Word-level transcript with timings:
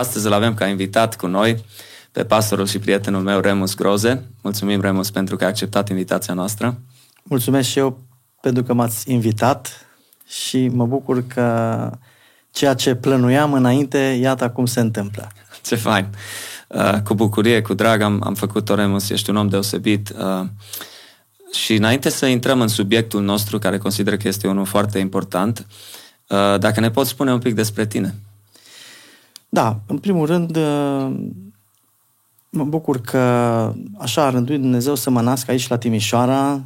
Astăzi 0.00 0.26
îl 0.26 0.32
avem 0.32 0.54
ca 0.54 0.66
invitat 0.66 1.16
cu 1.16 1.26
noi 1.26 1.64
pe 2.12 2.24
pastorul 2.24 2.66
și 2.66 2.78
prietenul 2.78 3.22
meu, 3.22 3.40
Remus 3.40 3.74
Groze. 3.74 4.24
Mulțumim, 4.42 4.80
Remus, 4.80 5.10
pentru 5.10 5.36
că 5.36 5.44
ai 5.44 5.50
acceptat 5.50 5.88
invitația 5.88 6.34
noastră. 6.34 6.80
Mulțumesc 7.22 7.68
și 7.68 7.78
eu 7.78 7.98
pentru 8.40 8.62
că 8.62 8.72
m-ați 8.72 9.10
invitat 9.10 9.86
și 10.26 10.68
mă 10.68 10.86
bucur 10.86 11.26
că 11.26 11.90
ceea 12.50 12.74
ce 12.74 12.94
plănuiam 12.94 13.52
înainte, 13.52 13.98
iată 13.98 14.44
acum 14.44 14.66
se 14.66 14.80
întâmplă. 14.80 15.28
Ce 15.66 15.74
fain! 15.74 16.08
Uh, 16.68 17.00
cu 17.04 17.14
bucurie, 17.14 17.62
cu 17.62 17.74
drag 17.74 18.00
am, 18.00 18.20
am 18.24 18.34
făcut-o, 18.34 18.74
Remus, 18.74 19.10
ești 19.10 19.30
un 19.30 19.36
om 19.36 19.48
deosebit. 19.48 20.14
Uh, 20.18 20.46
și 21.52 21.74
înainte 21.74 22.08
să 22.08 22.26
intrăm 22.26 22.60
în 22.60 22.68
subiectul 22.68 23.22
nostru, 23.22 23.58
care 23.58 23.78
consider 23.78 24.16
că 24.16 24.28
este 24.28 24.48
unul 24.48 24.64
foarte 24.64 24.98
important, 24.98 25.66
uh, 26.28 26.58
dacă 26.58 26.80
ne 26.80 26.90
poți 26.90 27.10
spune 27.10 27.32
un 27.32 27.38
pic 27.38 27.54
despre 27.54 27.86
tine. 27.86 28.14
Da, 29.52 29.80
în 29.86 29.98
primul 29.98 30.26
rând, 30.26 30.56
mă 32.50 32.64
bucur 32.64 33.00
că 33.00 33.18
așa 33.98 34.24
a 34.24 34.30
rânduit 34.30 34.60
Dumnezeu 34.60 34.94
să 34.94 35.10
mă 35.10 35.20
nasc 35.20 35.48
aici 35.48 35.68
la 35.68 35.78
Timișoara, 35.78 36.64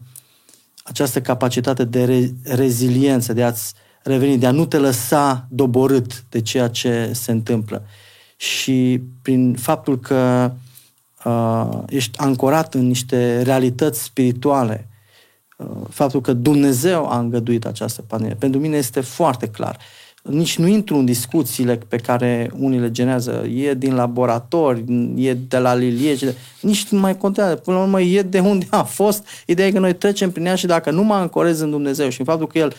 această 0.84 1.22
capacitate 1.22 1.84
de 1.84 2.04
re- 2.04 2.34
reziliență, 2.44 3.34
de 3.34 3.44
a-ți 3.44 3.74
reveni, 4.08 4.38
de 4.38 4.46
a 4.46 4.52
nu 4.52 4.66
te 4.66 4.78
lăsa 4.78 5.48
doborât 5.50 6.24
de 6.30 6.42
ceea 6.42 6.68
ce 6.68 7.10
se 7.14 7.32
întâmplă. 7.32 7.84
Și 8.38 9.02
prin 9.22 9.56
faptul 9.60 10.00
că 10.00 10.52
uh, 11.24 11.70
ești 11.88 12.20
ancorat 12.20 12.74
în 12.74 12.88
niște 12.88 13.42
realități 13.42 14.04
spirituale, 14.04 14.90
uh, 15.58 15.68
faptul 15.90 16.22
că 16.22 16.34
Dumnezeu 16.34 17.08
a 17.08 17.20
îngăduit 17.20 17.66
această 17.66 18.02
pandemie, 18.02 18.36
pentru 18.36 18.60
mine 18.60 18.78
este 18.78 19.02
foarte 19.02 19.48
clar. 19.48 19.78
Nici 20.24 20.58
nu 20.58 20.68
intru 20.68 20.96
în 20.96 21.06
discuțiile 21.06 21.80
pe 21.88 21.98
care 21.98 22.52
unii 22.60 22.80
le 22.80 22.92
generează. 22.92 23.46
E 23.54 23.74
din 23.74 23.96
laborator, 23.96 24.84
e 25.16 25.34
de 25.34 25.58
la 25.58 25.76
Lilie, 25.76 26.14
de... 26.14 26.36
nici 26.62 26.88
nu 26.88 27.00
mai 27.00 27.18
contează. 27.18 27.56
Până 27.56 27.78
la 27.78 27.84
urmă, 27.84 28.02
e 28.02 28.22
de 28.22 28.40
unde 28.40 28.68
a 28.70 28.84
fost. 28.84 29.28
Ideea 29.46 29.68
e 29.68 29.72
că 29.72 29.80
noi 29.80 29.96
trecem 29.96 30.32
prin 30.32 30.46
ea 30.46 30.56
și 30.56 30.66
dacă 30.66 30.92
nu 30.92 31.04
mă 31.04 31.14
ancorez 31.14 31.60
în 31.60 31.70
Dumnezeu 31.70 32.10
și 32.10 32.20
în 32.20 32.26
faptul 32.26 32.48
că 32.48 32.58
El 32.58 32.68
uh, 32.68 32.76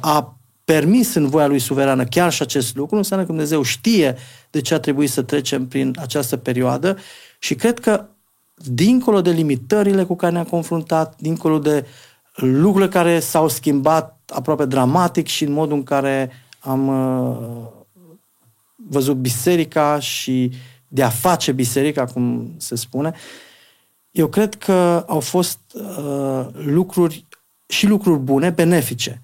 a 0.00 0.36
permis 0.64 1.14
în 1.14 1.28
voia 1.28 1.46
lui 1.46 1.58
suverană 1.58 2.04
chiar 2.04 2.32
și 2.32 2.42
acest 2.42 2.76
lucru, 2.76 2.96
înseamnă 2.96 3.26
că 3.26 3.32
Dumnezeu 3.32 3.62
știe 3.62 4.16
de 4.50 4.60
ce 4.60 4.74
a 4.74 4.80
trebuit 4.80 5.10
să 5.10 5.22
trecem 5.22 5.66
prin 5.68 5.96
această 6.00 6.36
perioadă 6.36 6.98
și 7.38 7.54
cred 7.54 7.78
că, 7.78 8.06
dincolo 8.54 9.20
de 9.20 9.30
limitările 9.30 10.04
cu 10.04 10.16
care 10.16 10.32
ne-am 10.32 10.44
confruntat, 10.44 11.16
dincolo 11.20 11.58
de 11.58 11.86
lucrurile 12.34 12.90
care 12.90 13.20
s-au 13.20 13.48
schimbat 13.48 14.20
aproape 14.34 14.64
dramatic 14.64 15.26
și 15.26 15.44
în 15.44 15.52
modul 15.52 15.76
în 15.76 15.82
care 15.82 16.30
am 16.60 16.88
uh, 16.88 17.66
văzut 18.88 19.16
biserica 19.16 19.98
și 19.98 20.52
de 20.88 21.02
a 21.02 21.08
face 21.08 21.52
biserica, 21.52 22.04
cum 22.04 22.54
se 22.56 22.74
spune, 22.74 23.12
eu 24.10 24.26
cred 24.26 24.54
că 24.54 25.04
au 25.08 25.20
fost 25.20 25.58
uh, 25.74 26.46
lucruri 26.52 27.26
și 27.66 27.86
lucruri 27.86 28.18
bune, 28.18 28.50
benefice. 28.50 29.20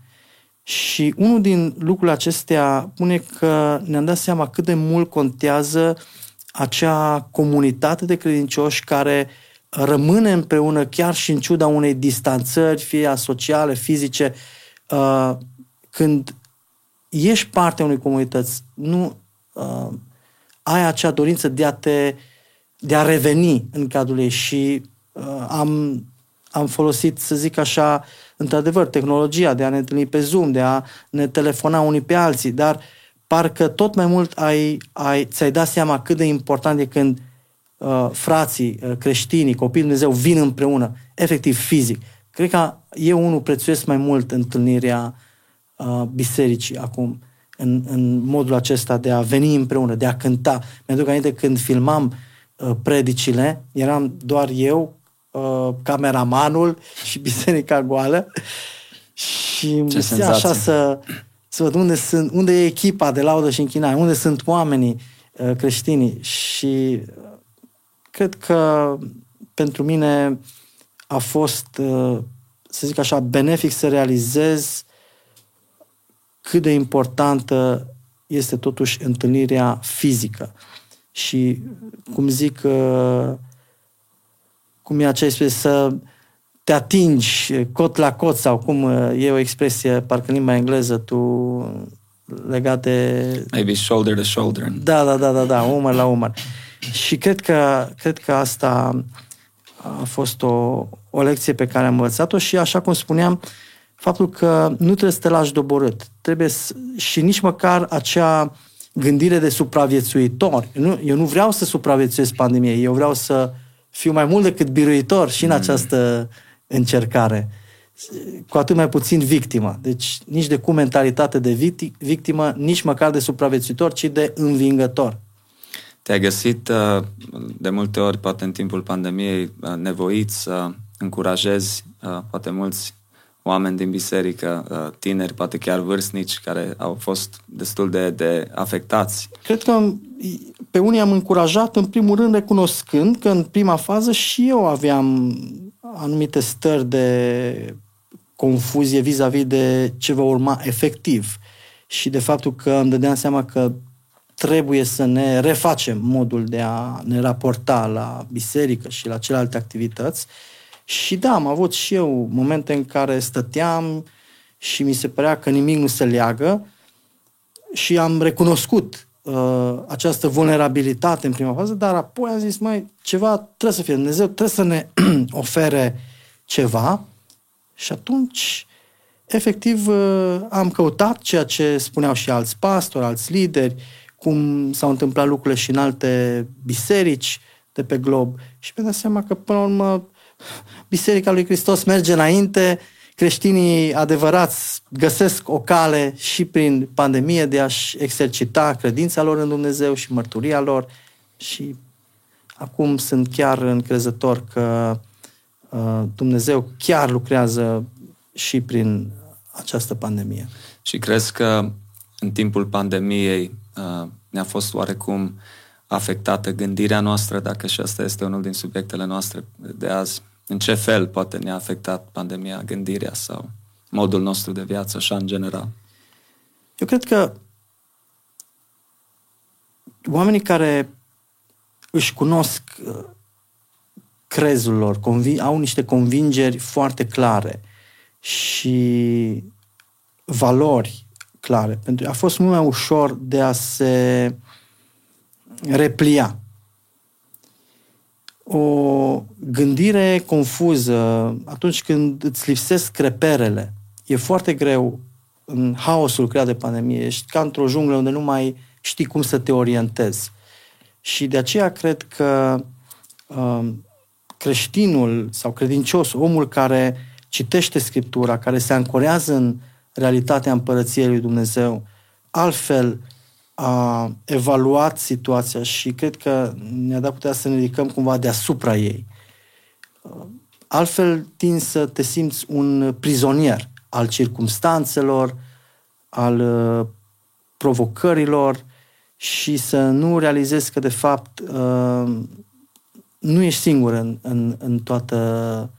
Și 0.67 1.15
unul 1.17 1.41
din 1.41 1.75
lucrurile 1.79 2.13
acestea 2.13 2.93
pune 2.97 3.19
că 3.19 3.81
ne-am 3.85 4.05
dat 4.05 4.17
seama 4.17 4.49
cât 4.49 4.65
de 4.65 4.75
mult 4.75 5.11
contează 5.11 5.97
acea 6.53 7.29
comunitate 7.31 8.05
de 8.05 8.17
credincioși 8.17 8.85
care 8.85 9.29
rămâne 9.69 10.33
împreună 10.33 10.87
chiar 10.87 11.15
și 11.15 11.31
în 11.31 11.41
ciuda 11.41 11.67
unei 11.67 11.95
distanțări, 11.95 12.83
fie 12.83 13.13
sociale, 13.17 13.75
fizice, 13.75 14.35
uh, 14.91 15.33
când 15.91 16.35
ești 17.09 17.47
parte 17.47 17.83
a 17.83 17.85
unei 17.85 17.99
comunități, 17.99 18.62
nu 18.75 19.17
uh, 19.53 19.89
ai 20.62 20.87
acea 20.87 21.11
dorință 21.11 21.49
de 21.49 21.65
a 21.65 21.73
te 21.73 22.15
de 22.79 22.97
a 22.97 23.03
reveni 23.03 23.67
în 23.73 23.87
cadrul 23.87 24.19
ei. 24.19 24.29
Și 24.29 24.83
uh, 25.12 25.47
am, 25.49 26.05
am 26.51 26.67
folosit, 26.67 27.19
să 27.19 27.35
zic 27.35 27.59
așa, 27.59 28.05
într-adevăr, 28.37 28.87
tehnologia 28.87 29.55
de 29.55 29.65
a 29.65 29.69
ne 29.69 29.79
întâlni 29.79 30.06
pe 30.06 30.21
Zoom, 30.21 30.53
de 30.53 30.61
a 30.61 30.83
ne 31.11 31.27
telefona 31.27 31.81
unii 31.81 32.00
pe 32.00 32.15
alții, 32.15 32.53
dar 32.53 32.81
parcă 33.27 33.69
tot 33.69 33.94
mai 33.94 34.06
mult 34.06 34.33
ai, 34.33 34.79
ai, 34.93 35.25
ți-ai 35.25 35.50
dat 35.50 35.69
seama 35.69 36.00
cât 36.00 36.17
de 36.17 36.25
important 36.25 36.81
e 36.81 36.85
când 36.85 37.19
uh, 37.79 38.09
frații, 38.12 38.79
uh, 38.83 38.97
creștinii, 38.99 39.55
copiii 39.55 39.83
Dumnezeu 39.83 40.11
vin 40.11 40.38
împreună, 40.38 40.97
efectiv 41.15 41.59
fizic. 41.59 42.03
Cred 42.31 42.50
că 42.50 42.75
eu 42.91 43.27
unul 43.27 43.41
prețuiesc 43.41 43.87
mai 43.87 43.97
mult 43.97 44.31
întâlnirea 44.31 45.15
uh, 45.77 46.03
bisericii 46.15 46.77
acum, 46.77 47.19
în, 47.56 47.85
în 47.88 48.25
modul 48.25 48.55
acesta 48.55 48.97
de 48.97 49.11
a 49.11 49.21
veni 49.21 49.55
împreună, 49.55 49.94
de 49.94 50.06
a 50.06 50.17
cânta. 50.17 50.61
Mi-aduc 50.87 51.09
aminte 51.09 51.33
când 51.33 51.59
filmam 51.59 52.15
uh, 52.56 52.71
predicile, 52.83 53.65
eram 53.73 54.17
doar 54.25 54.49
eu, 54.55 54.96
uh, 55.37 55.75
cameramanul 55.83 56.79
și 57.05 57.19
biserica 57.19 57.83
goală. 57.83 58.33
Și 59.12 59.85
Ce 59.88 60.23
așa 60.25 60.53
să, 60.53 60.99
să 61.49 61.62
văd 61.62 61.75
unde, 61.75 61.94
sunt, 61.94 62.31
unde 62.33 62.53
e 62.53 62.67
echipa 62.67 63.12
de 63.12 63.23
laudă 63.23 63.50
și 63.50 63.61
închinare, 63.61 63.97
unde 63.97 64.15
sunt 64.15 64.43
oamenii 64.44 65.00
uh, 65.33 65.56
creștinii. 65.56 66.19
Și 66.23 67.00
uh, 67.17 67.38
cred 68.11 68.35
că 68.35 68.99
pentru 69.55 69.83
mine 69.83 70.38
a 71.06 71.19
fost, 71.19 71.67
uh, 71.79 72.19
să 72.71 72.87
zic 72.87 72.99
așa, 72.99 73.21
benefic 73.21 73.73
să 73.73 73.88
realizez 73.88 74.85
cât 76.41 76.62
de 76.62 76.73
importantă 76.73 77.87
este 78.27 78.56
totuși 78.56 79.05
întâlnirea 79.05 79.79
fizică. 79.83 80.53
Și, 81.11 81.62
cum 82.15 82.29
zic, 82.29 82.61
uh, 82.65 83.33
cum 84.87 85.00
e 85.00 85.06
acea 85.06 85.25
expresie, 85.27 85.59
să 85.59 85.94
te 86.65 86.73
atingi 86.73 87.65
cot 87.73 87.97
la 87.97 88.12
cot 88.12 88.37
sau 88.37 88.59
cum 88.59 88.83
uh, 88.83 89.23
e 89.23 89.31
o 89.31 89.37
expresie, 89.37 90.00
parcă 90.00 90.25
în 90.29 90.35
limba 90.35 90.55
engleză, 90.55 90.97
tu 90.97 91.17
legat 92.49 92.83
de... 92.83 93.47
Maybe 93.53 93.75
shoulder 93.75 94.15
to 94.15 94.23
shoulder. 94.23 94.69
Da, 94.83 95.05
da, 95.05 95.17
da, 95.17 95.33
da, 95.33 95.44
da, 95.44 95.62
umăr 95.62 95.94
la 95.94 96.05
umăr. 96.05 96.33
Și 96.93 97.17
cred 97.17 97.41
că, 97.41 97.88
cred 97.99 98.19
că 98.19 98.33
asta 98.33 99.05
a 99.77 100.05
fost 100.05 100.43
o, 100.43 100.87
o 101.11 101.23
lecție 101.23 101.53
pe 101.53 101.67
care 101.67 101.87
am 101.87 101.93
învățat-o 101.93 102.38
și, 102.38 102.56
așa 102.56 102.81
cum 102.81 102.93
spuneam, 102.93 103.33
uh, 103.33 103.49
faptul 103.97 104.29
că 104.29 104.69
nu 104.79 104.91
trebuie 104.91 105.11
să 105.11 105.19
te 105.19 105.29
lași 105.29 105.53
doborât. 105.53 106.06
Trebuie 106.21 106.49
să, 106.49 106.75
și 106.97 107.21
nici 107.21 107.41
măcar 107.41 107.87
acea 107.91 108.53
gândire 108.93 109.38
de 109.38 109.49
supraviețuitor. 109.49 110.69
Eu 110.73 110.83
nu, 110.83 111.00
eu 111.05 111.17
nu 111.17 111.25
vreau 111.25 111.50
să 111.50 111.65
supraviețuiesc 111.65 112.35
pandemiei, 112.35 112.83
eu 112.83 112.93
vreau 112.93 113.15
să 113.15 113.53
fiu 113.97 114.13
mai 114.13 114.25
mult 114.25 114.43
decât 114.43 114.69
biruitor 114.69 115.31
și 115.31 115.45
în 115.45 115.51
mm. 115.51 115.57
această 115.57 116.29
încercare. 116.67 117.49
Cu 118.49 118.59
atât 118.59 118.77
mai 118.77 118.89
puțin 118.89 119.19
victimă. 119.19 119.79
Deci 119.83 120.19
nici 120.25 120.47
de 120.47 120.57
cu 120.57 120.73
mentalitate 120.73 121.39
de 121.39 121.75
victimă, 121.99 122.55
nici 122.57 122.83
măcar 122.83 123.11
de 123.11 123.19
supraviețuitor, 123.19 123.93
ci 123.93 124.05
de 124.05 124.33
învingător. 124.35 125.19
Te-ai 126.03 126.21
găsit 126.21 126.69
uh, 126.69 127.03
de 127.59 127.71
multe 127.71 128.01
ori, 128.01 128.19
poate 128.19 128.45
în 128.45 128.53
timpul 128.53 128.83
pandemiei, 128.83 129.53
uh, 129.61 129.75
nevoit 129.77 130.31
să 130.31 130.71
încurajezi 130.99 131.85
uh, 132.03 132.19
poate 132.31 132.51
mulți 132.51 132.95
oameni 133.47 133.77
din 133.77 133.91
biserică, 133.91 134.67
uh, 134.71 134.97
tineri, 134.99 135.35
poate 135.35 135.59
chiar 135.59 135.79
vârstnici, 135.79 136.39
care 136.39 136.75
au 136.77 136.97
fost 137.01 137.41
destul 137.45 137.91
de, 137.91 138.11
de 138.11 138.49
afectați. 138.55 139.29
Cred 139.43 139.63
că 139.63 139.93
pe 140.71 140.79
unii 140.79 141.01
am 141.01 141.13
încurajat, 141.13 141.77
în 141.77 141.85
primul 141.85 142.17
rând, 142.17 142.35
recunoscând 142.35 143.17
că 143.17 143.29
în 143.29 143.43
prima 143.43 143.77
fază 143.77 144.13
și 144.13 144.49
eu 144.49 144.67
aveam 144.67 145.37
anumite 145.95 146.41
stări 146.41 146.85
de 146.85 147.75
confuzie 148.37 149.01
vis-a-vis 149.01 149.45
de 149.45 149.93
ce 149.97 150.13
va 150.13 150.23
urma 150.23 150.61
efectiv 150.63 151.37
și 151.87 152.11
de 152.11 152.19
faptul 152.19 152.55
că 152.55 152.71
îmi 152.71 152.91
dădeam 152.91 153.15
seama 153.15 153.45
că 153.45 153.73
trebuie 154.35 154.85
să 154.85 155.05
ne 155.05 155.41
refacem 155.41 155.99
modul 156.03 156.45
de 156.45 156.61
a 156.61 157.01
ne 157.05 157.21
raporta 157.21 157.87
la 157.87 158.27
biserică 158.31 158.89
și 158.89 159.07
la 159.07 159.19
celelalte 159.19 159.57
activități 159.57 160.27
și 160.88 161.17
da, 161.17 161.35
am 161.35 161.47
avut 161.47 161.73
și 161.73 161.94
eu 161.94 162.29
momente 162.31 162.73
în 162.75 162.85
care 162.85 163.19
stăteam 163.19 164.05
și 164.56 164.83
mi 164.83 164.93
se 164.93 165.09
părea 165.09 165.38
că 165.38 165.50
nimic 165.50 165.79
nu 165.79 165.87
se 165.87 166.05
leagă 166.05 166.67
și 167.73 167.99
am 167.99 168.23
recunoscut 168.23 169.09
uh, 169.23 169.75
această 169.87 170.29
vulnerabilitate 170.29 171.27
în 171.27 171.33
prima 171.33 171.55
fază, 171.55 171.75
dar 171.75 171.94
apoi 171.94 172.31
am 172.31 172.38
zis, 172.38 172.59
mai 172.59 172.93
ceva 173.03 173.37
trebuie 173.37 173.79
să 173.79 173.83
fie 173.83 173.94
Dumnezeu, 173.94 174.27
trebuie 174.27 174.49
să 174.49 174.62
ne 174.62 174.87
ofere 175.31 176.00
ceva. 176.44 177.05
Și 177.75 177.93
atunci 177.93 178.67
efectiv 179.25 179.88
uh, 179.88 180.41
am 180.50 180.71
căutat 180.71 181.19
ceea 181.19 181.44
ce 181.44 181.79
spuneau 181.79 182.12
și 182.12 182.31
alți 182.31 182.56
pastori, 182.59 183.05
alți 183.05 183.33
lideri, 183.33 183.75
cum 184.17 184.73
s-au 184.73 184.91
întâmplat 184.91 185.27
lucrurile 185.27 185.61
și 185.61 185.71
în 185.71 185.77
alte 185.77 186.47
biserici 186.65 187.41
de 187.73 187.85
pe 187.85 187.99
glob. 187.99 188.38
Și 188.59 188.73
mi-am 188.77 188.91
dat 188.91 188.99
seama 189.00 189.23
că 189.23 189.35
până 189.35 189.59
la 189.59 189.65
urmă 189.65 190.09
Biserica 190.88 191.31
lui 191.31 191.45
Hristos 191.45 191.85
merge 191.85 192.12
înainte, 192.12 192.78
creștinii 193.14 193.95
adevărați 193.95 194.83
găsesc 194.88 195.49
o 195.49 195.61
cale 195.61 196.14
și 196.16 196.45
prin 196.45 196.88
pandemie 196.95 197.47
de 197.47 197.61
a-și 197.61 197.97
exercita 198.02 198.75
credința 198.75 199.23
lor 199.23 199.38
în 199.38 199.49
Dumnezeu 199.49 199.95
și 199.95 200.12
mărturia 200.12 200.61
lor 200.61 200.87
și 201.37 201.76
acum 202.57 202.97
sunt 202.97 203.28
chiar 203.28 203.59
încrezător 203.59 204.45
că 204.52 204.99
uh, 205.69 206.02
Dumnezeu 206.14 206.71
chiar 206.78 207.11
lucrează 207.11 207.85
și 208.35 208.61
prin 208.61 209.11
această 209.52 209.95
pandemie. 209.95 210.49
Și 210.83 210.99
crezi 210.99 211.33
că 211.33 211.71
în 212.19 212.31
timpul 212.31 212.66
pandemiei 212.66 213.55
uh, 213.76 214.09
ne-a 214.28 214.45
fost 214.45 214.75
oarecum 214.75 215.38
afectată 215.87 216.50
gândirea 216.50 217.00
noastră, 217.00 217.40
dacă 217.40 217.66
și 217.66 217.81
asta 217.81 218.02
este 218.02 218.25
unul 218.25 218.43
din 218.43 218.52
subiectele 218.52 219.05
noastre 219.05 219.45
de 219.57 219.88
azi? 219.88 220.23
În 220.47 220.59
ce 220.59 220.75
fel 220.75 221.07
poate 221.07 221.38
ne-a 221.38 221.55
afectat 221.55 222.09
pandemia 222.12 222.62
gândirea 222.62 223.14
sau 223.14 223.50
modul 223.90 224.23
nostru 224.23 224.52
de 224.52 224.62
viață, 224.62 224.97
așa 224.97 225.16
în 225.16 225.26
general? 225.26 225.69
Eu 226.78 226.87
cred 226.87 227.05
că 227.05 227.33
oamenii 230.11 230.40
care 230.40 230.88
își 231.90 232.14
cunosc 232.14 232.62
uh, 232.87 233.05
crezul 234.26 234.75
lor, 234.75 234.99
convi- 234.99 235.40
au 235.40 235.59
niște 235.59 235.85
convingeri 235.85 236.59
foarte 236.59 237.07
clare 237.07 237.61
și 238.21 239.45
valori 240.25 241.07
clare. 241.40 241.78
Pentru 241.85 242.09
a 242.09 242.12
fost 242.12 242.38
mult 242.38 242.50
mai 242.50 242.66
ușor 242.66 243.14
de 243.21 243.40
a 243.40 243.52
se 243.52 244.35
replia 245.63 246.39
o 248.49 249.23
gândire 249.39 250.23
confuză, 250.27 250.95
atunci 251.45 251.83
când 251.83 252.25
îți 252.25 252.49
lipsesc 252.49 252.93
creperele, 252.93 253.73
e 254.07 254.17
foarte 254.17 254.55
greu 254.55 255.01
în 255.45 255.75
haosul 255.79 256.29
creat 256.29 256.47
de 256.47 256.55
pandemie. 256.55 257.05
Ești 257.05 257.31
ca 257.31 257.41
într-o 257.41 257.69
junglă 257.69 257.97
unde 257.97 258.11
nu 258.11 258.21
mai 258.21 258.57
știi 258.81 259.05
cum 259.05 259.23
să 259.23 259.39
te 259.39 259.53
orientezi. 259.53 260.33
Și 261.01 261.27
de 261.27 261.39
aceea 261.39 261.73
cred 261.73 262.03
că 262.03 262.63
uh, 263.27 263.69
creștinul 264.37 265.29
sau 265.33 265.53
credincios, 265.53 266.13
omul 266.13 266.49
care 266.49 266.97
citește 267.29 267.79
Scriptura, 267.79 268.39
care 268.39 268.59
se 268.59 268.73
ancorează 268.73 269.35
în 269.35 269.57
realitatea 269.93 270.53
împărăției 270.53 271.07
lui 271.07 271.21
Dumnezeu, 271.21 271.87
altfel 272.31 273.01
a 273.59 274.13
evaluat 274.25 274.99
situația 274.99 275.63
și 275.63 275.93
cred 275.93 276.17
că 276.17 276.55
ne-a 276.71 277.01
dat 277.01 277.13
putea 277.13 277.33
să 277.33 277.49
ne 277.49 277.55
ridicăm 277.55 277.89
cumva 277.89 278.19
deasupra 278.19 278.77
ei. 278.77 279.07
Altfel 280.67 281.27
tin 281.37 281.59
să 281.59 281.87
te 281.87 282.03
simți 282.03 282.45
un 282.49 282.95
prizonier 283.01 283.69
al 283.89 284.09
circumstanțelor, 284.09 285.37
al 286.09 286.41
uh, 286.41 286.87
provocărilor 287.57 288.65
și 289.17 289.57
să 289.57 289.89
nu 289.91 290.19
realizezi 290.19 290.73
că, 290.73 290.81
de 290.81 290.89
fapt, 290.89 291.39
uh, 291.39 292.19
nu 293.19 293.43
ești 293.43 293.61
singur 293.61 293.93
în, 293.93 294.19
în, 294.23 294.57
în, 294.59 294.79
toată, 294.79 295.71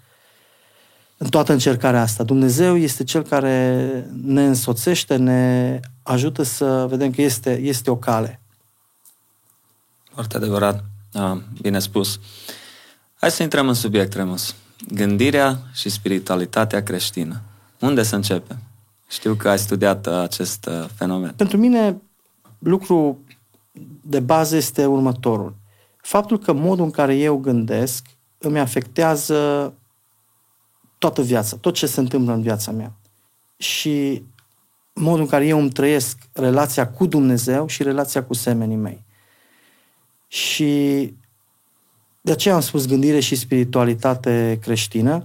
în 1.17 1.29
toată 1.29 1.51
încercarea 1.51 2.01
asta. 2.01 2.23
Dumnezeu 2.23 2.77
este 2.77 3.03
Cel 3.03 3.21
care 3.21 4.05
ne 4.23 4.45
însoțește, 4.45 5.15
ne 5.15 5.79
ajută 6.03 6.43
să 6.43 6.85
vedem 6.89 7.11
că 7.11 7.21
este, 7.21 7.59
este 7.59 7.89
o 7.89 7.95
cale. 7.95 8.41
Foarte 10.13 10.37
adevărat. 10.37 10.83
Bine 11.61 11.79
spus. 11.79 12.19
Hai 13.19 13.31
să 13.31 13.43
intrăm 13.43 13.67
în 13.67 13.73
subiect, 13.73 14.13
Remus. 14.13 14.55
Gândirea 14.93 15.59
și 15.73 15.89
spiritualitatea 15.89 16.83
creștină. 16.83 17.41
Unde 17.79 18.03
să 18.03 18.15
începe? 18.15 18.57
Știu 19.07 19.33
că 19.33 19.49
ai 19.49 19.59
studiat 19.59 20.07
acest 20.07 20.65
uh, 20.65 20.85
fenomen. 20.95 21.33
Pentru 21.35 21.57
mine, 21.57 22.01
lucru 22.59 23.19
de 24.01 24.19
bază 24.19 24.55
este 24.55 24.85
următorul. 24.85 25.55
Faptul 26.01 26.39
că 26.39 26.53
modul 26.53 26.85
în 26.85 26.91
care 26.91 27.15
eu 27.15 27.37
gândesc 27.37 28.05
îmi 28.37 28.59
afectează 28.59 29.73
toată 30.97 31.21
viața, 31.21 31.57
tot 31.57 31.73
ce 31.73 31.85
se 31.85 31.99
întâmplă 31.99 32.33
în 32.33 32.41
viața 32.41 32.71
mea. 32.71 32.93
Și 33.57 34.23
modul 34.93 35.21
în 35.21 35.27
care 35.27 35.45
eu 35.45 35.59
îmi 35.59 35.71
trăiesc 35.71 36.17
relația 36.33 36.89
cu 36.89 37.05
Dumnezeu 37.05 37.67
și 37.67 37.83
relația 37.83 38.23
cu 38.23 38.33
semenii 38.33 38.75
mei. 38.75 39.03
Și 40.27 41.13
de 42.21 42.31
aceea 42.31 42.55
am 42.55 42.61
spus 42.61 42.87
gândire 42.87 43.19
și 43.19 43.35
spiritualitate 43.35 44.59
creștină, 44.61 45.23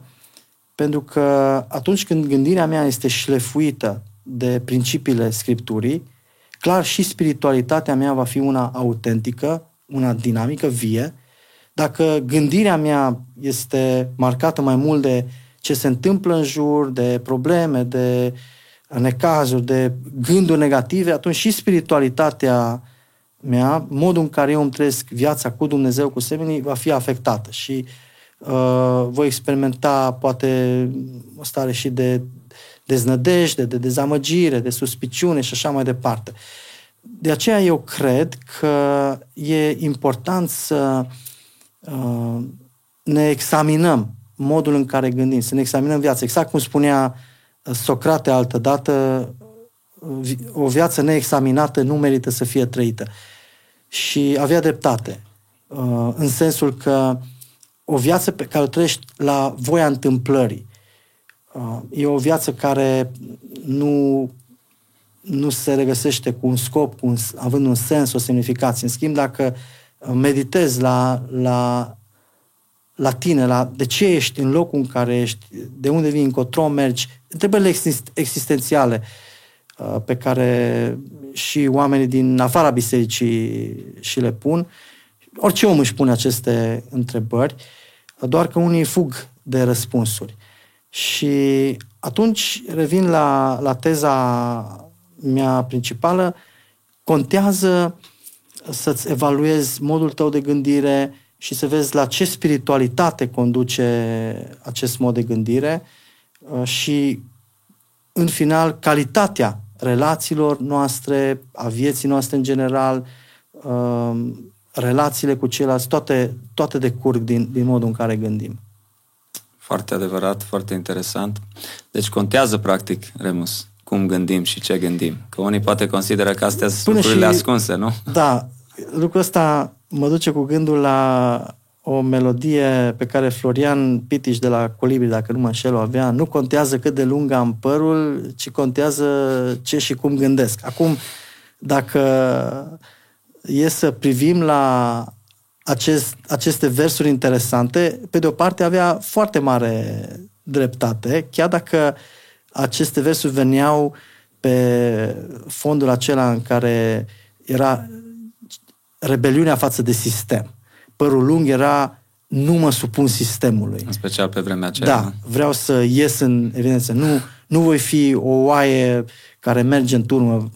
pentru 0.75 1.03
că 1.03 1.21
atunci 1.69 2.05
când 2.05 2.27
gândirea 2.27 2.67
mea 2.67 2.85
este 2.85 3.09
șlefuită 3.09 4.03
de 4.23 4.61
principiile 4.65 5.31
Scripturii, 5.31 6.03
clar 6.61 6.85
și 6.85 7.03
spiritualitatea 7.03 7.95
mea 7.95 8.13
va 8.13 8.25
fi 8.25 8.39
una 8.39 8.71
autentică, 8.75 9.67
una 9.87 10.13
dinamică, 10.13 10.67
vie. 10.67 11.15
Dacă 11.73 12.23
gândirea 12.27 12.77
mea 12.77 13.21
este 13.41 14.11
marcată 14.17 14.63
mai 14.63 14.77
mult 14.77 15.03
de 15.03 15.25
ce 15.63 15.75
se 15.75 15.87
întâmplă 15.87 16.35
în 16.35 16.43
jur, 16.43 16.89
de 16.89 17.21
probleme, 17.23 17.83
de 17.83 18.35
necazuri, 18.89 19.65
de 19.65 19.93
gânduri 20.21 20.59
negative, 20.59 21.13
atunci 21.13 21.35
și 21.35 21.51
spiritualitatea 21.51 22.83
mea, 23.41 23.87
modul 23.89 24.23
în 24.23 24.29
care 24.29 24.51
eu 24.51 24.63
îmi 24.63 24.71
trăiesc 24.71 25.09
viața 25.09 25.51
cu 25.53 25.67
Dumnezeu, 25.67 26.11
cu 26.11 26.21
semenii, 26.21 26.61
va 26.61 26.75
fi 26.75 26.91
afectată 26.91 27.51
și 27.51 27.85
uh, 28.39 29.07
voi 29.09 29.27
experimenta 29.27 30.13
poate 30.13 30.91
o 31.37 31.45
stare 31.45 31.73
și 31.73 31.91
de 31.91 32.23
deznădejde, 32.85 33.65
de 33.65 33.79
dezamăgire, 33.79 34.59
de 34.59 34.71
suspiciune 34.71 35.41
și 35.41 35.53
așa 35.53 35.71
mai 35.71 35.85
departe. 35.85 36.33
De 37.01 37.31
aceea 37.31 37.61
eu 37.61 37.79
cred 37.79 38.39
că 38.59 39.19
e 39.33 39.71
important 39.71 40.51
să 40.51 41.07
uh, 41.81 42.39
ne 43.03 43.29
examinăm 43.29 44.15
modul 44.37 44.75
în 44.75 44.85
care 44.85 45.11
gândim, 45.11 45.41
să 45.41 45.55
ne 45.55 45.61
examinăm 45.61 46.01
viața. 46.01 46.21
Exact 46.23 46.51
cum 46.51 46.59
spunea 46.59 47.15
Socrate 47.63 48.31
altădată, 48.31 49.29
o 50.53 50.67
viață 50.69 51.03
neexaminată 51.03 51.83
nu 51.83 51.97
merită 51.97 52.31
să 52.31 52.45
fie 52.45 52.67
trăită. 52.67 53.05
Și 53.89 54.37
avea 54.41 54.61
dreptate, 54.61 55.23
uh, 55.67 56.09
în 56.15 56.29
sensul 56.29 56.75
că 56.75 57.19
o 57.85 57.97
viață 57.97 58.31
pe 58.31 58.45
care 58.45 58.65
o 58.65 58.69
trăiești 58.69 59.07
la 59.17 59.55
voia 59.59 59.87
întâmplării, 59.87 60.67
uh, 61.53 61.79
e 61.91 62.07
o 62.07 62.17
viață 62.17 62.53
care 62.53 63.11
nu, 63.65 64.31
nu 65.21 65.51
se 65.51 65.75
regăsește 65.75 66.33
cu 66.33 66.47
un 66.47 66.57
scop, 66.57 67.01
cu 67.01 67.07
un, 67.07 67.17
având 67.37 67.67
un 67.67 67.75
sens, 67.75 68.13
o 68.13 68.19
semnificație. 68.19 68.87
În 68.87 68.93
schimb, 68.93 69.15
dacă 69.15 69.55
meditezi 70.13 70.81
la, 70.81 71.23
la, 71.31 71.97
la 73.03 73.13
tine, 73.13 73.47
la 73.47 73.71
de 73.77 73.87
ce 73.87 74.07
ești 74.07 74.41
în 74.41 74.51
locul 74.51 74.79
în 74.79 74.87
care 74.87 75.21
ești, 75.21 75.47
de 75.77 75.89
unde 75.89 76.09
vii, 76.09 76.23
încotro 76.23 76.69
mergi, 76.69 77.09
întrebările 77.29 77.75
existențiale 78.15 79.03
uh, 79.79 79.97
pe 80.05 80.17
care 80.17 80.99
și 81.33 81.69
oamenii 81.71 82.07
din 82.07 82.41
afara 82.41 82.71
bisericii 82.71 83.77
și 84.01 84.21
le 84.21 84.33
pun. 84.33 84.67
Orice 85.37 85.67
om 85.67 85.79
își 85.79 85.95
pune 85.95 86.11
aceste 86.11 86.85
întrebări, 86.91 87.55
doar 88.21 88.47
că 88.47 88.59
unii 88.59 88.85
fug 88.85 89.29
de 89.43 89.63
răspunsuri. 89.63 90.37
Și 90.89 91.77
atunci 91.99 92.63
revin 92.75 93.09
la, 93.09 93.59
la 93.63 93.75
teza 93.75 94.91
mea 95.23 95.63
principală, 95.63 96.35
contează 97.05 97.99
să-ți 98.71 99.11
evaluezi 99.11 99.83
modul 99.83 100.11
tău 100.11 100.29
de 100.29 100.41
gândire 100.41 101.15
și 101.43 101.55
să 101.55 101.67
vezi 101.67 101.95
la 101.95 102.07
ce 102.07 102.25
spiritualitate 102.25 103.29
conduce 103.29 104.59
acest 104.63 104.99
mod 104.99 105.15
de 105.15 105.23
gândire 105.23 105.83
uh, 106.39 106.65
și, 106.65 107.23
în 108.13 108.27
final, 108.27 108.79
calitatea 108.79 109.61
relațiilor 109.77 110.59
noastre, 110.59 111.43
a 111.53 111.69
vieții 111.69 112.09
noastre 112.09 112.37
în 112.37 112.43
general, 112.43 113.07
um, 113.51 114.53
relațiile 114.73 115.37
cu 115.37 115.47
ceilalți, 115.47 115.89
toate, 115.89 116.37
toate 116.55 116.79
decurg 116.79 117.23
din, 117.23 117.49
din 117.53 117.65
modul 117.65 117.87
în 117.87 117.95
care 117.95 118.17
gândim. 118.17 118.61
Foarte 119.57 119.95
adevărat, 119.95 120.43
foarte 120.43 120.75
interesant. 120.75 121.41
Deci 121.91 122.09
contează, 122.09 122.59
practic, 122.59 123.13
Remus, 123.17 123.67
cum 123.85 124.07
gândim 124.07 124.43
și 124.43 124.61
ce 124.61 124.79
gândim. 124.79 125.17
Că 125.29 125.41
unii 125.41 125.61
poate 125.61 125.87
consideră 125.87 126.33
că 126.33 126.45
astea 126.45 126.69
sunt 126.69 126.95
lucrurile 126.95 127.27
și, 127.27 127.33
ascunse, 127.33 127.75
nu? 127.75 127.95
Da, 128.13 128.49
lucrul 128.93 129.21
ăsta 129.21 129.77
mă 129.93 130.09
duce 130.09 130.31
cu 130.31 130.43
gândul 130.43 130.79
la 130.79 131.47
o 131.83 132.01
melodie 132.01 132.95
pe 132.97 133.07
care 133.07 133.29
Florian 133.29 133.99
Pitiș 133.99 134.39
de 134.39 134.49
la 134.49 134.71
Colibri, 134.71 135.09
dacă 135.09 135.33
nu 135.33 135.39
mă 135.39 135.47
înșel, 135.47 135.75
o 135.75 135.79
avea, 135.79 136.11
nu 136.11 136.27
contează 136.27 136.79
cât 136.79 136.95
de 136.95 137.05
lung 137.05 137.31
am 137.31 137.57
părul, 137.61 138.31
ci 138.37 138.51
contează 138.51 139.07
ce 139.63 139.79
și 139.79 139.95
cum 139.95 140.17
gândesc. 140.17 140.61
Acum, 140.67 140.97
dacă 141.59 142.01
e 143.43 143.69
să 143.69 143.91
privim 143.91 144.43
la 144.43 145.05
acest, 145.63 146.17
aceste 146.29 146.67
versuri 146.67 147.09
interesante, 147.09 148.01
pe 148.11 148.19
de 148.19 148.27
o 148.27 148.31
parte 148.31 148.63
avea 148.65 148.99
foarte 149.01 149.39
mare 149.39 150.09
dreptate, 150.43 151.27
chiar 151.31 151.49
dacă 151.49 151.97
aceste 152.53 153.01
versuri 153.01 153.33
veneau 153.33 153.95
pe 154.41 155.17
fondul 155.47 155.89
acela 155.89 156.31
în 156.31 156.43
care 156.43 157.07
era 157.45 157.87
rebeliunea 159.07 159.57
față 159.57 159.83
de 159.83 159.93
sistem 159.93 160.55
părul 160.97 161.25
lung 161.25 161.49
era 161.49 161.97
nu 162.27 162.53
mă 162.53 162.71
supun 162.71 163.07
sistemului. 163.07 163.83
În 163.87 163.93
special 163.93 164.29
pe 164.29 164.41
vremea 164.41 164.69
aceea. 164.69 164.89
Da, 164.89 165.13
vreau 165.27 165.53
să 165.53 165.85
ies 165.89 166.19
în 166.19 166.53
evidență. 166.55 166.93
Nu, 166.93 167.21
nu 167.47 167.61
voi 167.61 167.79
fi 167.79 168.15
o 168.15 168.29
oaie 168.29 169.05
care 169.41 169.63
merge 169.63 169.97
în 169.97 170.07
turmă. 170.07 170.51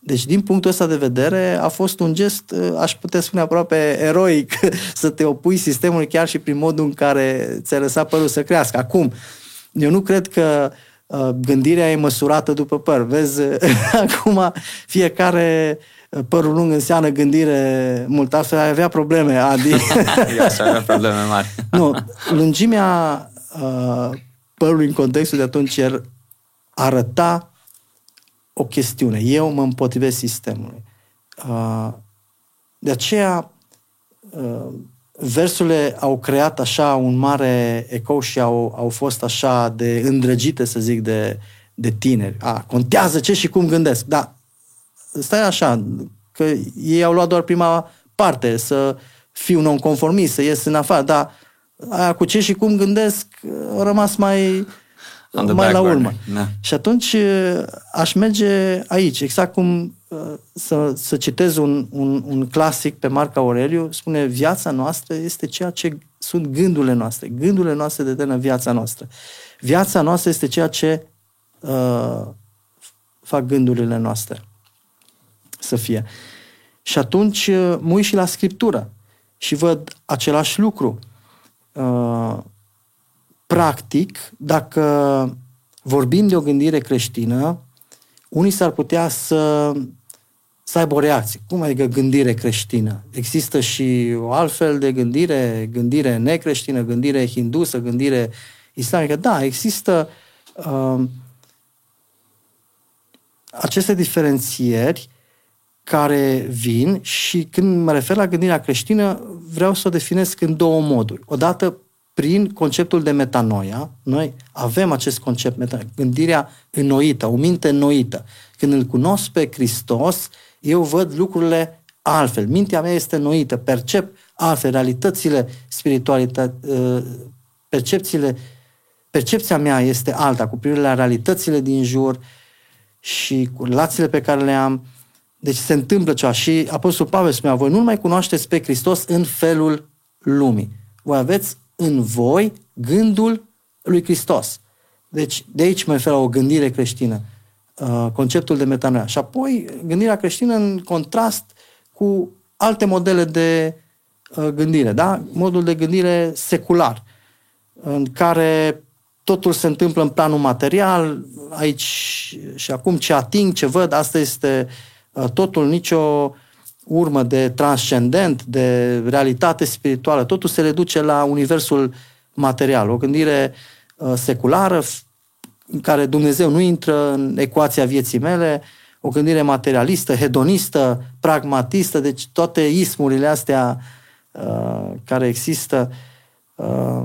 Deci, 0.00 0.26
din 0.26 0.40
punctul 0.40 0.70
ăsta 0.70 0.86
de 0.86 0.96
vedere, 0.96 1.58
a 1.60 1.68
fost 1.68 2.00
un 2.00 2.14
gest, 2.14 2.54
aș 2.78 2.94
putea 2.94 3.20
spune 3.20 3.42
aproape 3.42 3.98
eroic, 4.00 4.52
să 4.94 5.10
te 5.10 5.24
opui 5.24 5.56
sistemului 5.56 6.06
chiar 6.06 6.28
și 6.28 6.38
prin 6.38 6.56
modul 6.56 6.84
în 6.84 6.92
care 6.92 7.58
ți-a 7.62 7.78
lăsat 7.78 8.08
părul 8.08 8.28
să 8.28 8.42
crească. 8.42 8.78
Acum, 8.78 9.12
eu 9.72 9.90
nu 9.90 10.00
cred 10.00 10.28
că 10.28 10.70
uh, 10.72 10.76
gândirea 11.40 11.90
e 11.90 11.96
măsurată 11.96 12.52
după 12.52 12.78
păr. 12.78 13.02
Vezi, 13.02 13.42
acum 14.08 14.52
fiecare 14.86 15.78
uh, 16.10 16.20
părul 16.28 16.54
lung 16.54 16.72
înseamnă 16.72 17.08
gândire 17.08 18.04
mult, 18.08 18.34
altfel 18.34 18.58
ai 18.58 18.68
avea 18.68 18.88
probleme, 18.88 19.36
Adi. 19.36 19.70
Eu 20.36 20.44
aș 20.44 20.58
avea 20.58 20.82
probleme 20.82 21.22
mari. 21.28 21.54
nu, 21.70 21.94
lungimea 22.30 23.30
uh, 23.62 24.10
părului 24.54 24.86
în 24.86 24.92
contextul 24.92 25.38
de 25.38 25.44
atunci 25.44 25.76
er 25.76 26.02
arăta 26.70 27.50
o 28.52 28.64
chestiune. 28.64 29.18
Eu 29.18 29.52
mă 29.52 29.62
împotrivesc 29.62 30.16
sistemului. 30.16 30.82
Uh, 31.48 31.88
de 32.78 32.90
aceea, 32.90 33.50
uh, 34.30 34.74
versurile 35.18 35.96
au 36.00 36.18
creat 36.18 36.60
așa 36.60 36.94
un 36.94 37.16
mare 37.16 37.86
ecou 37.88 38.20
și 38.20 38.40
au, 38.40 38.74
au 38.76 38.88
fost 38.88 39.22
așa 39.22 39.68
de 39.68 40.02
îndrăgite, 40.04 40.64
să 40.64 40.80
zic, 40.80 41.00
de, 41.00 41.38
de 41.74 41.90
tineri. 41.90 42.36
A, 42.40 42.64
contează 42.66 43.20
ce 43.20 43.32
și 43.32 43.48
cum 43.48 43.66
gândesc. 43.66 44.04
Da, 44.04 44.34
stai 45.20 45.46
așa, 45.46 45.84
că 46.32 46.44
ei 46.76 47.04
au 47.04 47.12
luat 47.12 47.28
doar 47.28 47.42
prima 47.42 47.90
parte, 48.14 48.56
să 48.56 48.96
fiu 49.32 49.60
nonconformist, 49.60 50.34
să 50.34 50.42
ies 50.42 50.64
în 50.64 50.74
afară, 50.74 51.02
dar 51.02 51.30
aia 51.88 52.12
cu 52.12 52.24
ce 52.24 52.40
și 52.40 52.52
cum 52.52 52.76
gândesc 52.76 53.26
a 53.78 53.82
rămas 53.82 54.16
mai, 54.16 54.66
mai 55.32 55.72
la 55.72 55.80
urmă. 55.80 56.12
Da. 56.34 56.48
Și 56.60 56.74
atunci 56.74 57.16
aș 57.92 58.12
merge 58.12 58.82
aici, 58.86 59.20
exact 59.20 59.52
cum 59.52 59.95
să, 60.52 60.92
să 60.96 61.16
citez 61.16 61.56
un, 61.56 61.86
un, 61.90 62.22
un 62.26 62.48
clasic 62.48 62.98
pe 62.98 63.08
Marca 63.08 63.40
Aureliu, 63.40 63.92
spune 63.92 64.24
viața 64.24 64.70
noastră 64.70 65.14
este 65.14 65.46
ceea 65.46 65.70
ce 65.70 65.98
sunt 66.18 66.46
gândurile 66.46 66.92
noastre. 66.92 67.28
Gândurile 67.28 67.74
noastre 67.74 68.04
determină 68.04 68.38
viața 68.38 68.72
noastră. 68.72 69.08
Viața 69.60 70.02
noastră 70.02 70.30
este 70.30 70.46
ceea 70.48 70.68
ce 70.68 71.06
uh, 71.60 72.26
fac 73.20 73.46
gândurile 73.46 73.96
noastre 73.96 74.42
să 75.58 75.76
fie. 75.76 76.04
Și 76.82 76.98
atunci 76.98 77.46
uh, 77.46 77.78
mă 77.80 77.92
uit 77.92 78.04
și 78.04 78.14
la 78.14 78.26
Scriptură 78.26 78.90
și 79.36 79.54
văd 79.54 79.92
același 80.04 80.60
lucru. 80.60 80.98
Uh, 81.72 82.38
practic, 83.46 84.18
dacă 84.36 85.36
vorbim 85.82 86.28
de 86.28 86.36
o 86.36 86.40
gândire 86.40 86.78
creștină, 86.78 87.58
unii 88.36 88.50
s-ar 88.50 88.70
putea 88.70 89.08
să, 89.08 89.72
să 90.62 90.78
aibă 90.78 90.94
o 90.94 91.00
reacție. 91.00 91.40
Cum 91.48 91.62
adică 91.62 91.84
gândire 91.84 92.34
creștină? 92.34 93.04
Există 93.10 93.60
și 93.60 94.16
o 94.18 94.32
altfel 94.32 94.78
de 94.78 94.92
gândire, 94.92 95.68
gândire 95.72 96.16
necreștină, 96.16 96.82
gândire 96.82 97.26
hindusă, 97.26 97.78
gândire 97.78 98.30
islamică. 98.74 99.16
Da, 99.16 99.44
există 99.44 100.08
uh, 100.54 101.00
aceste 103.50 103.94
diferențieri 103.94 105.08
care 105.84 106.46
vin 106.50 106.98
și 107.02 107.44
când 107.44 107.84
mă 107.84 107.92
refer 107.92 108.16
la 108.16 108.26
gândirea 108.26 108.60
creștină, 108.60 109.20
vreau 109.52 109.74
să 109.74 109.88
o 109.88 109.90
definesc 109.90 110.40
în 110.40 110.56
două 110.56 110.80
moduri. 110.80 111.22
Odată 111.24 111.80
prin 112.16 112.48
conceptul 112.48 113.02
de 113.02 113.10
metanoia, 113.10 113.90
noi 114.02 114.34
avem 114.52 114.92
acest 114.92 115.18
concept, 115.18 115.56
metanoia, 115.56 115.88
gândirea 115.96 116.48
înnoită, 116.70 117.26
o 117.26 117.36
minte 117.36 117.68
înnoită. 117.68 118.24
Când 118.58 118.72
îl 118.72 118.82
cunosc 118.82 119.30
pe 119.30 119.48
Hristos, 119.52 120.28
eu 120.60 120.82
văd 120.82 121.12
lucrurile 121.16 121.82
altfel. 122.02 122.46
Mintea 122.46 122.80
mea 122.80 122.92
este 122.92 123.16
înnoită, 123.16 123.56
percep 123.56 124.16
altfel 124.34 124.70
realitățile 124.70 125.48
spirituale, 125.68 126.30
ă, 126.70 127.02
percepțiile, 127.68 128.36
percepția 129.10 129.58
mea 129.58 129.80
este 129.80 130.12
alta 130.12 130.48
cu 130.48 130.56
privire 130.56 130.80
la 130.80 130.94
realitățile 130.94 131.60
din 131.60 131.84
jur 131.84 132.18
și 133.00 133.48
cu 133.56 133.64
relațiile 133.64 134.08
pe 134.08 134.20
care 134.20 134.44
le 134.44 134.52
am. 134.52 134.86
Deci 135.36 135.56
se 135.56 135.72
întâmplă 135.72 136.12
ceva. 136.12 136.32
Și 136.32 136.68
Apostolul 136.70 137.12
Pavel 137.12 137.32
spunea, 137.32 137.54
voi 137.54 137.70
nu 137.70 137.80
mai 137.80 137.98
cunoașteți 137.98 138.48
pe 138.48 138.62
Hristos 138.62 139.04
în 139.04 139.24
felul 139.24 139.88
lumii. 140.18 140.70
Voi 141.02 141.18
aveți 141.18 141.56
în 141.76 142.02
voi 142.02 142.52
gândul 142.72 143.44
lui 143.82 144.04
Hristos. 144.04 144.60
Deci 145.08 145.44
de 145.52 145.62
aici 145.62 145.84
mă 145.84 145.92
refer 145.92 146.12
la 146.12 146.18
o 146.18 146.28
gândire 146.28 146.70
creștină, 146.70 147.20
uh, 147.78 148.06
conceptul 148.12 148.56
de 148.56 148.64
metanoia. 148.64 149.06
Și 149.06 149.18
apoi 149.18 149.66
gândirea 149.84 150.16
creștină 150.16 150.54
în 150.54 150.78
contrast 150.84 151.44
cu 151.92 152.30
alte 152.56 152.84
modele 152.84 153.24
de 153.24 153.74
uh, 154.36 154.48
gândire, 154.48 154.92
da? 154.92 155.22
Modul 155.32 155.64
de 155.64 155.74
gândire 155.74 156.32
secular, 156.34 157.04
în 157.80 158.04
care 158.12 158.82
totul 159.24 159.52
se 159.52 159.66
întâmplă 159.66 160.02
în 160.02 160.08
planul 160.08 160.38
material, 160.38 161.24
aici 161.50 161.82
și 162.54 162.70
acum 162.72 162.96
ce 162.96 163.12
ating, 163.12 163.52
ce 163.52 163.66
văd, 163.66 163.92
asta 163.92 164.18
este 164.18 164.68
uh, 165.12 165.30
totul, 165.30 165.68
nicio 165.68 166.34
urmă 166.86 167.22
de 167.22 167.50
transcendent, 167.50 168.44
de 168.44 168.98
realitate 168.98 169.64
spirituală, 169.64 170.24
totul 170.24 170.48
se 170.48 170.60
reduce 170.60 171.02
la 171.02 171.24
universul 171.24 171.94
material, 172.34 172.90
o 172.90 172.96
gândire 172.96 173.52
uh, 173.96 174.12
seculară 174.16 174.82
în 175.66 175.80
care 175.80 176.06
Dumnezeu 176.06 176.50
nu 176.50 176.60
intră 176.60 177.12
în 177.12 177.36
ecuația 177.38 177.84
vieții 177.84 178.18
mele, 178.18 178.62
o 179.00 179.08
gândire 179.08 179.42
materialistă, 179.42 180.14
hedonistă, 180.14 181.02
pragmatistă, 181.20 182.00
deci 182.00 182.26
toate 182.26 182.60
ismurile 182.60 183.26
astea 183.26 183.80
uh, 184.30 184.92
care 185.04 185.26
există, 185.26 185.92
uh, 186.54 187.04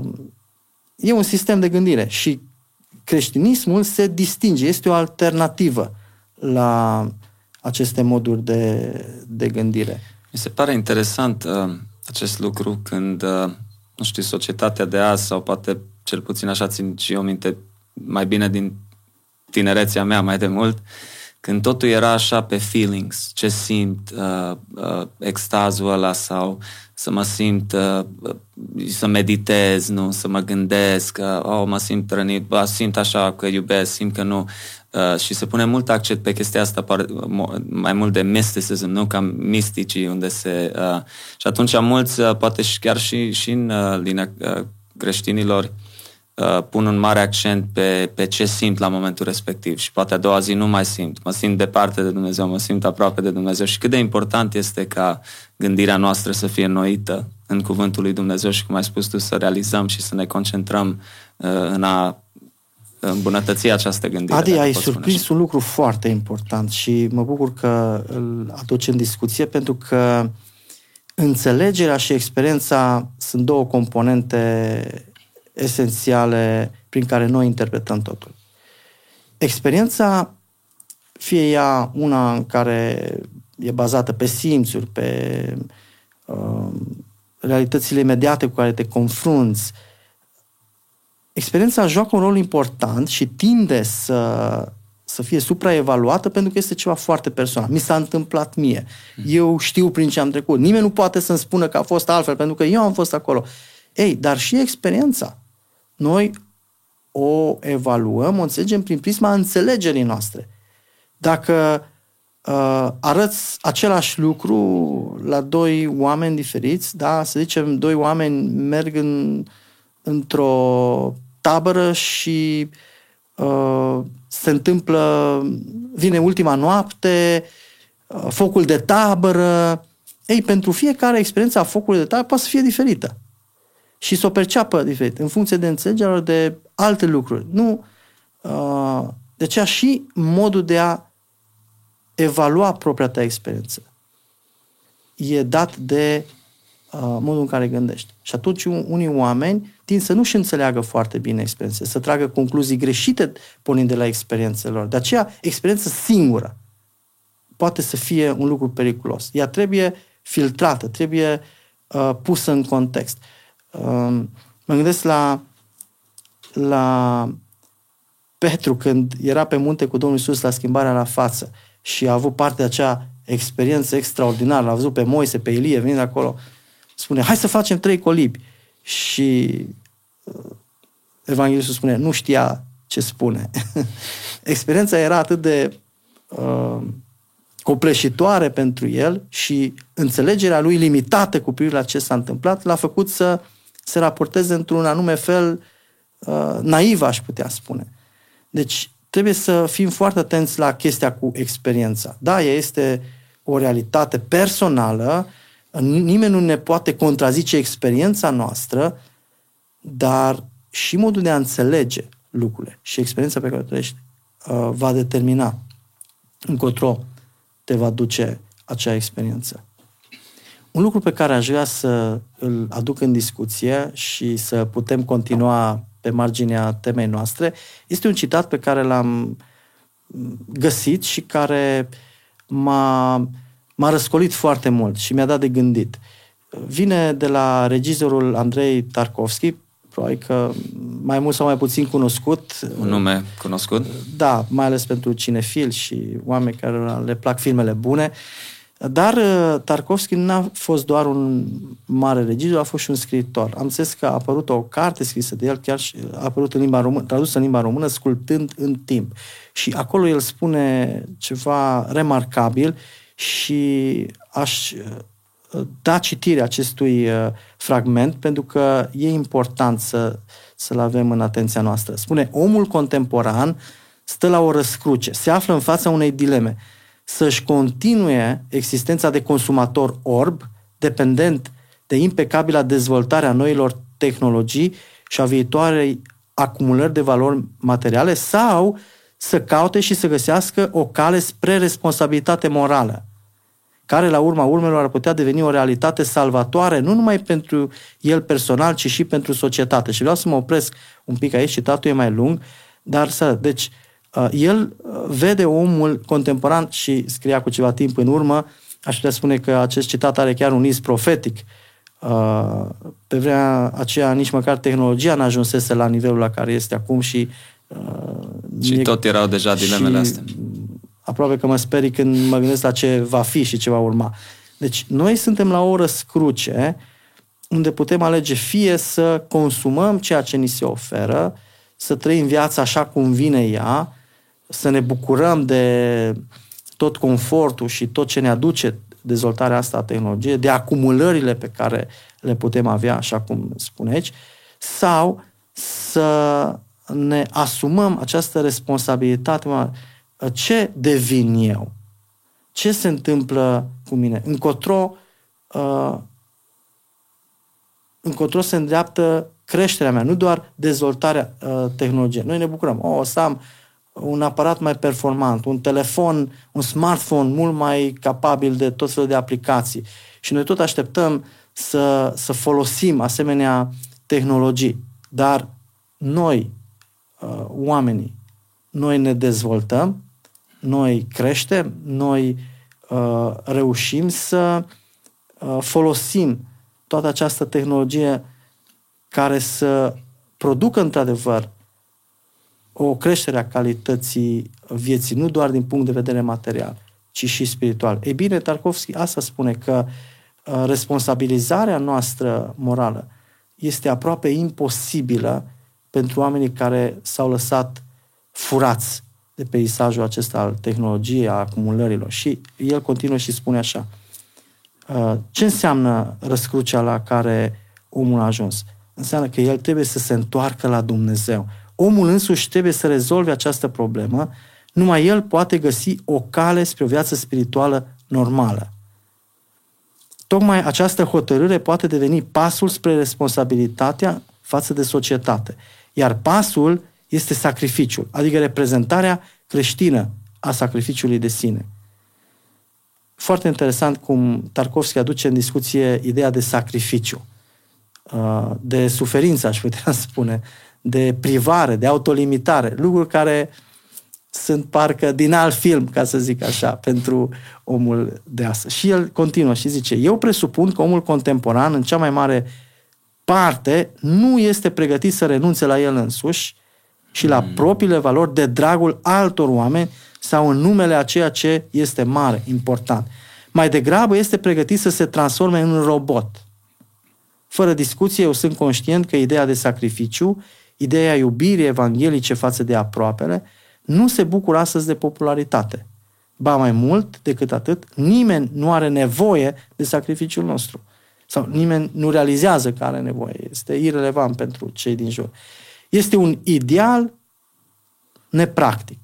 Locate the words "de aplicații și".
369.08-370.32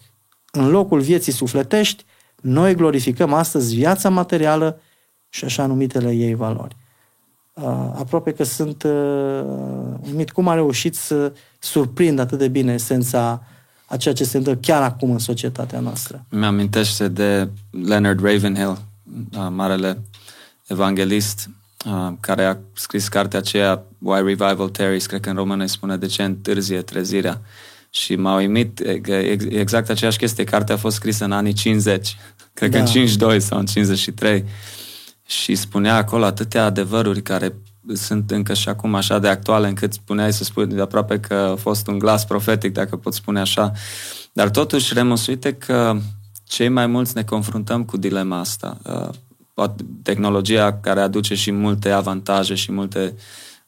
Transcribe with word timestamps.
În 0.52 0.70
locul 0.70 1.00
vieții 1.00 1.32
sufletești, 1.32 2.04
noi 2.40 2.74
glorificăm 2.74 3.32
astăzi 3.32 3.74
viața 3.74 4.08
materială 4.08 4.80
și 5.28 5.44
așa 5.44 5.66
numitele 5.66 6.12
ei 6.12 6.34
valori. 6.34 6.76
Uh, 7.52 7.64
aproape 7.94 8.32
că 8.32 8.44
sunt 8.44 8.82
uh, 8.82 9.42
uimit 10.06 10.30
cum 10.30 10.48
a 10.48 10.54
reușit 10.54 10.94
să 10.94 11.32
surprind 11.58 12.18
atât 12.18 12.38
de 12.38 12.48
bine 12.48 12.72
esența 12.72 13.42
a 13.86 13.96
ceea 13.96 14.14
ce 14.14 14.24
se 14.24 14.36
întâmplă 14.36 14.62
chiar 14.72 14.82
acum 14.82 15.10
în 15.10 15.18
societatea 15.18 15.80
noastră. 15.80 16.24
Mi-amintește 16.30 17.08
de 17.08 17.50
Leonard 17.70 18.20
Ravenhill, 18.24 18.78
uh, 19.32 19.46
marele 19.50 19.98
evanghelist, 20.66 21.48
care 22.20 22.44
a 22.44 22.56
scris 22.72 23.08
cartea 23.08 23.38
aceea 23.38 23.84
Why 23.98 24.22
Revival 24.22 24.68
Tarries, 24.68 25.06
cred 25.06 25.20
că 25.20 25.28
în 25.28 25.36
română 25.36 25.62
îi 25.62 25.68
spune 25.68 25.96
de 25.96 26.06
ce 26.06 26.22
întârzie 26.22 26.82
trezirea. 26.82 27.40
Și 27.90 28.16
m-a 28.16 28.36
uimit 28.36 28.82
exact 29.48 29.90
aceeași 29.90 30.18
chestie. 30.18 30.44
Cartea 30.44 30.74
a 30.74 30.78
fost 30.78 30.96
scrisă 30.96 31.24
în 31.24 31.32
anii 31.32 31.52
50, 31.52 32.16
cred 32.52 32.70
da. 32.70 32.76
că 32.76 32.82
în 32.82 32.90
52 32.90 33.40
sau 33.40 33.58
în 33.58 33.66
53 33.66 34.44
și 35.26 35.54
spunea 35.54 35.96
acolo 35.96 36.24
atâtea 36.24 36.64
adevăruri 36.64 37.22
care 37.22 37.54
sunt 37.94 38.30
încă 38.30 38.54
și 38.54 38.68
acum 38.68 38.94
așa 38.94 39.18
de 39.18 39.28
actuale 39.28 39.68
încât 39.68 39.92
spuneai 39.92 40.32
să 40.32 40.44
spui 40.44 40.66
de 40.66 40.80
aproape 40.80 41.20
că 41.20 41.34
a 41.34 41.56
fost 41.56 41.86
un 41.86 41.98
glas 41.98 42.24
profetic, 42.24 42.72
dacă 42.72 42.96
pot 42.96 43.14
spune 43.14 43.40
așa. 43.40 43.72
Dar 44.32 44.50
totuși, 44.50 44.94
Remus, 44.94 45.26
uite 45.26 45.52
că 45.52 45.96
cei 46.44 46.68
mai 46.68 46.86
mulți 46.86 47.16
ne 47.16 47.22
confruntăm 47.22 47.84
cu 47.84 47.96
dilema 47.96 48.38
asta. 48.38 48.78
Uh, 49.59 49.68
tehnologia 50.03 50.73
care 50.73 51.01
aduce 51.01 51.35
și 51.35 51.51
multe 51.51 51.90
avantaje 51.90 52.55
și 52.55 52.73
multe 52.73 53.14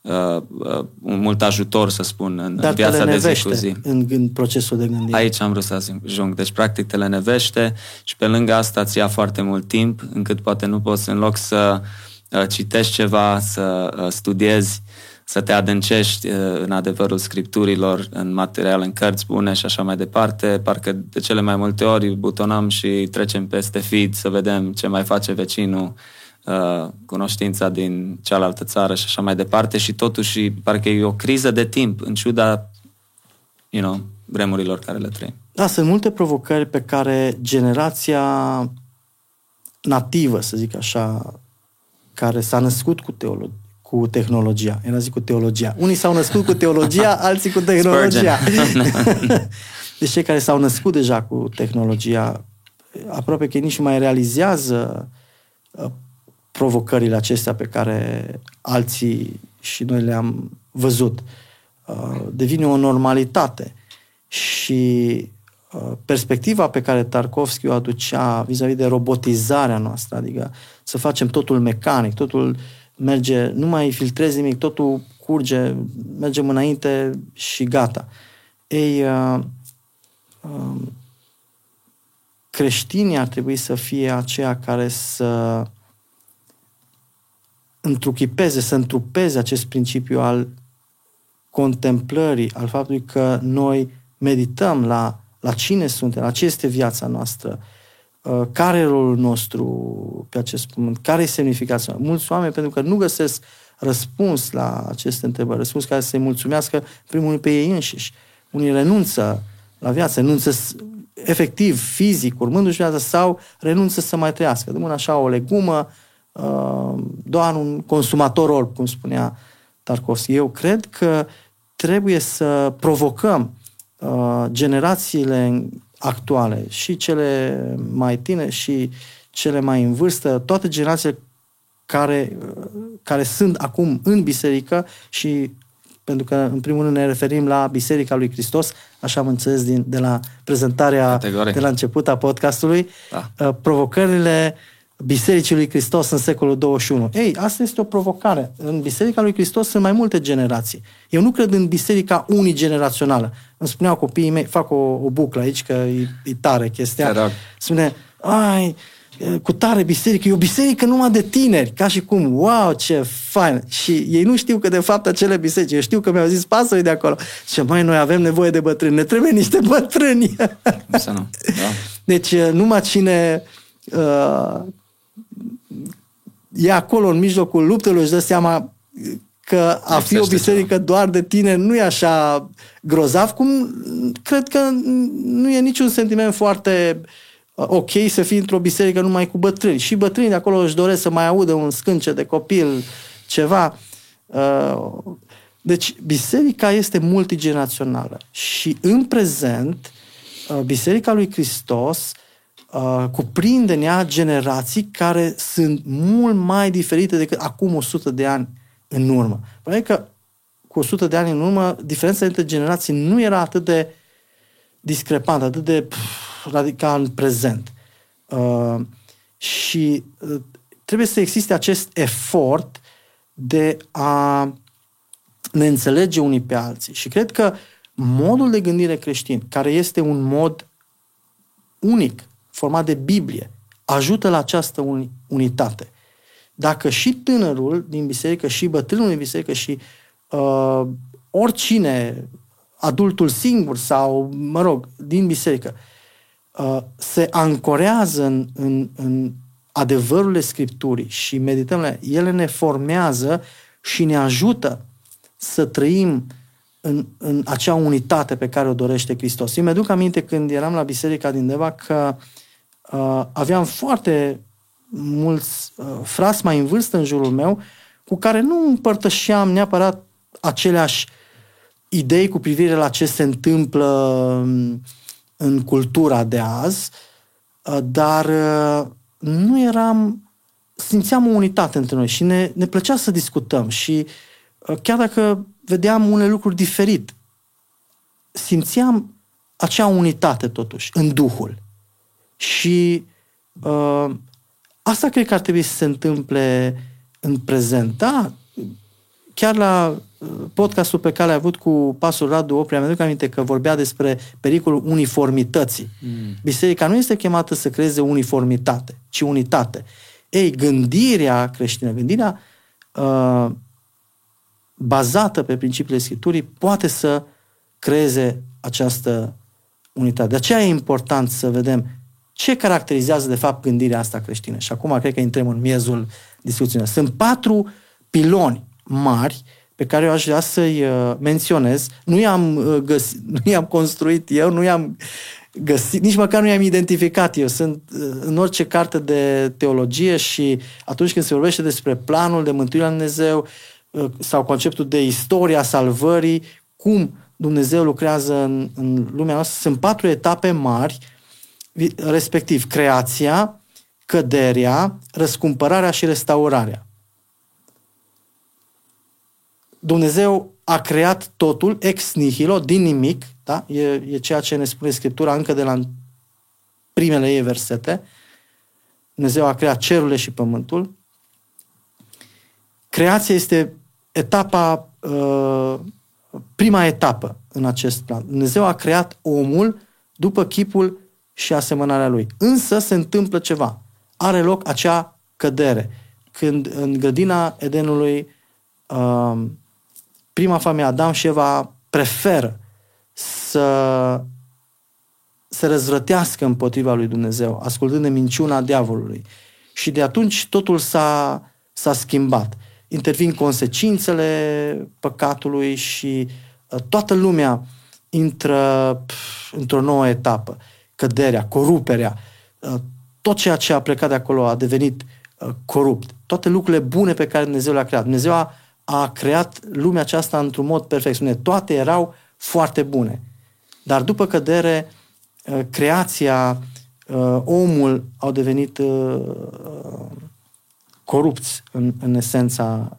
uh, 0.00 0.42
uh, 0.58 0.84
mult 0.98 1.42
ajutor, 1.42 1.90
să 1.90 2.02
spun, 2.02 2.38
în, 2.38 2.56
Dar 2.56 2.74
viața 2.74 3.04
de 3.04 3.18
zi 3.18 3.42
cu 3.42 3.52
zi. 3.52 3.74
În, 3.82 4.06
în 4.08 4.28
procesul 4.28 4.78
de 4.78 4.86
gândire. 4.86 5.16
Aici 5.16 5.40
am 5.40 5.50
vrut 5.50 5.62
să 5.62 5.74
ajung. 5.74 6.34
Deci, 6.34 6.52
practic, 6.52 6.86
te 6.86 6.96
lenevește 6.96 7.74
și 8.04 8.16
pe 8.16 8.26
lângă 8.26 8.54
asta 8.54 8.80
îți 8.80 8.98
ia 8.98 9.08
foarte 9.08 9.42
mult 9.42 9.68
timp, 9.68 10.02
încât 10.14 10.40
poate 10.40 10.66
nu 10.66 10.80
poți, 10.80 11.08
în 11.08 11.18
loc 11.18 11.36
să 11.36 11.80
uh, 12.30 12.48
citești 12.48 12.92
ceva, 12.92 13.40
să 13.40 13.94
uh, 13.96 14.06
studiezi, 14.08 14.82
să 15.30 15.40
te 15.40 15.52
adâncești 15.52 16.28
uh, 16.28 16.60
în 16.60 16.70
adevărul 16.70 17.18
scripturilor, 17.18 18.06
în 18.10 18.32
material, 18.32 18.80
în 18.80 18.92
cărți 18.92 19.26
bune 19.26 19.52
și 19.52 19.64
așa 19.64 19.82
mai 19.82 19.96
departe. 19.96 20.60
Parcă 20.64 20.92
de 20.92 21.20
cele 21.20 21.40
mai 21.40 21.56
multe 21.56 21.84
ori 21.84 22.14
butonăm 22.14 22.68
și 22.68 23.08
trecem 23.10 23.46
peste 23.46 23.78
feed 23.78 24.14
să 24.14 24.28
vedem 24.28 24.72
ce 24.72 24.86
mai 24.86 25.02
face 25.02 25.32
vecinul, 25.32 25.94
Uh, 26.44 26.88
cunoștința 27.06 27.68
din 27.68 28.18
cealaltă 28.22 28.64
țară 28.64 28.94
și 28.94 29.04
așa 29.04 29.22
mai 29.22 29.36
departe 29.36 29.78
și 29.78 29.92
totuși 29.92 30.50
parcă 30.50 30.88
e 30.88 31.04
o 31.04 31.12
criză 31.12 31.50
de 31.50 31.66
timp 31.66 32.00
în 32.00 32.14
ciuda 32.14 32.70
you 33.68 33.82
know, 33.82 34.00
vremurilor 34.24 34.78
care 34.78 34.98
le 34.98 35.08
trăim. 35.08 35.34
Da, 35.52 35.66
sunt 35.66 35.86
multe 35.86 36.10
provocări 36.10 36.66
pe 36.66 36.80
care 36.82 37.38
generația 37.40 38.24
nativă, 39.82 40.40
să 40.40 40.56
zic 40.56 40.76
așa, 40.76 41.34
care 42.14 42.40
s-a 42.40 42.58
născut 42.58 43.00
cu, 43.00 43.12
teolo- 43.12 43.69
cu 43.90 44.06
tehnologia. 44.06 44.80
Era 44.84 44.98
zic 44.98 45.12
cu 45.12 45.20
teologia. 45.20 45.74
Unii 45.78 45.94
s-au 45.94 46.12
născut 46.14 46.44
cu 46.44 46.54
teologia, 46.54 47.16
alții 47.28 47.50
cu 47.50 47.60
tehnologia. 47.60 48.38
deci 49.98 50.10
cei 50.10 50.22
care 50.22 50.38
s-au 50.38 50.58
născut 50.58 50.92
deja 50.92 51.22
cu 51.22 51.48
tehnologia, 51.54 52.44
aproape 53.08 53.48
că 53.48 53.58
nici 53.58 53.78
nu 53.78 53.84
mai 53.84 53.98
realizează 53.98 55.08
uh, 55.70 55.90
provocările 56.50 57.16
acestea 57.16 57.54
pe 57.54 57.64
care 57.64 58.40
alții 58.60 59.40
și 59.60 59.84
noi 59.84 60.00
le-am 60.00 60.58
văzut. 60.70 61.18
Uh, 61.84 62.20
devine 62.32 62.66
o 62.66 62.76
normalitate 62.76 63.74
și 64.28 65.30
uh, 65.72 65.92
perspectiva 66.04 66.68
pe 66.68 66.82
care 66.82 67.04
Tarkovski 67.04 67.66
o 67.66 67.72
aducea 67.72 68.42
vis-a-vis 68.42 68.76
de 68.76 68.86
robotizarea 68.86 69.78
noastră, 69.78 70.16
adică 70.16 70.52
să 70.82 70.98
facem 70.98 71.26
totul 71.26 71.60
mecanic, 71.60 72.14
totul 72.14 72.56
merge, 73.02 73.46
nu 73.46 73.66
mai 73.66 73.92
filtrezi 73.92 74.36
nimic, 74.36 74.58
totul 74.58 75.00
curge, 75.26 75.74
mergem 76.18 76.48
înainte 76.48 77.10
și 77.32 77.64
gata. 77.64 78.08
Ei, 78.66 79.02
uh, 79.02 79.40
creștinii 82.50 83.16
ar 83.16 83.28
trebui 83.28 83.56
să 83.56 83.74
fie 83.74 84.10
aceia 84.10 84.58
care 84.58 84.88
să 84.88 85.66
întruchipeze, 87.80 88.60
să 88.60 88.74
întrupeze 88.74 89.38
acest 89.38 89.66
principiu 89.66 90.20
al 90.20 90.48
contemplării, 91.50 92.52
al 92.54 92.68
faptului 92.68 93.04
că 93.04 93.38
noi 93.42 93.92
medităm 94.18 94.84
la, 94.86 95.20
la 95.40 95.52
cine 95.52 95.86
suntem, 95.86 96.22
la 96.22 96.30
ce 96.30 96.44
este 96.44 96.66
viața 96.66 97.06
noastră, 97.06 97.58
uh, 97.60 97.78
care 98.52 98.78
e 98.78 98.84
rolul 98.84 99.16
nostru 99.16 99.66
pe 100.28 100.38
acest 100.38 100.72
pământ, 100.74 100.98
care 100.98 101.22
e 101.22 101.26
semnificația. 101.26 101.96
Mulți 101.98 102.32
oameni, 102.32 102.52
pentru 102.52 102.70
că 102.70 102.80
nu 102.80 102.96
găsesc 102.96 103.44
răspuns 103.78 104.50
la 104.50 104.84
aceste 104.88 105.26
întrebări, 105.26 105.58
răspuns 105.58 105.84
care 105.84 106.00
să-i 106.00 106.18
mulțumească, 106.18 106.84
primul 107.06 107.28
rând, 107.28 107.40
pe 107.40 107.50
ei 107.50 107.70
înșiși. 107.70 108.12
Unii 108.50 108.72
renunță 108.72 109.42
la 109.78 109.90
viață, 109.90 110.20
renunță 110.20 110.50
efectiv, 111.14 111.80
fizic, 111.80 112.40
urmându-și 112.40 112.76
viața, 112.76 112.98
sau 112.98 113.38
renunță 113.60 114.00
să 114.00 114.16
mai 114.16 114.32
trăiască. 114.32 114.72
Dăm 114.72 114.84
așa 114.84 115.16
o 115.16 115.28
legumă, 115.28 115.88
Uh, 116.32 116.94
doar 117.24 117.54
un 117.54 117.80
consumator 117.80 118.50
orb, 118.50 118.74
cum 118.74 118.86
spunea 118.86 119.36
Tarkovski. 119.82 120.34
Eu 120.34 120.48
cred 120.48 120.84
că 120.84 121.26
trebuie 121.76 122.18
să 122.18 122.74
provocăm 122.80 123.50
uh, 123.98 124.44
generațiile 124.50 125.68
actuale, 126.02 126.64
și 126.68 126.96
cele 126.96 127.60
mai 127.92 128.18
tinere 128.18 128.50
și 128.50 128.90
cele 129.30 129.60
mai 129.60 129.82
în 129.82 129.94
vârstă, 129.94 130.38
toate 130.38 130.68
generațiile 130.68 131.18
care, 131.86 132.36
uh, 132.56 132.64
care 133.02 133.22
sunt 133.22 133.56
acum 133.56 134.00
în 134.04 134.22
biserică 134.22 134.86
și 135.08 135.50
pentru 136.04 136.24
că 136.24 136.34
în 136.34 136.60
primul 136.60 136.82
rând 136.82 136.96
ne 136.96 137.06
referim 137.06 137.46
la 137.46 137.66
Biserica 137.66 138.14
lui 138.14 138.30
Hristos, 138.30 138.72
așa 139.00 139.20
am 139.20 139.26
înțeles 139.26 139.64
din, 139.64 139.84
de 139.86 139.98
la 139.98 140.20
prezentarea 140.44 141.08
Categorie. 141.08 141.52
de 141.52 141.60
la 141.60 141.68
început 141.68 142.08
a 142.08 142.16
podcastului, 142.16 142.88
da. 143.36 143.52
provocările 143.52 144.54
uh, 144.54 144.79
Bisericii 145.04 145.54
lui 145.54 145.68
Hristos 145.68 146.10
în 146.10 146.18
secolul 146.18 146.58
21. 146.58 147.10
Ei, 147.12 147.36
asta 147.38 147.62
este 147.62 147.80
o 147.80 147.84
provocare. 147.84 148.52
În 148.56 148.80
Biserica 148.80 149.22
lui 149.22 149.32
Hristos 149.32 149.68
sunt 149.68 149.82
mai 149.82 149.92
multe 149.92 150.20
generații. 150.20 150.82
Eu 151.08 151.22
nu 151.22 151.30
cred 151.30 151.52
în 151.52 151.66
biserica 151.66 152.26
unigenerațională. 152.28 153.32
Îmi 153.56 153.68
spuneau 153.68 153.96
copiii 153.96 154.30
mei, 154.30 154.44
fac 154.44 154.70
o, 154.70 154.74
o 154.74 155.10
buclă 155.10 155.40
aici, 155.40 155.62
că 155.62 155.72
e, 155.72 156.08
e 156.24 156.34
tare 156.40 156.68
chestia. 156.68 157.30
Spune, 157.58 157.94
ai, 158.20 158.76
cu 159.42 159.52
tare 159.52 159.82
biserică, 159.82 160.28
e 160.28 160.32
o 160.32 160.36
biserică 160.36 160.84
numai 160.84 161.10
de 161.10 161.22
tineri, 161.22 161.72
ca 161.72 161.88
și 161.88 162.00
cum, 162.00 162.34
wow, 162.34 162.72
ce 162.72 163.02
fain. 163.30 163.62
Și 163.68 163.92
ei 163.92 164.22
nu 164.22 164.36
știu 164.36 164.58
că 164.58 164.68
de 164.68 164.78
fapt 164.78 165.06
acele 165.06 165.36
biserici, 165.36 165.72
eu 165.72 165.80
știu 165.80 166.00
că 166.00 166.12
mi-au 166.12 166.26
zis 166.26 166.44
pasorii 166.44 166.82
de 166.82 166.90
acolo. 166.90 167.16
Și 167.46 167.60
mai 167.60 167.82
noi 167.82 167.98
avem 167.98 168.22
nevoie 168.22 168.50
de 168.50 168.60
bătrâni, 168.60 168.94
ne 168.94 169.04
trebuie 169.04 169.30
niște 169.30 169.58
bătrâni. 169.66 170.36
Să 170.92 171.10
nu. 171.10 171.26
Da. 171.46 171.68
Deci 172.04 172.34
numai 172.34 172.80
cine 172.80 173.42
uh, 173.84 174.60
e 176.52 176.72
acolo 176.72 177.08
în 177.08 177.18
mijlocul 177.18 177.66
luptelor 177.66 178.00
își 178.00 178.10
dă 178.10 178.18
seama 178.18 178.72
că 179.40 179.80
a 179.84 180.00
fi 180.00 180.18
o 180.18 180.26
biserică 180.26 180.74
ceva. 180.74 180.84
doar 180.84 181.08
de 181.08 181.22
tine 181.22 181.54
nu 181.54 181.76
e 181.76 181.82
așa 181.82 182.50
grozav, 182.82 183.30
cum 183.30 183.74
cred 184.22 184.48
că 184.48 184.58
nu 185.24 185.50
e 185.50 185.60
niciun 185.60 185.88
sentiment 185.88 186.34
foarte 186.34 187.00
uh, 187.54 187.64
ok 187.68 187.90
să 188.08 188.22
fii 188.22 188.38
într-o 188.38 188.58
biserică 188.58 189.00
numai 189.00 189.30
cu 189.30 189.38
bătrâni. 189.38 189.78
Și 189.78 189.94
bătrânii 189.94 190.30
de 190.30 190.34
acolo 190.34 190.56
își 190.56 190.74
doresc 190.74 191.02
să 191.02 191.10
mai 191.10 191.26
audă 191.26 191.52
un 191.52 191.70
scânce 191.70 192.12
de 192.12 192.24
copil, 192.24 192.82
ceva. 193.26 193.78
Uh, 194.26 195.14
deci 195.62 195.94
biserica 196.06 196.70
este 196.70 196.98
multigenerațională 196.98 198.18
și 198.30 198.76
în 198.80 199.04
prezent 199.04 199.92
uh, 200.48 200.60
Biserica 200.60 201.12
lui 201.12 201.32
Hristos 201.32 202.12
uh, 202.14 202.29
cuprinde 203.10 203.74
în 203.74 203.82
ea 203.82 204.04
generații 204.04 204.84
care 204.84 205.34
sunt 205.38 205.80
mult 205.84 206.36
mai 206.36 206.70
diferite 206.70 207.16
decât 207.16 207.38
acum 207.40 207.74
100 207.74 208.10
de 208.10 208.26
ani 208.26 208.48
în 208.88 209.08
urmă. 209.08 209.40
Probabil 209.62 209.86
că 209.86 210.08
cu 210.68 210.78
100 210.78 211.06
de 211.06 211.16
ani 211.16 211.30
în 211.30 211.40
urmă, 211.40 211.76
diferența 211.84 212.26
între 212.26 212.44
generații 212.44 212.94
nu 212.94 213.20
era 213.20 213.38
atât 213.38 213.64
de 213.64 213.94
discrepantă, 214.80 215.44
atât 215.44 215.64
de 215.64 215.82
pf, 215.82 216.46
radical 216.50 217.00
în 217.00 217.08
prezent. 217.08 217.72
Uh, 218.26 218.80
și 219.36 220.04
uh, 220.18 220.40
trebuie 220.84 221.06
să 221.06 221.20
existe 221.20 221.54
acest 221.54 221.96
efort 221.96 222.80
de 223.32 223.76
a 223.90 224.42
ne 225.52 225.66
înțelege 225.66 226.20
unii 226.20 226.40
pe 226.40 226.54
alții. 226.54 226.94
Și 226.94 227.08
cred 227.08 227.30
că 227.30 227.54
modul 227.94 228.50
de 228.50 228.60
gândire 228.60 228.96
creștin, 228.96 229.42
care 229.48 229.70
este 229.70 230.00
un 230.00 230.20
mod 230.20 230.66
unic 231.78 232.22
format 232.60 232.84
de 232.84 232.94
Biblie, 232.94 233.50
ajută 233.84 234.28
la 234.28 234.38
această 234.38 235.08
unitate. 235.28 235.88
Dacă 236.54 236.88
și 236.88 237.14
tânărul 237.14 237.86
din 237.88 238.06
biserică, 238.06 238.46
și 238.46 238.66
bătrânul 238.66 239.08
din 239.08 239.18
biserică, 239.18 239.52
și 239.52 239.78
uh, 240.30 240.82
oricine, 241.30 242.28
adultul 242.76 243.28
singur 243.28 243.76
sau, 243.76 244.30
mă 244.34 244.60
rog, 244.60 244.88
din 244.96 245.26
biserică, 245.26 245.74
uh, 246.58 246.78
se 246.96 247.26
ancorează 247.30 248.24
în, 248.24 248.48
în, 248.54 248.88
în 248.96 249.32
adevărurile 249.72 250.40
Scripturii 250.40 251.08
și 251.08 251.38
medităm 251.38 251.80
la 251.80 251.96
ele, 252.00 252.30
ne 252.30 252.46
formează 252.46 253.42
și 253.82 254.04
ne 254.04 254.16
ajută 254.16 254.84
să 255.36 255.64
trăim 255.64 256.26
în, 256.80 257.06
în 257.18 257.42
acea 257.44 257.74
unitate 257.74 258.36
pe 258.36 258.48
care 258.48 258.68
o 258.68 258.74
dorește 258.74 259.16
Hristos. 259.16 259.56
Eu 259.56 259.64
mi-aduc 259.64 259.88
aminte 259.88 260.22
când 260.22 260.50
eram 260.50 260.74
la 260.74 260.82
biserica 260.82 261.30
din 261.30 261.46
Deva 261.46 261.72
că 261.72 262.16
uh, 262.16 262.38
aveam 263.32 263.64
foarte 263.64 264.40
mulți 264.90 265.72
uh, 265.76 265.86
frați 266.02 266.44
mai 266.44 266.58
în 266.58 266.66
vârstă 266.66 266.96
în 266.96 267.04
jurul 267.04 267.30
meu 267.30 267.60
cu 268.04 268.16
care 268.16 268.40
nu 268.40 268.66
împărtășeam 268.66 269.50
neapărat 269.50 270.02
aceleași 270.40 271.06
idei 271.88 272.28
cu 272.28 272.38
privire 272.38 272.74
la 272.74 272.88
ce 272.88 273.06
se 273.06 273.22
întâmplă 273.22 273.86
um, 273.86 274.82
în 275.36 275.62
cultura 275.64 276.24
de 276.24 276.38
azi, 276.38 276.90
uh, 277.62 277.78
dar 277.84 278.24
uh, 278.24 278.86
nu 279.18 279.60
eram, 279.60 280.30
simțeam 280.74 281.26
o 281.26 281.30
unitate 281.30 281.78
între 281.78 281.96
noi 281.96 282.06
și 282.06 282.22
ne, 282.22 282.52
ne 282.54 282.66
plăcea 282.66 282.96
să 282.96 283.10
discutăm 283.10 283.68
și 283.68 284.06
uh, 284.58 284.76
chiar 284.82 284.98
dacă 284.98 285.46
vedeam 285.64 286.10
unele 286.10 286.30
lucruri 286.30 286.54
diferit, 286.54 287.14
simțeam 288.30 289.14
acea 289.56 289.86
unitate 289.86 290.48
totuși, 290.48 290.90
în 290.94 291.14
Duhul. 291.14 291.69
Și 292.40 293.04
uh, 293.62 294.10
asta 294.82 295.08
cred 295.08 295.26
că 295.26 295.34
ar 295.34 295.40
trebui 295.40 295.62
să 295.62 295.76
se 295.76 295.84
întâmple 295.84 296.76
în 297.20 297.36
prezent. 297.36 297.98
Da, 297.98 298.32
chiar 299.34 299.56
la 299.56 299.96
uh, 300.18 300.28
podcastul 300.54 300.98
pe 300.98 301.12
care 301.12 301.28
l-ai 301.28 301.36
avut 301.36 301.56
cu 301.56 301.96
Pasul 301.98 302.28
Radu 302.28 302.56
Oprea, 302.56 302.78
mi-aduc 302.78 303.00
aminte 303.00 303.28
că 303.28 303.42
vorbea 303.42 303.76
despre 303.76 304.18
pericolul 304.40 304.82
uniformității. 304.84 305.88
Mm. 306.00 306.34
Biserica 306.42 306.86
nu 306.86 306.96
este 306.96 307.16
chemată 307.16 307.54
să 307.54 307.70
creeze 307.70 308.00
uniformitate, 308.00 308.98
ci 309.08 309.20
unitate. 309.20 309.84
Ei, 310.28 310.50
gândirea 310.50 311.50
creștină, 311.50 311.90
gândirea 311.90 312.40
uh, 312.94 313.50
bazată 314.74 315.42
pe 315.42 315.56
principiile 315.56 315.98
Scripturii 315.98 316.42
poate 316.42 316.86
să 316.86 317.22
creeze 317.78 318.42
această 318.60 319.34
unitate. 319.92 320.28
De 320.28 320.36
aceea 320.36 320.62
e 320.62 320.68
important 320.68 321.30
să 321.30 321.50
vedem 321.50 321.99
ce 322.40 322.56
caracterizează 322.56 323.28
de 323.28 323.34
fapt 323.34 323.62
gândirea 323.62 323.98
asta 323.98 324.20
creștină. 324.20 324.58
Și 324.58 324.72
acum 324.72 324.98
cred 325.00 325.14
că 325.14 325.20
intrăm 325.20 325.48
în 325.48 325.60
miezul 325.60 326.06
discuției. 326.42 326.86
Sunt 326.86 327.10
patru 327.10 327.68
piloni 328.10 328.64
mari 328.84 329.42
pe 329.74 329.86
care 329.86 330.04
eu 330.04 330.12
aș 330.12 330.24
vrea 330.24 330.40
să-i 330.40 330.82
uh, 330.82 331.16
menționez. 331.18 331.88
Nu 332.04 332.18
i-am, 332.18 332.56
uh, 332.56 332.76
găsit, 332.76 333.18
nu 333.44 333.50
i-am 333.50 333.64
construit 333.64 334.28
eu, 334.30 334.50
nu 334.50 334.62
i-am 334.62 334.96
găsit, 335.52 336.02
nici 336.02 336.16
măcar 336.16 336.42
nu 336.42 336.48
i-am 336.48 336.60
identificat 336.60 337.36
eu. 337.36 337.46
Sunt 337.46 337.82
uh, 337.92 338.00
în 338.20 338.36
orice 338.36 338.66
carte 338.66 338.98
de 338.98 339.52
teologie 339.56 340.16
și 340.16 340.58
atunci 340.84 341.12
când 341.12 341.24
se 341.24 341.34
vorbește 341.34 341.62
despre 341.62 341.96
planul 341.96 342.44
de 342.44 342.50
mântuire 342.50 342.84
la 342.84 342.90
Dumnezeu 342.90 343.46
sau 344.18 344.44
conceptul 344.44 344.88
de 344.88 345.04
istoria 345.04 345.62
salvării, 345.62 346.42
cum 346.76 347.14
Dumnezeu 347.36 347.84
lucrează 347.84 348.34
în, 348.34 348.68
în 348.74 349.08
lumea 349.14 349.34
noastră, 349.34 349.58
sunt 349.60 349.80
patru 349.80 350.06
etape 350.06 350.50
mari, 350.50 350.98
respectiv 351.96 352.66
creația, 352.66 353.60
căderea, 354.06 354.98
răscumpărarea 355.12 355.90
și 355.90 356.04
restaurarea. 356.04 356.86
Dumnezeu 359.78 360.54
a 360.64 360.80
creat 360.80 361.32
totul 361.36 361.76
ex 361.80 362.14
nihilo, 362.14 362.58
din 362.58 362.82
nimic, 362.82 363.24
da? 363.44 363.64
e, 363.68 363.92
e 363.92 364.18
ceea 364.18 364.40
ce 364.40 364.56
ne 364.56 364.64
spune 364.64 364.90
Scriptura 364.90 365.34
încă 365.34 365.52
de 365.52 365.62
la 365.62 365.80
primele 366.92 367.32
ei 367.32 367.42
versete. 367.42 368.02
Dumnezeu 369.14 369.46
a 369.46 369.54
creat 369.54 369.78
cerurile 369.78 370.16
și 370.16 370.30
pământul. 370.30 370.94
Creația 372.88 373.34
este 373.34 373.72
etapa, 374.12 374.88
uh, 375.00 375.78
prima 376.54 376.84
etapă 376.84 377.36
în 377.52 377.64
acest 377.64 378.02
plan. 378.02 378.26
Dumnezeu 378.26 378.64
a 378.64 378.74
creat 378.74 379.18
omul 379.22 379.80
după 380.16 380.44
chipul 380.44 380.98
și 381.40 381.52
asemănarea 381.52 382.08
lui. 382.08 382.26
Însă 382.38 382.78
se 382.78 382.94
întâmplă 382.94 383.38
ceva. 383.38 383.80
Are 384.16 384.42
loc 384.42 384.68
acea 384.68 385.18
cădere. 385.36 385.90
Când 386.30 386.74
în 386.74 386.92
grădina 386.92 387.56
Edenului 387.58 388.28
uh, 388.86 389.42
prima 390.32 390.58
familie, 390.58 390.86
Adam 390.86 391.12
și 391.12 391.26
Eva, 391.26 391.72
preferă 391.90 392.60
să 393.12 394.24
se 395.48 395.66
răzvrătească 395.66 396.44
împotriva 396.44 396.94
lui 396.94 397.06
Dumnezeu, 397.06 397.60
ascultând 397.64 398.02
de 398.02 398.08
minciuna 398.08 398.60
diavolului. 398.60 399.24
Și 399.72 399.90
de 399.90 400.02
atunci 400.02 400.46
totul 400.46 400.78
s-a, 400.78 401.42
s-a 401.72 401.92
schimbat. 401.92 402.56
Intervin 402.88 403.32
consecințele 403.32 404.88
păcatului 404.98 405.74
și 405.74 406.28
uh, 406.68 406.78
toată 406.88 407.14
lumea 407.14 407.62
intră 408.08 408.94
pf, 409.06 409.52
într-o 409.52 409.80
nouă 409.80 410.08
etapă. 410.08 410.56
Căderea, 411.00 411.44
coruperea, 411.44 412.16
uh, 412.58 412.74
tot 413.20 413.36
ceea 413.36 413.56
ce 413.56 413.72
a 413.72 413.80
plecat 413.80 414.08
de 414.08 414.14
acolo 414.14 414.46
a 414.46 414.54
devenit 414.54 415.02
uh, 415.38 415.48
corupt. 415.64 416.10
Toate 416.26 416.48
lucrurile 416.48 416.82
bune 416.82 417.12
pe 417.12 417.26
care 417.26 417.44
Dumnezeu 417.44 417.72
le-a 417.72 417.84
creat. 417.84 418.02
Dumnezeu 418.02 418.32
a 418.32 418.52
a 418.90 419.10
creat 419.10 419.58
lumea 419.72 420.02
aceasta 420.02 420.38
într-un 420.38 420.66
mod 420.66 420.84
perfect. 420.84 421.14
Spune, 421.14 421.34
toate 421.34 421.74
erau 421.74 422.14
foarte 422.36 422.82
bune. 422.82 423.20
Dar 423.82 424.02
după 424.02 424.26
cădere, 424.26 424.92
uh, 425.44 425.60
creația, 425.70 426.58
uh, 427.06 427.40
omul 427.44 428.04
au 428.16 428.32
devenit 428.32 428.78
uh, 428.78 429.20
corupți 431.04 431.62
în, 431.72 431.92
în 432.00 432.14
esența 432.14 432.96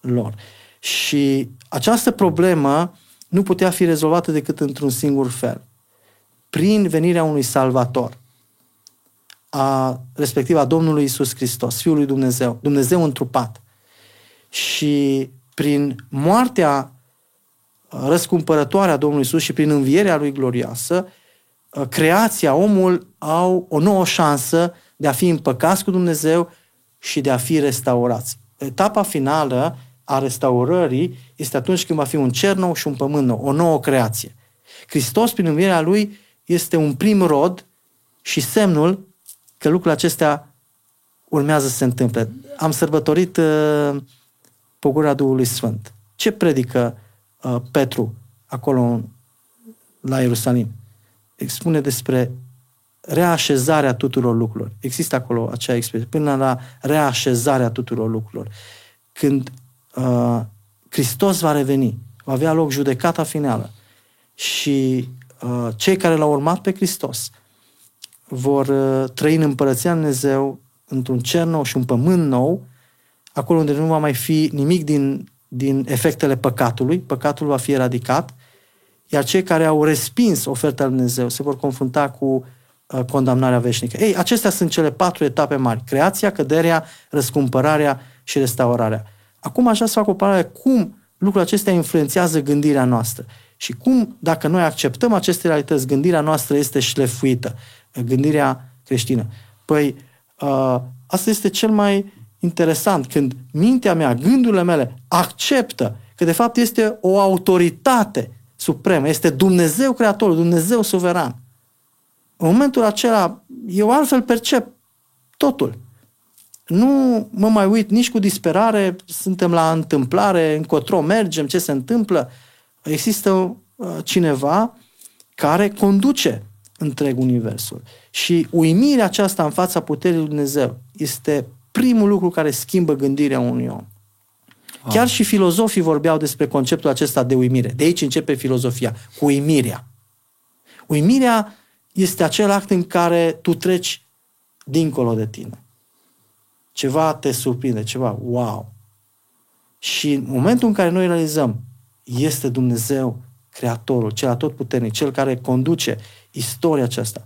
lor. 0.00 0.34
Și 0.78 1.50
această 1.68 2.10
problemă 2.10 2.94
nu 3.28 3.42
putea 3.42 3.70
fi 3.70 3.84
rezolvată 3.84 4.32
decât 4.32 4.60
într-un 4.60 4.90
singur 4.90 5.30
fel. 5.30 5.60
Prin 6.50 6.88
venirea 6.88 7.22
unui 7.22 7.42
salvator, 7.42 8.18
a, 9.48 10.00
respectiv 10.14 10.56
a 10.56 10.64
Domnului 10.64 11.04
Isus 11.04 11.34
Hristos, 11.34 11.80
Fiul 11.80 11.96
lui 11.96 12.06
Dumnezeu, 12.06 12.58
Dumnezeu 12.62 13.04
întrupat, 13.04 13.62
și 14.48 15.30
prin 15.54 15.96
moartea 16.08 16.92
răscumpărătoare 17.88 18.90
a 18.90 18.96
Domnului 18.96 19.24
Isus 19.24 19.42
și 19.42 19.52
prin 19.52 19.70
învierea 19.70 20.16
lui 20.16 20.32
glorioasă, 20.32 21.06
creația, 21.88 22.54
omul 22.54 23.06
au 23.18 23.66
o 23.68 23.78
nouă 23.78 24.04
șansă 24.04 24.74
de 24.96 25.08
a 25.08 25.12
fi 25.12 25.28
împăcați 25.28 25.84
cu 25.84 25.90
Dumnezeu 25.90 26.50
și 26.98 27.20
de 27.20 27.30
a 27.30 27.36
fi 27.36 27.58
restaurați. 27.58 28.38
Etapa 28.58 29.02
finală 29.02 29.76
a 30.04 30.18
restaurării 30.18 31.18
este 31.36 31.56
atunci 31.56 31.86
când 31.86 31.98
va 31.98 32.04
fi 32.04 32.16
un 32.16 32.30
cer 32.30 32.56
nou 32.56 32.74
și 32.74 32.86
un 32.86 32.94
pământ 32.94 33.26
nou, 33.26 33.40
o 33.42 33.52
nouă 33.52 33.80
creație. 33.80 34.34
Hristos, 34.88 35.32
prin 35.32 35.46
învierea 35.46 35.80
Lui, 35.80 36.18
este 36.44 36.76
un 36.76 36.94
prim 36.94 37.22
rod 37.22 37.64
și 38.22 38.40
semnul 38.40 39.08
că 39.58 39.68
lucrurile 39.68 39.92
acestea 39.92 40.54
urmează 41.28 41.68
să 41.68 41.76
se 41.76 41.84
întâmple. 41.84 42.30
Am 42.56 42.70
sărbătorit 42.70 43.36
uh, 43.36 43.96
pogorârea 44.78 45.14
Duhului 45.14 45.44
Sfânt. 45.44 45.92
Ce 46.14 46.32
predică 46.32 46.96
uh, 47.42 47.56
Petru 47.70 48.14
acolo 48.46 49.00
la 50.00 50.20
Ierusalim? 50.20 50.72
Expune 51.34 51.80
despre 51.80 52.30
reașezarea 53.00 53.94
tuturor 53.94 54.36
lucrurilor. 54.36 54.72
Există 54.80 55.14
acolo 55.16 55.48
acea 55.52 55.74
expresie, 55.74 56.06
până 56.06 56.36
la 56.36 56.58
reașezarea 56.80 57.70
tuturor 57.70 58.10
lucrurilor. 58.10 58.48
Când 59.12 59.50
uh, 59.94 60.40
Hristos 60.88 61.40
va 61.40 61.52
reveni, 61.52 61.98
va 62.24 62.32
avea 62.32 62.52
loc 62.52 62.70
judecata 62.70 63.22
finală 63.22 63.70
și 64.34 65.08
uh, 65.08 65.19
cei 65.76 65.96
care 65.96 66.14
l-au 66.14 66.32
urmat 66.32 66.60
pe 66.60 66.74
Hristos 66.74 67.30
vor 68.28 68.66
uh, 68.66 69.10
trăi 69.14 69.34
în 69.34 69.42
împărăția 69.42 69.92
Dumnezeu 69.92 70.60
într-un 70.84 71.18
cer 71.18 71.44
nou 71.44 71.62
și 71.62 71.76
un 71.76 71.84
pământ 71.84 72.28
nou 72.28 72.62
acolo 73.32 73.58
unde 73.58 73.72
nu 73.72 73.86
va 73.86 73.98
mai 73.98 74.14
fi 74.14 74.50
nimic 74.52 74.84
din, 74.84 75.28
din 75.48 75.86
efectele 75.88 76.36
păcatului, 76.36 76.98
păcatul 76.98 77.46
va 77.46 77.56
fi 77.56 77.72
eradicat, 77.72 78.34
iar 79.06 79.24
cei 79.24 79.42
care 79.42 79.64
au 79.64 79.84
respins 79.84 80.44
oferta 80.44 80.84
lui 80.84 80.92
Dumnezeu 80.92 81.28
se 81.28 81.42
vor 81.42 81.56
confrunta 81.56 82.10
cu 82.10 82.44
uh, 82.86 83.04
condamnarea 83.04 83.58
veșnică. 83.58 83.96
Ei, 83.96 84.16
acestea 84.16 84.50
sunt 84.50 84.70
cele 84.70 84.90
patru 84.90 85.24
etape 85.24 85.56
mari. 85.56 85.82
Creația, 85.86 86.32
căderea, 86.32 86.84
răscumpărarea 87.10 88.00
și 88.22 88.38
restaurarea. 88.38 89.04
Acum 89.40 89.68
așa 89.68 89.86
să 89.86 89.92
fac 89.92 90.08
o 90.08 90.14
paralelă 90.14 90.44
cum 90.44 90.98
lucrurile 91.18 91.42
acestea 91.42 91.72
influențează 91.72 92.40
gândirea 92.40 92.84
noastră. 92.84 93.24
Și 93.62 93.72
cum, 93.72 94.16
dacă 94.18 94.48
noi 94.48 94.62
acceptăm 94.62 95.12
aceste 95.12 95.46
realități, 95.46 95.86
gândirea 95.86 96.20
noastră 96.20 96.56
este 96.56 96.80
șlefuită. 96.80 97.54
gândirea 98.04 98.74
creștină. 98.84 99.26
Păi, 99.64 99.96
uh, 100.40 100.76
asta 101.06 101.30
este 101.30 101.48
cel 101.48 101.70
mai 101.70 102.12
interesant, 102.38 103.06
când 103.06 103.34
mintea 103.52 103.94
mea, 103.94 104.14
gândurile 104.14 104.62
mele 104.62 104.94
acceptă 105.08 105.96
că 106.14 106.24
de 106.24 106.32
fapt 106.32 106.56
este 106.56 106.98
o 107.00 107.20
autoritate 107.20 108.30
supremă, 108.56 109.08
este 109.08 109.30
Dumnezeu 109.30 109.92
Creatorul, 109.92 110.36
Dumnezeu 110.36 110.82
suveran. 110.82 111.36
În 112.36 112.46
momentul 112.46 112.82
acela, 112.82 113.42
eu 113.68 113.90
altfel 113.90 114.22
percep 114.22 114.66
totul. 115.36 115.78
Nu 116.66 117.28
mă 117.30 117.48
mai 117.48 117.66
uit 117.66 117.90
nici 117.90 118.10
cu 118.10 118.18
disperare, 118.18 118.96
suntem 119.04 119.52
la 119.52 119.72
întâmplare, 119.72 120.56
încotro 120.56 121.00
mergem, 121.00 121.46
ce 121.46 121.58
se 121.58 121.72
întâmplă. 121.72 122.30
Există 122.82 123.56
uh, 123.76 123.96
cineva 124.04 124.76
care 125.34 125.68
conduce 125.68 126.42
întreg 126.78 127.18
universul. 127.18 127.82
Și 128.10 128.46
uimirea 128.50 129.04
aceasta 129.04 129.44
în 129.44 129.50
fața 129.50 129.80
puterii 129.80 130.18
lui 130.18 130.26
Dumnezeu 130.26 130.80
este 130.92 131.46
primul 131.70 132.08
lucru 132.08 132.30
care 132.30 132.50
schimbă 132.50 132.94
gândirea 132.94 133.40
unui 133.40 133.66
om. 133.66 133.86
Wow. 134.82 134.92
Chiar 134.92 135.08
și 135.08 135.24
filozofii 135.24 135.80
vorbeau 135.80 136.16
despre 136.16 136.46
conceptul 136.46 136.90
acesta 136.90 137.22
de 137.22 137.34
uimire. 137.34 137.68
De 137.68 137.84
aici 137.84 138.00
începe 138.00 138.34
filozofia, 138.34 138.96
cu 139.18 139.24
uimirea. 139.24 139.84
Uimirea 140.86 141.54
este 141.92 142.24
acel 142.24 142.50
act 142.50 142.70
în 142.70 142.82
care 142.82 143.38
tu 143.42 143.54
treci 143.54 144.06
dincolo 144.64 145.14
de 145.14 145.26
tine. 145.26 145.64
Ceva 146.72 147.14
te 147.14 147.32
surprinde, 147.32 147.82
ceva, 147.82 148.18
wow. 148.22 148.72
Și 149.78 150.12
în 150.12 150.24
momentul 150.26 150.68
în 150.68 150.74
care 150.74 150.88
noi 150.88 151.06
realizăm, 151.06 151.60
este 152.16 152.48
Dumnezeu 152.48 153.18
Creatorul, 153.50 154.10
cel 154.10 154.28
atotputernic, 154.28 154.92
cel 154.92 155.10
care 155.10 155.36
conduce 155.36 155.96
istoria 156.30 156.84
aceasta, 156.84 157.24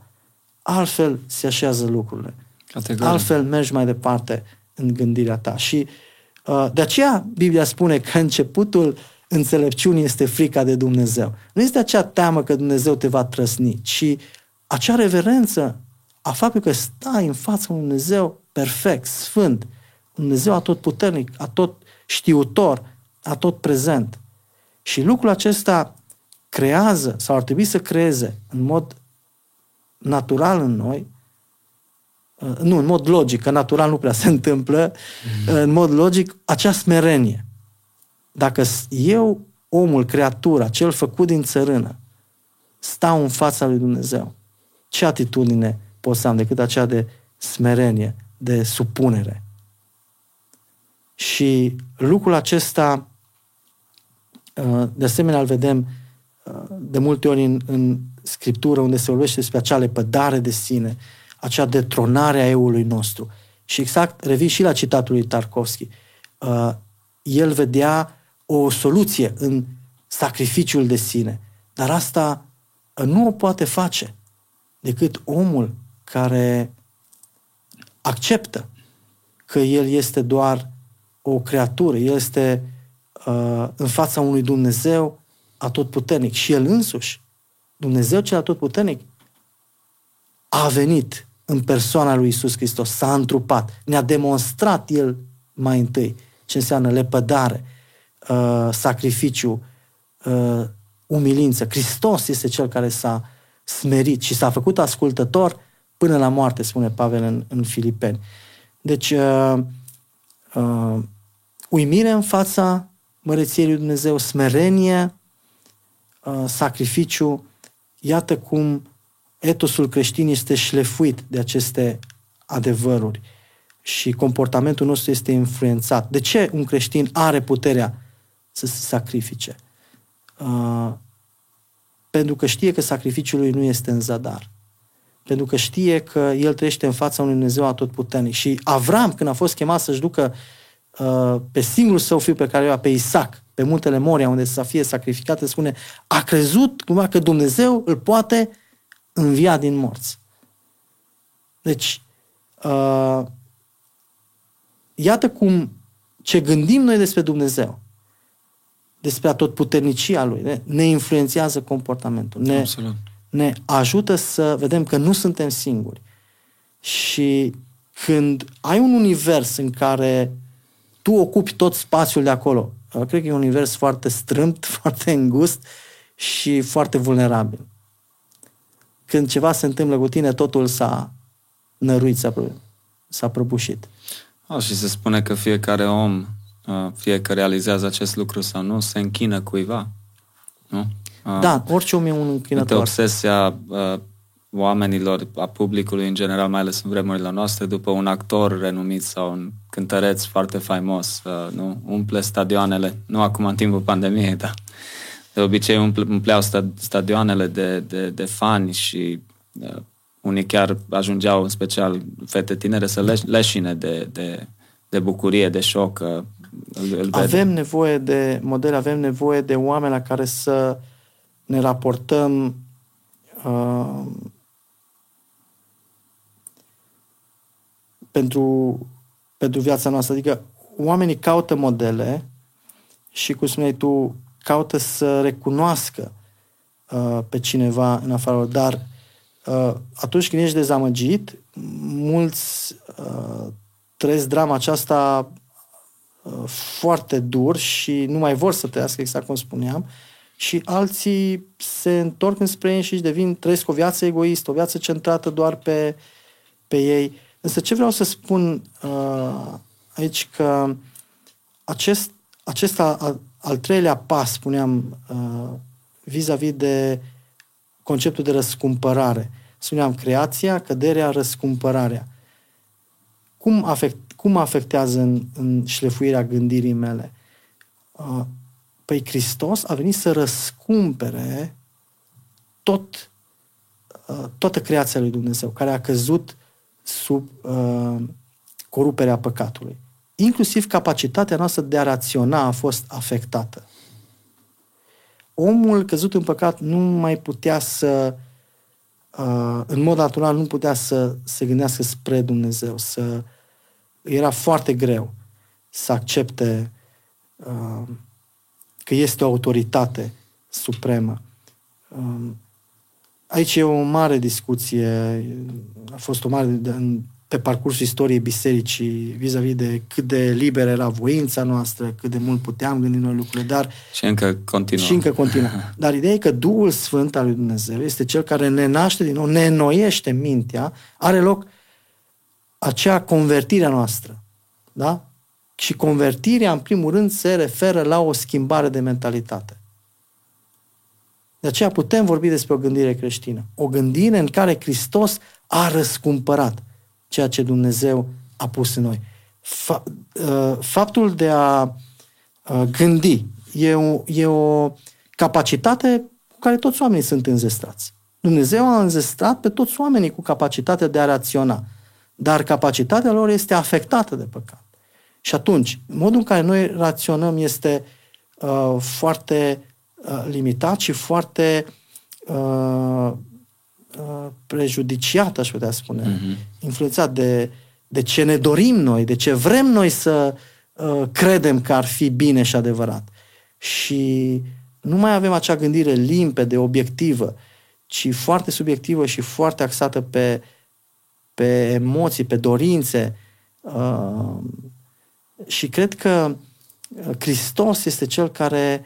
altfel 0.63 1.19
se 1.27 1.47
așează 1.47 1.87
lucrurile. 1.87 2.35
Categoric. 2.67 3.13
Altfel 3.13 3.43
mergi 3.43 3.73
mai 3.73 3.85
departe 3.85 4.43
în 4.75 4.95
gândirea 4.95 5.39
ta. 5.39 5.57
Și 5.57 5.87
uh, 6.47 6.67
de 6.73 6.81
aceea 6.81 7.27
Biblia 7.35 7.65
spune 7.65 7.99
că 7.99 8.19
începutul 8.19 8.97
înțelepciunii 9.29 10.05
este 10.05 10.27
frica 10.27 10.65
de 10.65 10.77
Dumnezeu. 10.77 11.35
Nu 11.53 11.63
este 11.63 11.79
acea 11.79 12.05
teamă 12.05 12.43
că 12.43 12.57
Dumnezeu 12.57 12.95
te 12.95 13.09
va 13.09 13.25
trăsni, 13.25 13.81
ci 13.83 14.17
acea 14.67 14.95
reverență 14.95 15.79
a 16.23 16.33
faptului 16.33 16.67
că 16.67 16.73
stai 16.73 17.27
în 17.27 17.33
fața 17.33 17.67
unui 17.69 17.83
Dumnezeu 17.83 18.41
perfect, 18.53 19.07
sfânt, 19.07 19.63
un 19.63 20.25
Dumnezeu 20.25 20.55
atotputernic, 20.55 21.31
atot 21.37 21.83
știutor, 22.07 22.83
atot 23.23 23.61
prezent. 23.61 24.19
Și 24.87 25.03
lucrul 25.03 25.29
acesta 25.29 25.95
creează, 26.49 27.15
sau 27.19 27.37
ar 27.37 27.43
trebui 27.43 27.65
să 27.65 27.79
creeze 27.81 28.41
în 28.51 28.61
mod 28.61 28.97
natural 29.99 30.61
în 30.61 30.77
noi, 30.77 31.07
uh, 32.35 32.57
nu, 32.59 32.77
în 32.77 32.85
mod 32.85 33.09
logic, 33.09 33.43
că 33.43 33.51
natural 33.51 33.91
nu 33.91 33.99
prea 33.99 34.13
se 34.13 34.29
întâmplă, 34.37 34.93
mm. 35.47 35.55
în 35.55 35.71
mod 35.71 35.91
logic, 35.91 36.37
acea 36.45 36.73
smerenie. 36.73 37.45
Dacă 38.33 38.63
eu, 38.89 39.41
omul, 39.69 40.05
creatura, 40.05 40.69
cel 40.69 40.91
făcut 40.91 41.27
din 41.27 41.43
țărână, 41.43 41.97
stau 42.79 43.23
în 43.23 43.29
fața 43.29 43.67
lui 43.67 43.79
Dumnezeu, 43.79 44.35
ce 44.89 45.05
atitudine 45.05 45.79
pot 46.01 46.17
să 46.17 46.29
am 46.29 46.37
decât 46.37 46.59
aceea 46.59 46.87
de 46.87 47.07
smerenie, 47.37 48.17
de 48.37 48.63
supunere? 48.63 49.43
Și 51.15 51.77
lucrul 51.97 52.33
acesta, 52.33 52.93
uh, 52.93 53.14
de 54.95 55.05
asemenea, 55.05 55.41
îl 55.41 55.47
vedem 55.47 55.87
de 56.79 56.99
multe 56.99 57.29
ori 57.29 57.45
în, 57.45 57.61
în 57.67 57.99
Scriptură, 58.23 58.81
unde 58.81 58.97
se 58.97 59.11
vorbește 59.11 59.41
despre 59.41 59.59
acea 59.59 59.77
lepădare 59.77 60.39
de 60.39 60.51
sine, 60.51 60.97
acea 61.41 61.67
detronare 61.67 62.41
a 62.41 62.49
eului 62.49 62.83
nostru. 62.83 63.31
Și 63.65 63.81
exact, 63.81 64.25
revin 64.25 64.49
și 64.49 64.63
la 64.63 64.73
citatul 64.73 65.15
lui 65.15 65.25
Tarkovski, 65.25 65.89
uh, 66.39 66.75
el 67.23 67.53
vedea 67.53 68.19
o 68.47 68.71
soluție 68.71 69.33
în 69.37 69.65
sacrificiul 70.07 70.87
de 70.87 70.97
sine, 70.97 71.41
dar 71.75 71.91
asta 71.91 72.45
uh, 72.95 73.07
nu 73.07 73.27
o 73.27 73.31
poate 73.31 73.65
face 73.65 74.15
decât 74.81 75.21
omul 75.25 75.75
care 76.05 76.73
acceptă 78.01 78.69
că 79.45 79.59
el 79.59 79.87
este 79.87 80.23
doar 80.23 80.71
o 81.23 81.41
creatură, 81.41 81.97
el 81.97 82.15
este 82.15 82.63
uh, 83.27 83.69
în 83.77 83.87
fața 83.87 84.21
unui 84.21 84.43
Dumnezeu 84.43 85.21
atotputernic 85.57 86.33
și 86.33 86.53
El 86.53 86.67
însuși, 86.67 87.21
Dumnezeu 87.77 88.21
cel 88.21 88.39
atotputernic, 88.39 89.01
a 90.49 90.69
venit 90.69 91.27
în 91.45 91.61
persoana 91.61 92.15
lui 92.15 92.29
Isus 92.29 92.57
Hristos, 92.57 92.91
s-a 92.91 93.15
întrupat, 93.15 93.83
ne-a 93.85 94.03
demonstrat 94.03 94.91
El 94.91 95.17
mai 95.53 95.79
întâi 95.79 96.17
ce 96.45 96.59
înseamnă 96.59 96.91
lepădare, 96.91 97.65
uh, 98.29 98.69
sacrificiu, 98.73 99.63
uh, 100.25 100.65
umilință. 101.07 101.65
Hristos 101.65 102.29
este 102.29 102.49
Cel 102.49 102.69
care 102.69 102.89
s-a 102.89 103.29
smerit 103.65 104.23
și 104.23 104.35
s-a 104.35 104.51
făcut 104.51 104.79
ascultător 104.79 105.57
până 105.97 106.19
la 106.19 106.29
moarte, 106.29 106.63
spune 106.63 106.91
Pavel 106.91 107.23
în, 107.23 107.45
în 107.49 107.63
Filipeni. 107.63 108.21
Deci, 108.81 109.11
uh, 109.11 109.59
uh, 110.55 110.99
uimire 111.71 112.11
în 112.11 112.23
fața 112.23 112.89
măreției 113.25 113.67
lui 113.67 113.77
Dumnezeu, 113.77 114.19
smerenie, 114.19 115.15
Uh, 116.25 116.45
sacrificiu, 116.47 117.45
iată 118.01 118.39
cum 118.39 118.83
etosul 119.39 119.89
creștin 119.89 120.29
este 120.29 120.55
șlefuit 120.55 121.25
de 121.29 121.39
aceste 121.39 121.99
adevăruri 122.47 123.21
și 123.81 124.13
comportamentul 124.13 124.87
nostru 124.87 125.11
este 125.11 125.33
influențat. 125.33 126.11
De 126.11 126.21
ce 126.21 126.51
un 126.53 126.65
creștin 126.65 127.09
are 127.13 127.43
puterea 127.43 128.03
să 128.51 128.67
se 128.67 128.77
sacrifice? 128.77 129.57
Uh, 130.39 130.93
pentru 132.11 132.37
că 132.37 132.47
știe 132.47 132.73
că 132.73 132.81
sacrificiul 132.81 133.41
lui 133.41 133.51
nu 133.51 133.63
este 133.63 133.91
în 133.91 134.01
zadar. 134.01 134.51
Pentru 135.23 135.47
că 135.47 135.57
știe 135.57 135.99
că 136.01 136.19
el 136.19 136.55
trăiește 136.55 136.87
în 136.87 136.93
fața 136.93 137.23
unui 137.23 137.35
Dumnezeu 137.35 137.67
atotputernic. 137.67 138.35
Și 138.35 138.61
Avram, 138.63 139.13
când 139.13 139.29
a 139.29 139.33
fost 139.33 139.55
chemat 139.55 139.81
să-și 139.81 140.01
ducă 140.01 140.33
uh, 140.33 140.39
pe 141.53 141.61
singurul 141.61 141.99
său 141.99 142.19
fiu 142.19 142.35
pe 142.35 142.47
care 142.47 142.73
o 142.73 142.77
pe 142.77 142.89
Isaac, 142.89 143.43
pe 143.55 143.63
muntele 143.63 143.99
Moria, 143.99 144.29
unde 144.29 144.45
să 144.45 144.63
fie 144.63 144.83
sacrificat, 144.83 145.41
spune, 145.41 145.75
a 146.07 146.23
crezut 146.23 146.83
cumva 146.83 147.09
că 147.09 147.19
Dumnezeu 147.19 147.83
îl 147.87 147.97
poate 147.97 148.51
învia 149.13 149.57
din 149.57 149.75
morți. 149.75 150.19
Deci, 151.63 152.01
uh, 152.63 153.23
iată 154.95 155.31
cum 155.31 155.73
ce 156.23 156.41
gândim 156.41 156.83
noi 156.83 156.97
despre 156.97 157.23
Dumnezeu, 157.23 157.79
despre 159.01 159.29
atotputernicia 159.29 160.25
Lui, 160.25 160.43
ne, 160.43 160.61
ne 160.65 160.85
influențează 160.85 161.63
comportamentul, 161.63 162.43
ne, 162.43 162.59
Absolut. 162.59 162.95
ne 163.31 163.53
ajută 163.65 164.15
să 164.15 164.57
vedem 164.59 164.85
că 164.85 164.97
nu 164.97 165.13
suntem 165.13 165.49
singuri. 165.49 166.03
Și 166.81 167.55
când 168.05 168.45
ai 168.61 168.79
un 168.79 168.93
univers 168.93 169.57
în 169.57 169.71
care 169.71 170.33
tu 171.05 171.13
ocupi 171.13 171.55
tot 171.55 171.75
spațiul 171.75 172.25
de 172.25 172.31
acolo, 172.31 172.73
Cred 172.89 173.21
că 173.23 173.27
e 173.27 173.33
un 173.33 173.39
univers 173.39 173.75
foarte 173.75 174.09
strâmt, 174.09 174.65
foarte 174.81 175.13
îngust 175.13 175.67
și 176.15 176.61
foarte 176.61 176.99
vulnerabil. 176.99 177.67
Când 179.05 179.29
ceva 179.29 179.53
se 179.53 179.67
întâmplă 179.67 179.99
cu 179.99 180.09
tine, 180.09 180.33
totul 180.33 180.67
s-a 180.67 181.13
năruit, 181.79 182.19
s-a, 182.19 182.35
s-a 183.09 183.29
prăbușit. 183.29 183.89
Oh, 184.47 184.61
și 184.61 184.77
se 184.77 184.89
spune 184.89 185.23
că 185.23 185.35
fiecare 185.35 185.87
om, 185.87 186.27
fie 186.95 187.21
că 187.21 187.33
realizează 187.33 187.87
acest 187.87 188.17
lucru 188.17 188.41
sau 188.41 188.63
nu, 188.63 188.81
se 188.81 188.99
închină 188.99 189.41
cuiva. 189.41 189.89
Nu? 190.69 190.87
Da, 191.41 191.65
orice 191.69 191.97
om 191.97 192.07
e 192.07 192.13
un 192.13 192.29
închinător. 192.29 192.79
obsesia 192.79 193.59
oamenilor, 194.57 195.27
a 195.37 195.47
publicului 195.47 196.09
în 196.09 196.15
general, 196.15 196.49
mai 196.49 196.61
ales 196.61 196.83
în 196.83 196.91
vremurile 196.91 197.31
noastre, 197.31 197.67
după 197.67 197.91
un 197.91 198.07
actor 198.07 198.61
renumit 198.61 199.03
sau 199.03 199.33
un 199.33 199.51
cântăreț 199.71 200.25
foarte 200.25 200.59
faimos, 200.59 201.23
uh, 201.25 201.53
nu? 201.55 201.77
umple 201.87 202.21
stadioanele, 202.21 202.97
nu 203.07 203.23
acum 203.23 203.45
în 203.45 203.55
timpul 203.55 203.81
pandemiei, 203.81 204.37
dar 204.45 204.55
de 205.33 205.41
obicei 205.41 205.79
umple, 205.79 206.05
umpleau 206.09 206.41
stadioanele 206.75 207.47
de, 207.47 207.81
de, 207.81 208.11
de 208.11 208.25
fani 208.25 208.73
și 208.73 209.21
uh, 209.61 209.77
unii 210.21 210.47
chiar 210.47 210.77
ajungeau, 210.91 211.43
în 211.43 211.49
special 211.49 212.03
fete 212.27 212.57
tinere, 212.57 212.87
să 212.87 213.03
leș, 213.03 213.23
leșine 213.23 213.75
de, 213.75 214.09
de, 214.13 214.47
de 214.89 214.99
bucurie, 214.99 215.49
de 215.49 215.61
șoc. 215.61 215.99
Uh, 216.03 216.23
îl, 216.73 216.99
îl 216.99 217.09
avem 217.11 217.49
nevoie 217.49 217.99
de 217.99 218.41
modele, 218.43 218.77
avem 218.77 219.01
nevoie 219.01 219.41
de 219.41 219.55
oameni 219.55 219.93
la 219.93 220.03
care 220.03 220.25
să 220.25 220.79
ne 221.45 221.61
raportăm 221.61 222.55
uh, 223.45 224.03
pentru, 228.15 228.79
pentru 229.37 229.61
viața 229.61 229.91
noastră. 229.91 230.15
Adică 230.15 230.43
oamenii 230.77 231.17
caută 231.17 231.55
modele 231.55 232.25
și, 233.11 233.33
cum 233.33 233.47
spuneai 233.47 233.73
tu, 233.73 234.17
caută 234.39 234.77
să 234.77 235.21
recunoască 235.21 236.13
uh, 236.91 237.19
pe 237.29 237.39
cineva 237.39 237.97
în 237.97 238.11
afară, 238.11 238.45
dar 238.45 238.81
uh, 239.47 239.75
atunci 239.95 240.29
când 240.29 240.43
ești 240.43 240.55
dezamăgit, 240.55 241.39
mulți 241.85 242.77
uh, 242.97 243.47
trăiesc 243.97 244.29
drama 244.29 244.55
aceasta 244.55 245.31
uh, 246.23 246.33
foarte 246.79 247.21
dur 247.21 247.57
și 247.57 248.05
nu 248.05 248.19
mai 248.19 248.35
vor 248.35 248.53
să 248.53 248.67
trăiască 248.67 249.01
exact 249.01 249.27
cum 249.27 249.35
spuneam 249.35 249.87
și 250.37 250.63
alții 250.65 251.47
se 251.57 252.01
întorc 252.01 252.41
înspre 252.41 252.75
ei 252.75 252.83
și 252.83 253.01
devin, 253.01 253.37
trăiesc 253.39 253.69
o 253.69 253.73
viață 253.73 254.05
egoistă, 254.05 254.51
o 254.51 254.55
viață 254.55 254.79
centrată 254.79 255.31
doar 255.31 255.57
pe, 255.57 255.97
pe 256.67 256.77
ei. 256.77 257.23
Însă 257.45 257.61
ce 257.61 257.75
vreau 257.75 257.91
să 257.91 258.05
spun 258.05 258.63
uh, 258.83 259.55
aici 259.95 260.29
că 260.37 260.77
acest, 261.65 262.11
acest 262.45 262.81
al, 262.81 263.21
al 263.39 263.57
treilea 263.57 263.97
pas, 263.97 264.33
spuneam, 264.33 264.99
uh, 265.09 265.51
vis-a-vis 266.05 266.53
de 266.53 267.01
conceptul 267.83 268.25
de 268.25 268.31
răscumpărare. 268.31 269.31
Spuneam 269.59 269.95
creația, 269.95 270.59
căderea, 270.59 271.11
răscumpărarea. 271.11 272.09
Cum, 273.37 273.65
afect, 273.65 274.13
cum 274.13 274.37
afectează 274.37 275.01
în, 275.01 275.23
în 275.35 275.67
șlefuirea 275.67 276.25
gândirii 276.25 276.73
mele? 276.73 277.13
Uh, 277.93 278.25
păi 278.85 279.03
Hristos 279.05 279.65
a 279.65 279.75
venit 279.75 279.95
să 279.95 280.13
răscumpere 280.13 281.57
tot, 282.63 283.11
uh, 284.07 284.25
toată 284.39 284.61
creația 284.61 285.01
lui 285.01 285.11
Dumnezeu, 285.11 285.49
care 285.51 285.71
a 285.71 285.81
căzut 285.81 286.37
sub 286.85 287.29
uh, 287.43 287.97
coruperea 288.69 289.19
păcatului. 289.19 289.79
Inclusiv 290.15 290.67
capacitatea 290.67 291.37
noastră 291.37 291.63
de 291.63 291.79
a 291.79 291.83
raționa 291.83 292.41
a 292.41 292.51
fost 292.51 292.85
afectată. 292.89 293.67
Omul 295.35 295.85
căzut 295.85 296.15
în 296.15 296.23
păcat 296.23 296.61
nu 296.61 296.79
mai 296.79 297.17
putea 297.17 297.59
să, 297.59 298.17
uh, 299.19 299.61
în 299.67 299.83
mod 299.83 299.97
natural, 299.97 300.37
nu 300.37 300.45
putea 300.45 300.75
să 300.75 301.17
se 301.25 301.47
gândească 301.47 301.83
spre 301.83 302.23
Dumnezeu, 302.23 302.79
să 302.79 303.23
era 304.03 304.31
foarte 304.31 304.75
greu 304.75 305.13
să 305.69 305.93
accepte 305.93 306.73
uh, 307.37 307.89
că 308.85 308.95
este 308.95 309.25
o 309.25 309.27
autoritate 309.27 310.13
supremă. 310.49 311.23
Uh, 311.89 312.31
aici 313.35 313.57
e 313.57 313.63
o 313.63 313.83
mare 313.83 314.19
discuție, 314.19 314.89
a 315.93 315.97
fost 315.97 316.25
o 316.25 316.29
mare 316.29 316.61
pe 317.29 317.39
parcursul 317.39 317.87
istoriei 317.87 318.21
bisericii 318.21 319.15
vis-a-vis 319.19 319.55
de 319.55 319.83
cât 319.95 320.05
de 320.05 320.33
liberă 320.37 320.71
era 320.71 320.89
voința 320.89 321.43
noastră, 321.43 321.95
cât 322.01 322.11
de 322.11 322.19
mult 322.19 322.41
puteam 322.41 322.81
gândi 322.81 322.99
noi 322.99 323.15
lucrurile, 323.15 323.43
dar... 323.43 323.71
Și 323.93 324.05
încă 324.05 324.39
continuă. 324.45 324.85
Și 324.85 324.93
încă 324.93 325.13
continuă. 325.13 325.49
Dar 325.77 325.95
ideea 325.95 326.13
e 326.13 326.19
că 326.19 326.31
Duhul 326.31 326.71
Sfânt 326.71 327.17
al 327.17 327.25
lui 327.25 327.35
Dumnezeu 327.35 327.83
este 327.83 328.05
cel 328.05 328.23
care 328.23 328.49
ne 328.49 328.67
naște 328.67 329.05
din 329.05 329.13
nou, 329.13 329.27
ne 329.27 329.47
înnoiește 329.47 330.13
mintea, 330.13 330.73
are 330.99 331.21
loc 331.21 331.47
acea 332.59 333.01
convertire 333.01 333.65
a 333.65 333.69
noastră. 333.69 334.23
Da? 334.73 335.07
Și 335.55 335.73
convertirea, 335.73 336.53
în 336.53 336.59
primul 336.59 336.91
rând, 336.91 337.11
se 337.11 337.35
referă 337.35 337.83
la 337.83 338.01
o 338.01 338.13
schimbare 338.13 338.69
de 338.69 338.81
mentalitate. 338.81 339.59
De 341.45 341.51
aceea 341.51 341.69
putem 341.69 342.05
vorbi 342.05 342.29
despre 342.29 342.55
o 342.55 342.57
gândire 342.57 342.95
creștină. 342.95 343.45
O 343.55 343.67
gândire 343.67 344.19
în 344.19 344.27
care 344.27 344.57
Hristos 344.61 345.19
a 345.47 345.69
răscumpărat 345.69 346.63
ceea 347.09 347.29
ce 347.29 347.43
Dumnezeu 347.43 348.09
a 348.37 348.49
pus 348.49 348.75
în 348.75 348.83
noi. 348.83 349.01
Uh, 349.69 350.57
faptul 350.61 351.15
de 351.15 351.29
a 351.29 351.63
uh, 351.63 352.63
gândi 352.71 353.25
e 353.53 353.75
o, 353.75 354.03
e 354.07 354.27
o 354.27 354.73
capacitate 355.11 356.05
cu 356.29 356.39
care 356.39 356.57
toți 356.57 356.83
oamenii 356.83 357.05
sunt 357.05 357.27
înzestrați. 357.27 357.95
Dumnezeu 358.21 358.67
a 358.67 358.81
înzestrat 358.81 359.41
pe 359.41 359.49
toți 359.49 359.81
oamenii 359.81 360.11
cu 360.11 360.23
capacitatea 360.23 360.87
de 360.87 361.01
a 361.01 361.05
raționa, 361.05 361.65
dar 362.15 362.43
capacitatea 362.43 363.13
lor 363.13 363.29
este 363.29 363.55
afectată 363.55 364.17
de 364.17 364.25
păcat. 364.25 364.65
Și 365.21 365.35
atunci, 365.35 365.81
modul 365.87 366.19
în 366.19 366.25
care 366.25 366.41
noi 366.41 366.67
raționăm 366.67 367.37
este 367.37 367.85
uh, 368.41 368.77
foarte 368.79 369.59
uh, 370.05 370.25
limitat 370.29 370.81
și 370.81 370.93
foarte 370.93 371.65
uh, 372.27 373.13
Uh, 373.99 374.27
prejudiciat, 374.47 375.39
aș 375.39 375.51
putea 375.51 375.71
spune, 375.71 376.03
uh-huh. 376.03 376.61
influențat 376.61 377.13
de, 377.13 377.51
de 377.89 378.03
ce 378.03 378.23
ne 378.23 378.37
dorim 378.37 378.75
noi, 378.75 379.05
de 379.05 379.15
ce 379.15 379.33
vrem 379.33 379.67
noi 379.67 379.89
să 379.89 380.35
uh, 380.73 381.03
credem 381.13 381.61
că 381.61 381.73
ar 381.73 381.85
fi 381.85 382.09
bine 382.11 382.43
și 382.43 382.57
adevărat. 382.57 383.09
Și 383.59 384.43
nu 384.81 384.97
mai 384.97 385.15
avem 385.15 385.33
acea 385.33 385.57
gândire 385.57 385.93
limpede, 385.93 386.57
obiectivă, 386.57 387.37
ci 387.87 388.15
foarte 388.15 388.51
subiectivă 388.51 389.07
și 389.07 389.21
foarte 389.21 389.63
axată 389.63 390.01
pe, 390.01 390.43
pe 391.35 391.73
emoții, 391.73 392.25
pe 392.25 392.37
dorințe. 392.37 393.17
Uh, 393.61 394.39
și 395.47 395.69
cred 395.69 395.95
că 395.95 396.37
Hristos 397.19 397.85
este 397.85 398.07
cel 398.07 398.29
care 398.29 398.85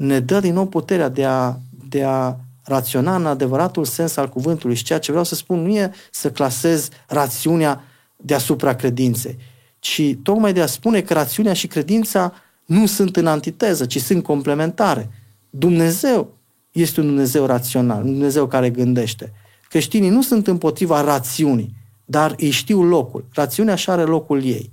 ne 0.00 0.20
dă 0.20 0.40
din 0.40 0.52
nou 0.52 0.66
puterea 0.66 1.08
de 1.08 1.24
a, 1.24 1.56
de 1.88 2.04
a 2.04 2.36
raționa 2.62 3.16
în 3.16 3.26
adevăratul 3.26 3.84
sens 3.84 4.16
al 4.16 4.28
cuvântului. 4.28 4.76
Și 4.76 4.84
ceea 4.84 4.98
ce 4.98 5.10
vreau 5.10 5.24
să 5.24 5.34
spun 5.34 5.62
nu 5.62 5.68
e 5.68 5.92
să 6.10 6.30
clasez 6.30 6.88
rațiunea 7.06 7.84
deasupra 8.16 8.74
credinței, 8.74 9.38
ci 9.78 10.02
tocmai 10.22 10.52
de 10.52 10.62
a 10.62 10.66
spune 10.66 11.00
că 11.00 11.12
rațiunea 11.12 11.52
și 11.52 11.66
credința 11.66 12.32
nu 12.64 12.86
sunt 12.86 13.16
în 13.16 13.26
antiteză, 13.26 13.86
ci 13.86 14.00
sunt 14.00 14.22
complementare. 14.22 15.10
Dumnezeu 15.50 16.36
este 16.70 17.00
un 17.00 17.06
Dumnezeu 17.06 17.46
rațional, 17.46 18.02
un 18.02 18.12
Dumnezeu 18.12 18.46
care 18.46 18.70
gândește. 18.70 19.32
Creștinii 19.68 20.10
nu 20.10 20.22
sunt 20.22 20.46
împotriva 20.46 21.00
rațiunii, 21.00 21.74
dar 22.04 22.34
îi 22.38 22.50
știu 22.50 22.82
locul. 22.82 23.24
Rațiunea 23.32 23.72
așa 23.72 23.92
are 23.92 24.02
locul 24.02 24.44
ei. 24.44 24.70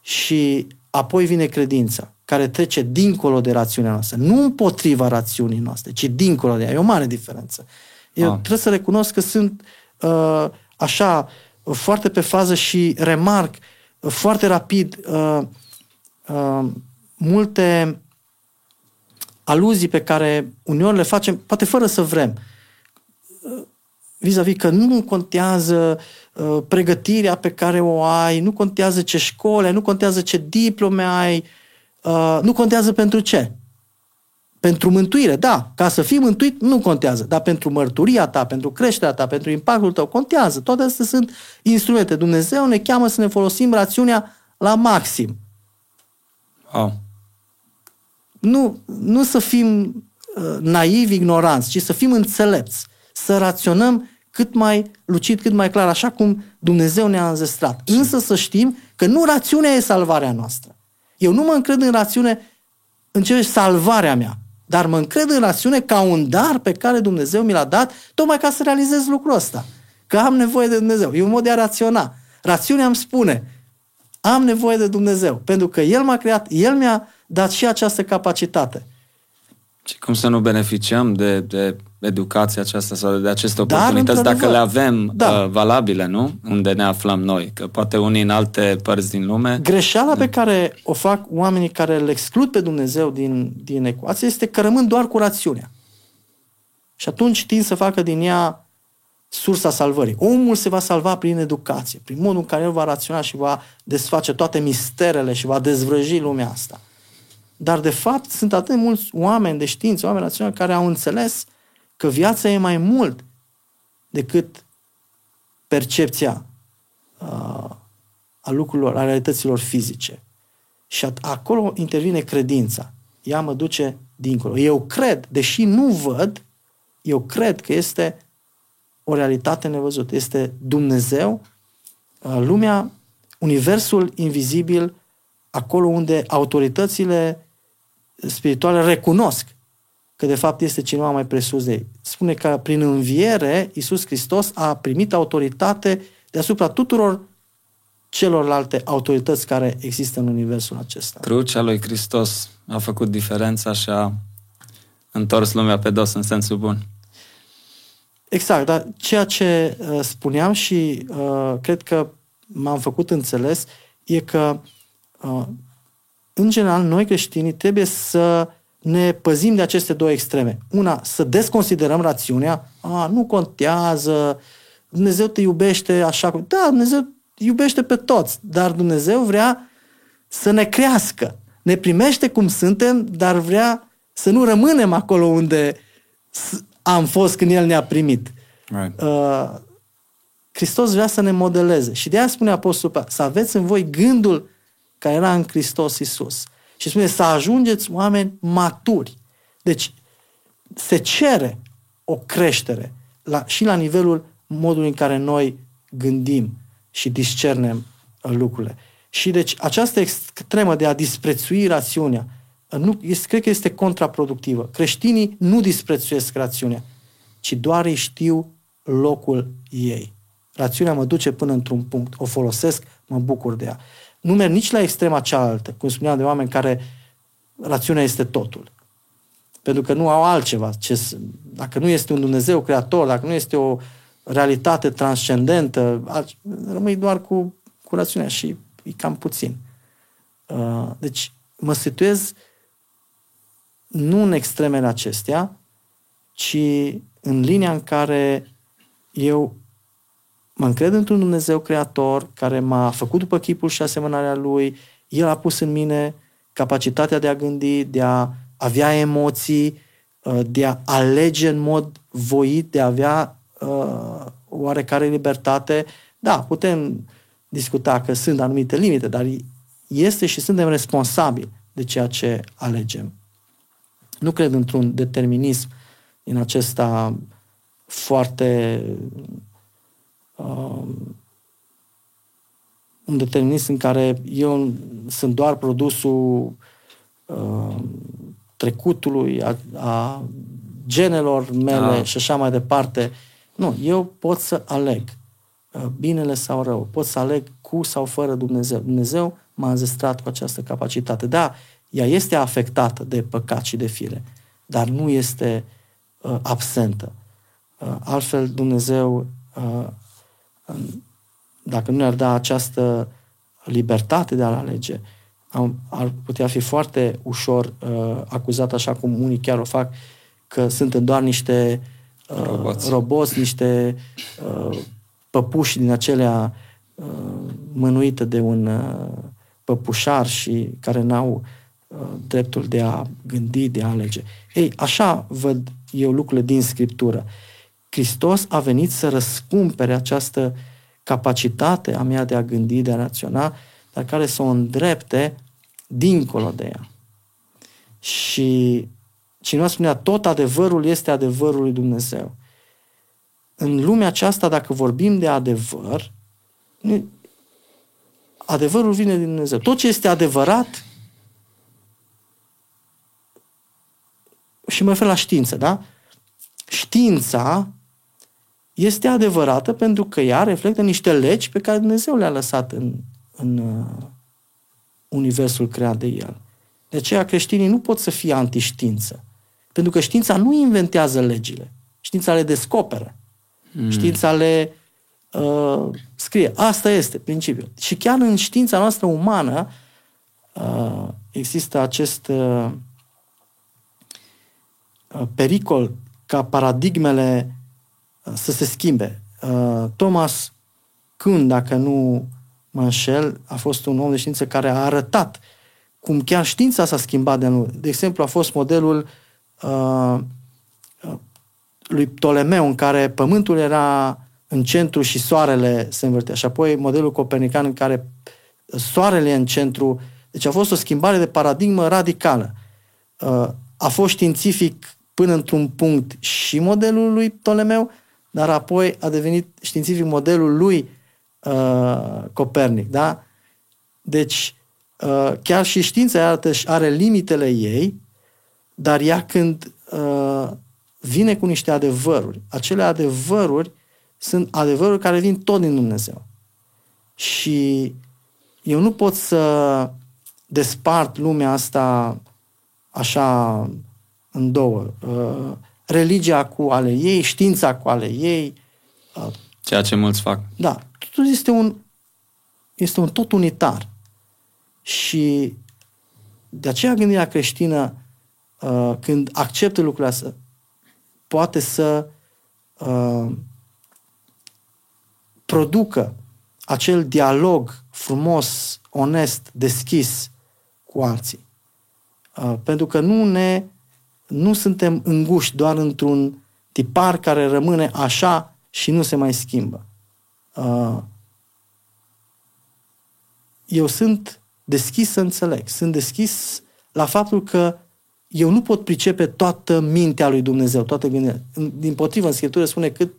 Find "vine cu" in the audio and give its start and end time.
440.98-441.46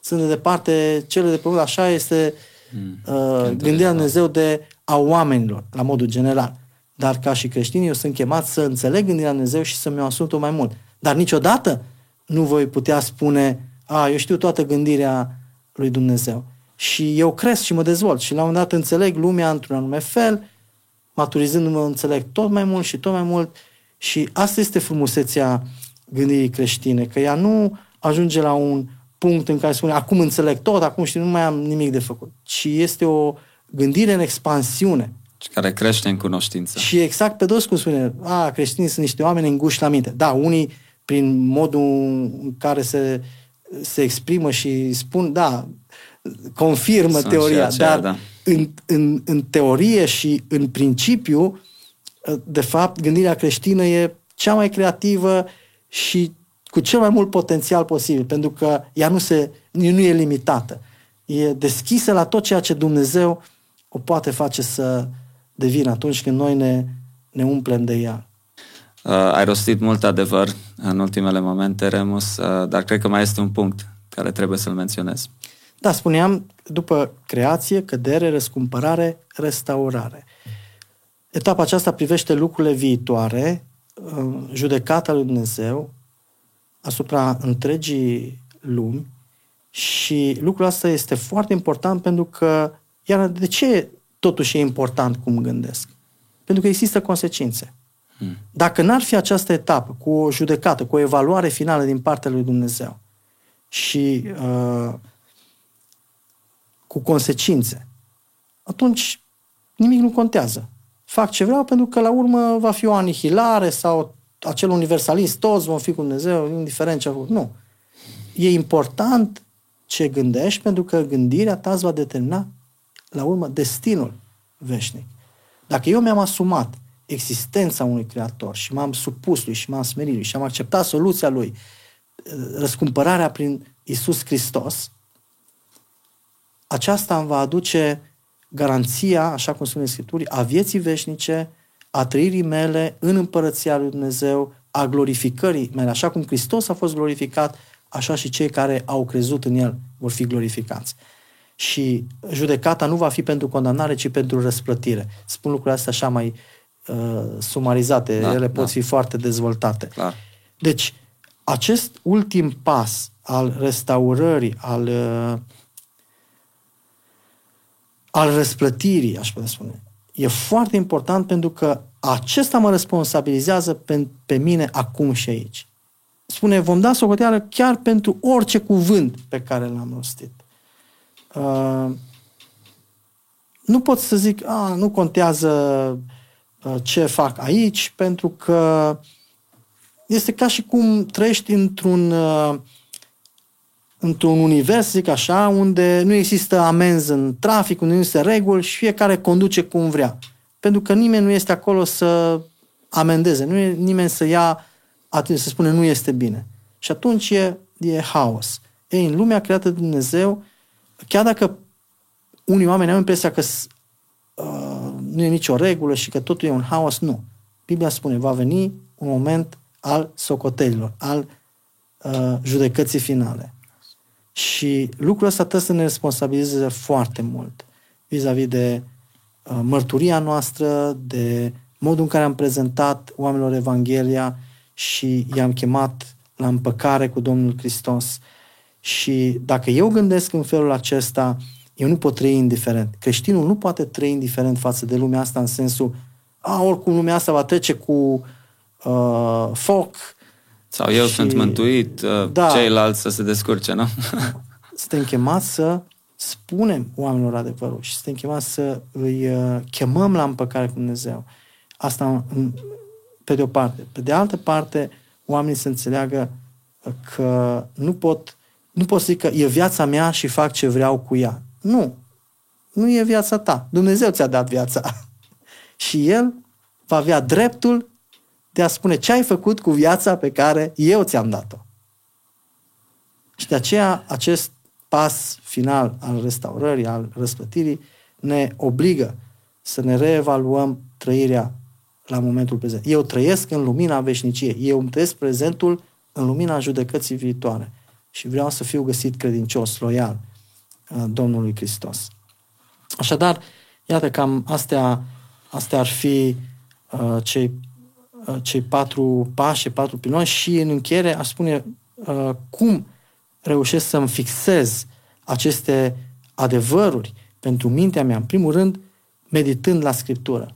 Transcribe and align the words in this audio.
sunt 0.00 0.20
de 0.20 0.26
departe 0.26 1.04
cele 1.06 1.30
de 1.30 1.36
pământ, 1.36 1.60
așa 1.60 1.88
este 1.88 2.34
mm, 2.70 3.14
uh, 3.14 3.50
gândirea 3.56 3.90
Dumnezeu 3.90 4.26
de 4.26 4.68
a 4.84 4.96
oamenilor, 4.96 5.64
la 5.72 5.82
modul 5.82 6.06
general. 6.06 6.56
Dar 6.98 7.18
ca 7.18 7.32
și 7.32 7.48
creștini, 7.48 7.86
eu 7.86 7.92
sunt 7.92 8.14
chemat 8.14 8.46
să 8.46 8.60
înțeleg 8.60 9.06
gândirea 9.06 9.30
Dumnezeu 9.30 9.62
și 9.62 9.76
să 9.76 9.90
mi-o 9.90 10.04
asum 10.04 10.26
tot 10.26 10.40
mai 10.40 10.50
mult. 10.50 10.72
Dar 10.98 11.16
niciodată 11.16 11.82
nu 12.26 12.42
voi 12.42 12.66
putea 12.66 13.00
spune, 13.00 13.68
a, 13.86 14.08
eu 14.08 14.16
știu 14.16 14.36
toată 14.36 14.64
gândirea 14.66 15.38
lui 15.72 15.90
Dumnezeu. 15.90 16.44
Și 16.76 17.18
eu 17.18 17.34
cresc 17.34 17.62
și 17.62 17.72
mă 17.72 17.82
dezvolt 17.82 18.20
și 18.20 18.34
la 18.34 18.42
un 18.42 18.46
moment 18.46 18.68
dat 18.68 18.78
înțeleg 18.78 19.16
lumea 19.16 19.50
într-un 19.50 19.76
anume 19.76 19.98
fel, 19.98 20.42
maturizându-mă 21.14 21.84
înțeleg 21.84 22.24
tot 22.32 22.50
mai 22.50 22.64
mult 22.64 22.84
și 22.84 22.98
tot 22.98 23.12
mai 23.12 23.22
mult 23.22 23.56
și 23.96 24.28
asta 24.32 24.60
este 24.60 24.78
frumusețea 24.78 25.62
gândirii 26.08 26.48
creștine, 26.48 27.04
că 27.04 27.20
ea 27.20 27.34
nu 27.34 27.78
ajunge 27.98 28.40
la 28.40 28.52
un 28.52 28.86
punct 29.18 29.48
în 29.48 29.58
care 29.58 29.72
spune 29.72 29.92
acum 29.92 30.20
înțeleg 30.20 30.58
tot, 30.58 30.82
acum 30.82 31.04
și 31.04 31.18
nu 31.18 31.24
mai 31.24 31.42
am 31.42 31.60
nimic 31.60 31.90
de 31.90 31.98
făcut, 31.98 32.30
ci 32.42 32.64
este 32.64 33.04
o 33.04 33.34
gândire 33.66 34.12
în 34.12 34.20
expansiune. 34.20 35.12
Și 35.38 35.48
care 35.48 35.72
crește 35.72 36.08
în 36.08 36.16
cunoștință. 36.16 36.78
Și 36.78 37.00
exact 37.00 37.38
pe 37.38 37.44
dos 37.44 37.64
cum 37.66 37.76
spune, 37.76 38.14
a, 38.22 38.50
creștinii 38.50 38.88
sunt 38.88 39.04
niște 39.04 39.22
oameni 39.22 39.48
înguși 39.48 39.80
la 39.80 39.88
minte. 39.88 40.10
Da, 40.16 40.30
unii 40.30 40.72
prin 41.04 41.46
modul 41.46 41.80
în 42.42 42.54
care 42.58 42.82
se, 42.82 43.22
se 43.82 44.02
exprimă 44.02 44.50
și 44.50 44.92
spun, 44.92 45.32
da, 45.32 45.68
confirmă 46.54 47.18
sunt 47.18 47.32
teoria, 47.32 47.66
aceea, 47.66 47.88
dar 47.88 48.00
da. 48.00 48.16
în, 48.44 48.68
în, 48.86 49.22
în 49.24 49.42
teorie 49.42 50.06
și 50.06 50.42
în 50.48 50.68
principiu, 50.68 51.60
de 52.44 52.60
fapt, 52.60 53.00
gândirea 53.00 53.34
creștină 53.34 53.84
e 53.84 54.14
cea 54.34 54.54
mai 54.54 54.68
creativă 54.68 55.46
și 55.88 56.32
cu 56.64 56.80
cel 56.80 56.98
mai 56.98 57.08
mult 57.08 57.30
potențial 57.30 57.84
posibil, 57.84 58.24
pentru 58.24 58.50
că 58.50 58.82
ea 58.92 59.08
nu, 59.08 59.18
se, 59.18 59.50
nu 59.70 59.84
e 59.84 60.12
limitată. 60.12 60.80
E 61.24 61.52
deschisă 61.52 62.12
la 62.12 62.24
tot 62.24 62.42
ceea 62.42 62.60
ce 62.60 62.74
Dumnezeu 62.74 63.42
o 63.88 63.98
poate 63.98 64.30
face 64.30 64.62
să 64.62 65.08
devină 65.58 65.90
atunci 65.90 66.22
când 66.22 66.38
noi 66.38 66.54
ne, 66.54 66.84
ne 67.30 67.44
umplem 67.44 67.84
de 67.84 67.94
ea. 67.94 68.26
Uh, 69.04 69.12
ai 69.12 69.44
rostit 69.44 69.80
mult 69.80 70.04
adevăr 70.04 70.48
în 70.76 70.98
ultimele 70.98 71.40
momente, 71.40 71.88
Remus, 71.88 72.36
uh, 72.36 72.68
dar 72.68 72.82
cred 72.82 73.00
că 73.00 73.08
mai 73.08 73.22
este 73.22 73.40
un 73.40 73.48
punct 73.48 73.86
care 74.08 74.32
trebuie 74.32 74.58
să-l 74.58 74.72
menționez. 74.72 75.28
Da, 75.78 75.92
spuneam, 75.92 76.46
după 76.64 77.12
creație, 77.26 77.82
cădere, 77.82 78.30
răscumpărare, 78.30 79.18
restaurare. 79.36 80.24
Etapa 81.30 81.62
aceasta 81.62 81.92
privește 81.92 82.34
lucrurile 82.34 82.74
viitoare, 82.74 83.64
uh, 83.94 84.38
judecata 84.52 85.12
lui 85.12 85.24
Dumnezeu, 85.24 85.90
asupra 86.80 87.36
întregii 87.40 88.38
lumi 88.60 89.06
și 89.70 90.38
lucrul 90.40 90.66
ăsta 90.66 90.88
este 90.88 91.14
foarte 91.14 91.52
important 91.52 92.02
pentru 92.02 92.24
că, 92.24 92.72
iar 93.04 93.26
de 93.26 93.46
ce 93.46 93.88
totuși 94.18 94.56
e 94.56 94.60
important 94.60 95.16
cum 95.16 95.42
gândesc? 95.42 95.88
Pentru 96.44 96.64
că 96.64 96.68
există 96.70 97.00
consecințe. 97.00 97.72
Hmm. 98.18 98.36
Dacă 98.50 98.82
n-ar 98.82 99.02
fi 99.02 99.16
această 99.16 99.52
etapă 99.52 99.96
cu 99.98 100.10
o 100.10 100.30
judecată, 100.30 100.86
cu 100.86 100.96
o 100.96 100.98
evaluare 100.98 101.48
finală 101.48 101.84
din 101.84 101.98
partea 102.00 102.30
lui 102.30 102.42
Dumnezeu 102.42 102.98
și 103.68 104.24
uh, 104.42 104.94
cu 106.86 106.98
consecințe, 106.98 107.86
atunci 108.62 109.20
nimic 109.76 110.00
nu 110.00 110.10
contează. 110.10 110.68
Fac 111.04 111.30
ce 111.30 111.44
vreau 111.44 111.64
pentru 111.64 111.86
că 111.86 112.00
la 112.00 112.10
urmă 112.10 112.58
va 112.58 112.70
fi 112.70 112.86
o 112.86 112.92
anihilare 112.92 113.70
sau 113.70 114.14
acel 114.38 114.70
universalist, 114.70 115.38
toți 115.38 115.66
vom 115.66 115.78
fi 115.78 115.92
cu 115.92 116.02
Dumnezeu, 116.02 116.48
indiferent 116.48 117.00
ce 117.00 117.08
a 117.08 117.12
făcut. 117.12 117.28
Nu. 117.28 117.50
E 118.34 118.50
important 118.50 119.42
ce 119.86 120.08
gândești, 120.08 120.62
pentru 120.62 120.84
că 120.84 121.02
gândirea 121.02 121.56
ta 121.56 121.72
îți 121.72 121.82
va 121.82 121.92
determina, 121.92 122.46
la 123.08 123.24
urmă, 123.24 123.48
destinul 123.48 124.12
veșnic. 124.56 125.04
Dacă 125.66 125.88
eu 125.88 126.00
mi-am 126.00 126.18
asumat 126.18 126.74
existența 127.06 127.84
unui 127.84 128.06
creator 128.06 128.56
și 128.56 128.72
m-am 128.72 128.92
supus 128.92 129.44
lui 129.44 129.54
și 129.54 129.70
m-am 129.70 129.82
smerit 129.82 130.14
lui 130.14 130.22
și 130.22 130.36
am 130.36 130.42
acceptat 130.42 130.84
soluția 130.84 131.28
lui, 131.28 131.54
răscumpărarea 132.54 133.30
prin 133.30 133.66
Isus 133.82 134.24
Hristos, 134.24 134.90
aceasta 136.66 137.18
îmi 137.18 137.26
va 137.26 137.38
aduce 137.38 138.00
garanția, 138.48 139.30
așa 139.30 139.54
cum 139.54 139.66
spune 139.66 139.84
Scripturii, 139.84 140.30
a 140.30 140.42
vieții 140.42 140.78
veșnice, 140.78 141.50
a 141.90 142.06
trăirii 142.06 142.42
mele 142.42 142.96
în 142.98 143.16
împărăția 143.16 143.78
lui 143.78 143.90
Dumnezeu, 143.90 144.54
a 144.70 144.86
glorificării 144.86 145.70
mele. 145.74 145.90
Așa 145.90 146.10
cum 146.10 146.22
Hristos 146.22 146.68
a 146.68 146.74
fost 146.74 146.94
glorificat, 146.94 147.58
așa 147.88 148.14
și 148.14 148.28
cei 148.28 148.50
care 148.50 148.82
au 148.84 149.04
crezut 149.04 149.44
în 149.44 149.54
El 149.54 149.78
vor 149.98 150.10
fi 150.10 150.26
glorificați. 150.26 150.94
Și 151.60 152.06
judecata 152.30 152.86
nu 152.86 152.96
va 152.96 153.08
fi 153.08 153.22
pentru 153.22 153.48
condamnare, 153.48 153.94
ci 153.94 154.08
pentru 154.08 154.40
răsplătire. 154.40 155.08
Spun 155.26 155.50
lucrurile 155.50 155.76
astea 155.76 155.92
așa 155.92 156.08
mai 156.08 156.34
uh, 156.86 157.24
sumarizate, 157.38 158.20
da, 158.20 158.32
ele 158.32 158.48
pot 158.48 158.64
da. 158.64 158.70
fi 158.70 158.80
foarte 158.80 159.16
dezvoltate. 159.16 159.86
Clar. 159.86 160.14
Deci, 160.58 160.94
acest 161.44 161.98
ultim 162.02 162.50
pas 162.50 163.10
al 163.22 163.56
restaurării, 163.58 164.54
al, 164.58 164.86
uh, 164.86 165.38
al 168.10 168.34
răsplătirii, 168.34 169.18
aș 169.18 169.32
putea 169.32 169.48
spune, 169.48 169.82
e 170.12 170.26
foarte 170.26 170.76
important 170.76 171.26
pentru 171.26 171.50
că 171.50 171.80
acesta 172.00 172.58
mă 172.58 172.70
responsabilizează 172.70 173.74
pe, 173.74 174.06
pe 174.26 174.36
mine 174.36 174.68
acum 174.72 175.12
și 175.12 175.30
aici. 175.30 175.68
Spune, 176.26 176.60
vom 176.60 176.80
da 176.80 176.92
socoteală 176.92 177.40
chiar 177.40 177.76
pentru 177.76 178.16
orice 178.20 178.58
cuvânt 178.58 179.16
pe 179.28 179.40
care 179.40 179.64
l-am 179.64 179.92
rostit. 179.94 180.30
Uh, 181.34 181.90
nu 183.64 183.80
pot 183.80 183.98
să 183.98 184.16
zic, 184.16 184.46
a, 184.46 184.74
nu 184.74 184.90
contează 184.90 185.50
uh, 186.64 186.74
ce 186.82 187.06
fac 187.06 187.38
aici, 187.38 187.92
pentru 187.96 188.28
că 188.28 188.98
este 190.06 190.32
ca 190.32 190.48
și 190.48 190.62
cum 190.62 191.06
trăiești 191.06 191.52
într-un 191.52 192.10
uh, 192.10 192.58
într-un 193.98 194.38
univers, 194.38 194.90
zic 194.90 195.08
așa, 195.08 195.48
unde 195.48 196.02
nu 196.04 196.12
există 196.12 196.58
amenzi 196.58 197.10
în 197.10 197.36
trafic, 197.40 197.80
unde 197.80 197.92
nu 197.92 198.00
există 198.00 198.22
reguli 198.22 198.62
și 198.62 198.76
fiecare 198.76 199.18
conduce 199.18 199.62
cum 199.62 199.90
vrea. 199.90 200.18
Pentru 200.60 200.80
că 200.80 200.94
nimeni 200.94 201.24
nu 201.24 201.30
este 201.30 201.52
acolo 201.52 201.84
să 201.84 202.40
amendeze, 202.88 203.44
nu 203.44 203.56
e 203.56 203.72
nimeni 203.72 204.08
să 204.08 204.24
ia 204.24 204.64
atunci 205.08 205.38
să 205.38 205.48
spune 205.48 205.70
nu 205.70 205.84
este 205.84 206.12
bine. 206.12 206.46
Și 206.78 206.90
atunci 206.90 207.30
e 207.30 207.56
e 207.78 208.00
haos. 208.00 208.60
Ei, 208.88 209.06
în 209.06 209.16
lumea 209.16 209.40
creată 209.40 209.70
de 209.70 209.80
Dumnezeu, 209.80 210.42
chiar 211.08 211.24
dacă 211.24 211.58
unii 212.44 212.66
oameni 212.66 212.90
au 212.90 212.96
impresia 212.96 213.30
că 213.30 213.42
uh, 214.34 214.92
nu 215.10 215.22
e 215.22 215.28
nicio 215.28 215.56
regulă 215.56 215.94
și 215.94 216.10
că 216.10 216.20
totul 216.20 216.48
e 216.48 216.52
un 216.52 216.62
haos, 216.62 216.98
nu. 216.98 217.20
Biblia 217.64 217.88
spune, 217.88 218.16
va 218.16 218.32
veni 218.32 218.72
un 218.94 219.08
moment 219.08 219.58
al 219.80 220.10
socotelilor, 220.14 220.92
al 220.98 221.26
uh, 222.02 222.36
judecății 222.42 222.98
finale. 222.98 223.54
Și 224.32 224.90
lucrul 224.96 225.26
ăsta 225.26 225.42
trebuie 225.42 225.68
să 225.68 225.72
ne 225.72 225.82
responsabilizeze 225.82 226.68
foarte 226.68 227.22
mult 227.22 227.64
vis-a-vis 228.08 228.48
de 228.48 228.82
uh, 229.42 229.58
mărturia 229.62 230.18
noastră, 230.18 230.96
de 231.00 231.52
modul 231.78 232.02
în 232.02 232.08
care 232.08 232.24
am 232.24 232.34
prezentat 232.34 233.12
oamenilor 233.16 233.52
Evanghelia 233.52 234.38
și 234.74 235.26
i-am 235.34 235.52
chemat 235.52 236.16
la 236.36 236.46
împăcare 236.46 237.08
cu 237.08 237.20
Domnul 237.20 237.54
Hristos. 237.58 238.18
Și 238.80 239.40
dacă 239.44 239.70
eu 239.70 239.88
gândesc 239.88 240.32
în 240.32 240.42
felul 240.42 240.70
acesta, 240.70 241.36
eu 241.74 241.88
nu 241.88 241.96
pot 241.96 242.14
trăi 242.14 242.34
indiferent. 242.34 242.94
Creștinul 242.98 243.46
nu 243.46 243.54
poate 243.54 243.84
trăi 243.84 244.10
indiferent 244.10 244.58
față 244.58 244.86
de 244.86 244.96
lumea 244.96 245.20
asta 245.20 245.40
în 245.40 245.46
sensul, 245.46 245.94
a, 246.38 246.62
oricum 246.62 246.94
lumea 246.94 247.14
asta 247.14 247.32
va 247.32 247.44
trece 247.44 247.72
cu 247.72 248.26
uh, 248.84 249.50
foc. 249.52 249.96
Sau 250.68 250.92
eu 250.92 251.06
și... 251.06 251.14
sunt 251.14 251.34
mântuit, 251.34 252.02
uh, 252.02 252.30
da, 252.32 252.48
ceilalți 252.48 253.00
să 253.00 253.08
se 253.08 253.22
descurce, 253.22 253.72
nu? 253.72 253.84
suntem 254.78 255.04
chemați 255.04 255.54
să 255.54 255.80
spunem 256.16 256.90
oamenilor 256.94 257.34
adevărul 257.34 257.78
și 257.80 257.92
suntem 257.92 258.14
chemați 258.14 258.52
să 258.52 258.80
îi 258.92 259.28
uh, 259.28 259.60
chemăm 259.70 260.14
la 260.14 260.22
împăcare 260.22 260.66
cu 260.66 260.72
Dumnezeu. 260.72 261.24
Asta 261.76 262.24
pe 263.24 263.34
de 263.34 263.42
o 263.42 263.46
parte. 263.46 263.86
Pe 263.92 264.00
de 264.00 264.12
altă 264.12 264.36
parte, 264.36 264.90
oamenii 265.26 265.56
să 265.56 265.68
înțeleagă 265.68 266.30
că 267.14 267.64
nu 267.74 267.92
pot, 267.92 268.37
nu 268.78 268.84
pot 268.84 269.00
să 269.00 269.06
zic 269.06 269.18
că 269.18 269.26
e 269.26 269.46
viața 269.46 269.84
mea 269.84 270.10
și 270.10 270.26
fac 270.26 270.52
ce 270.52 270.68
vreau 270.68 270.98
cu 270.98 271.16
ea. 271.16 271.42
Nu. 271.60 271.96
Nu 272.72 272.90
e 272.90 273.02
viața 273.02 273.38
ta. 273.38 273.68
Dumnezeu 273.70 274.10
ți-a 274.10 274.26
dat 274.26 274.48
viața. 274.48 274.80
și 275.86 276.08
El 276.10 276.34
va 276.86 276.96
avea 276.96 277.20
dreptul 277.20 277.88
de 278.50 278.62
a 278.62 278.68
spune 278.68 278.96
ce 278.96 279.12
ai 279.12 279.22
făcut 279.22 279.60
cu 279.60 279.70
viața 279.70 280.16
pe 280.16 280.30
care 280.30 280.72
eu 280.76 281.02
ți-am 281.02 281.30
dat-o. 281.30 281.56
Și 283.36 283.48
de 283.48 283.54
aceea 283.54 284.04
acest 284.08 284.50
pas 284.88 285.38
final 285.42 285.96
al 286.00 286.22
restaurării, 286.22 286.86
al 286.86 287.08
răsplătirii, 287.16 287.80
ne 288.16 288.48
obligă 288.56 289.14
să 289.60 289.80
ne 289.80 289.96
reevaluăm 289.96 290.80
trăirea 290.96 291.52
la 292.06 292.18
momentul 292.18 292.56
prezent. 292.56 292.86
Eu 292.86 293.02
trăiesc 293.02 293.50
în 293.50 293.64
lumina 293.64 294.00
veșniciei. 294.00 294.56
Eu 294.60 294.78
îmi 294.78 294.90
trăiesc 294.90 295.14
prezentul 295.14 295.82
în 296.12 296.26
lumina 296.26 296.58
judecății 296.58 297.16
viitoare. 297.16 297.72
Și 298.10 298.28
vreau 298.28 298.50
să 298.50 298.64
fiu 298.64 298.82
găsit 298.82 299.16
credincios, 299.16 299.78
loial 299.78 300.18
uh, 300.90 301.04
Domnului 301.08 301.52
Hristos. 301.56 302.08
Așadar, 302.98 303.40
iată 303.84 304.10
cam 304.10 304.44
astea, 304.46 305.02
astea 305.50 305.78
ar 305.78 305.86
fi 305.86 306.36
uh, 306.90 307.16
cei, 307.22 307.50
uh, 308.26 308.36
cei 308.42 308.60
patru 308.60 309.30
pași, 309.34 309.70
patru 309.70 309.98
piloni 309.98 310.26
și 310.26 310.60
în 310.60 310.68
încheiere 310.68 311.14
aș 311.14 311.28
spune 311.28 311.64
uh, 311.94 312.30
cum 312.50 312.86
reușesc 313.40 313.86
să-mi 313.86 314.08
fixez 314.08 314.86
aceste 315.24 315.96
adevăruri 316.34 317.14
pentru 317.40 317.68
mintea 317.68 318.04
mea. 318.04 318.16
În 318.16 318.22
primul 318.22 318.52
rând, 318.52 318.80
meditând 319.28 319.82
la 319.84 319.92
Scriptură. 319.92 320.54